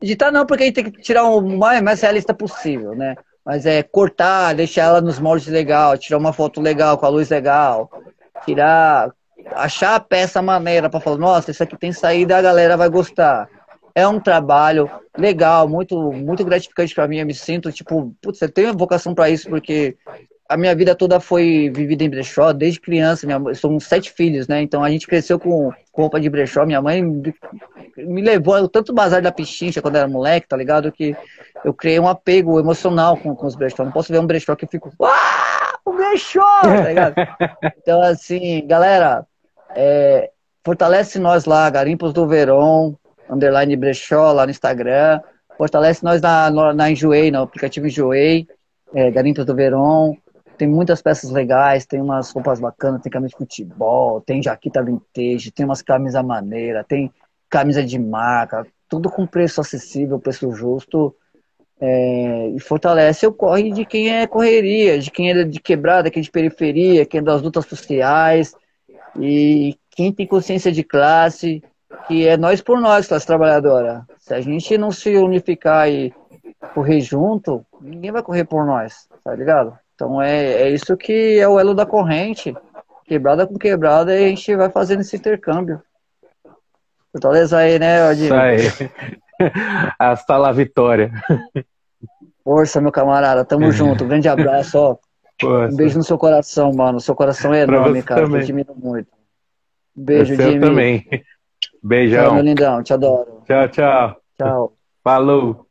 [0.00, 3.16] Editar não, porque a gente tem que tirar o mais, mais realista possível, né?
[3.46, 7.30] Mas é cortar, deixar ela nos moldes legal, tirar uma foto legal, com a luz
[7.30, 7.88] legal,
[8.44, 9.12] tirar,
[9.52, 13.48] achar a peça maneira para falar, nossa, isso aqui tem saída, a galera vai gostar.
[13.94, 17.18] É um trabalho legal, muito, muito gratificante para mim.
[17.18, 19.96] Eu me sinto tipo, putz, eu tenho vocação para isso porque
[20.48, 23.26] a minha vida toda foi vivida em brechó, desde criança.
[23.26, 24.60] Minha, somos sete filhos, né?
[24.60, 26.66] Então a gente cresceu com, com roupa de brechó.
[26.66, 30.92] Minha mãe me levou tanto bazar da pichincha quando era moleque, tá ligado?
[30.92, 31.16] Que
[31.64, 33.84] eu criei um apego emocional com, com os brechó.
[33.84, 37.14] Não posso ver um brechó que eu fico, ah, o brechó, tá ligado?
[37.78, 39.26] Então, assim, galera,
[39.74, 40.30] é,
[40.64, 42.98] fortalece nós lá, Garimpos do Verão,
[43.30, 45.20] underline brechó lá no Instagram.
[45.56, 48.46] Fortalece nós na, na Enjoei, no aplicativo Enjoei,
[48.94, 50.16] é, Garimpos do Verão
[50.56, 55.50] tem muitas peças legais, tem umas roupas bacanas, tem camisa de futebol, tem jaqueta vintage,
[55.50, 57.12] tem umas camisas maneiras, tem
[57.48, 61.14] camisa de marca, tudo com preço acessível, preço justo.
[61.78, 66.20] É, e fortalece o corre de quem é correria, de quem é de quebrada, quem
[66.20, 68.54] é de periferia, quem é das lutas sociais
[69.18, 71.62] e quem tem consciência de classe,
[72.08, 74.06] que é nós por nós, classe trabalhadora.
[74.18, 76.14] Se a gente não se unificar e
[76.74, 79.78] correr junto, ninguém vai correr por nós, tá ligado?
[79.94, 82.54] Então é, é isso que é o elo da corrente,
[83.04, 85.80] quebrada com quebrada, e a gente vai fazendo esse intercâmbio.
[87.12, 88.26] Fortaleza aí, né, Odinho?
[88.56, 88.90] Isso aí.
[89.98, 91.10] Hasta la vitória.
[92.42, 93.44] Força, meu camarada.
[93.44, 94.04] Tamo junto.
[94.04, 94.96] Um grande abraço, ó.
[95.40, 95.72] Força.
[95.72, 97.00] Um beijo no seu coração, mano.
[97.00, 98.22] Seu coração é enorme, cara.
[98.22, 98.40] Também.
[98.40, 99.08] Eu admiro muito.
[99.96, 100.54] Um beijo, Jimmy.
[100.54, 101.06] Eu também.
[101.82, 102.24] Beijão.
[102.24, 102.82] Tchau, meu lindão.
[102.82, 103.42] Te adoro.
[103.46, 104.16] Tchau, tchau.
[104.36, 104.76] Tchau.
[105.02, 105.65] Falou.